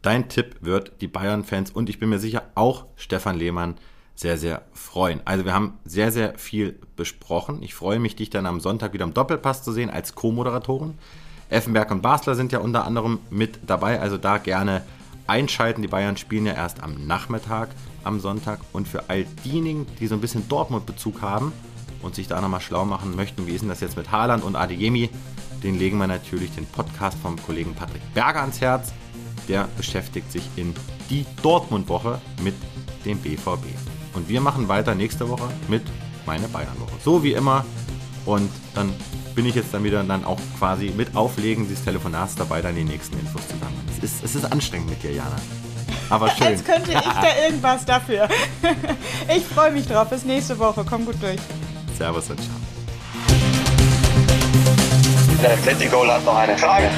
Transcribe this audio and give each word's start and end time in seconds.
Dein 0.00 0.30
Tipp 0.30 0.56
wird 0.62 0.92
die 1.02 1.08
Bayern-Fans 1.08 1.70
und 1.72 1.90
ich 1.90 1.98
bin 1.98 2.08
mir 2.08 2.18
sicher 2.18 2.44
auch 2.54 2.86
Stefan 2.96 3.36
Lehmann 3.36 3.74
sehr, 4.18 4.36
sehr 4.36 4.62
freuen. 4.72 5.20
Also 5.24 5.44
wir 5.44 5.54
haben 5.54 5.78
sehr, 5.84 6.10
sehr 6.10 6.36
viel 6.36 6.76
besprochen. 6.96 7.62
Ich 7.62 7.74
freue 7.74 8.00
mich, 8.00 8.16
dich 8.16 8.30
dann 8.30 8.46
am 8.46 8.58
Sonntag 8.58 8.92
wieder 8.92 9.04
im 9.04 9.14
Doppelpass 9.14 9.62
zu 9.62 9.70
sehen 9.70 9.90
als 9.90 10.16
Co-Moderatoren. 10.16 10.98
Effenberg 11.50 11.92
und 11.92 12.02
Basler 12.02 12.34
sind 12.34 12.50
ja 12.50 12.58
unter 12.58 12.84
anderem 12.84 13.20
mit 13.30 13.60
dabei, 13.64 14.00
also 14.00 14.18
da 14.18 14.38
gerne 14.38 14.82
einschalten. 15.28 15.82
Die 15.82 15.88
Bayern 15.88 16.16
spielen 16.16 16.46
ja 16.46 16.54
erst 16.54 16.82
am 16.82 17.06
Nachmittag 17.06 17.68
am 18.02 18.18
Sonntag. 18.18 18.58
Und 18.72 18.88
für 18.88 19.08
all 19.08 19.24
diejenigen, 19.44 19.86
die 20.00 20.08
so 20.08 20.16
ein 20.16 20.20
bisschen 20.20 20.48
Dortmund-Bezug 20.48 21.22
haben 21.22 21.52
und 22.02 22.16
sich 22.16 22.26
da 22.26 22.40
nochmal 22.40 22.60
schlau 22.60 22.84
machen 22.84 23.14
möchten, 23.14 23.46
wie 23.46 23.52
ist 23.52 23.60
denn 23.60 23.68
das 23.68 23.80
jetzt 23.80 23.96
mit 23.96 24.10
Haaland 24.10 24.42
und 24.42 24.56
Adeyemi, 24.56 25.10
den 25.62 25.78
legen 25.78 25.96
wir 25.98 26.08
natürlich 26.08 26.50
den 26.56 26.66
Podcast 26.66 27.16
vom 27.20 27.40
Kollegen 27.40 27.72
Patrick 27.76 28.02
Berger 28.14 28.40
ans 28.40 28.60
Herz. 28.60 28.92
Der 29.46 29.68
beschäftigt 29.76 30.32
sich 30.32 30.42
in 30.56 30.74
die 31.08 31.24
Dortmund-Woche 31.40 32.20
mit 32.42 32.54
dem 33.04 33.18
BVB. 33.18 33.64
Und 34.18 34.28
wir 34.28 34.40
machen 34.40 34.66
weiter 34.66 34.96
nächste 34.96 35.28
Woche 35.28 35.48
mit 35.68 35.82
meine 36.26 36.48
Bayern-Woche. 36.48 36.90
So 37.04 37.22
wie 37.22 37.34
immer. 37.34 37.64
Und 38.26 38.50
dann 38.74 38.92
bin 39.36 39.46
ich 39.46 39.54
jetzt 39.54 39.72
dann 39.72 39.84
wieder 39.84 40.02
dann 40.02 40.24
auch 40.24 40.40
quasi 40.58 40.92
mit 40.96 41.14
Auflegen 41.14 41.68
des 41.68 41.84
Telefonats 41.84 42.34
dabei, 42.34 42.60
dann 42.60 42.74
die 42.74 42.82
nächsten 42.82 43.16
Infos 43.16 43.46
zu 43.46 43.56
sammeln. 43.56 43.80
Es 43.96 44.02
ist, 44.02 44.24
es 44.24 44.34
ist 44.34 44.50
anstrengend 44.50 44.90
mit 44.90 45.04
dir, 45.04 45.12
Jana. 45.12 45.36
Aber 46.10 46.28
schön. 46.36 46.48
Als 46.48 46.64
könnte 46.64 46.90
ich 46.90 46.98
da 46.98 47.44
irgendwas 47.46 47.84
dafür. 47.84 48.28
Ich 49.36 49.44
freue 49.44 49.70
mich 49.70 49.86
drauf. 49.86 50.10
Bis 50.10 50.24
nächste 50.24 50.58
Woche. 50.58 50.84
Komm 50.88 51.06
gut 51.06 51.22
durch. 51.22 51.38
Servus 51.96 52.28
und 52.30 52.40
ciao. 52.40 52.56
Der 55.40 55.52
Atletico 55.52 56.04
hat 56.08 56.24
noch 56.24 56.36
eine 56.36 56.58
Frage. 56.58 56.90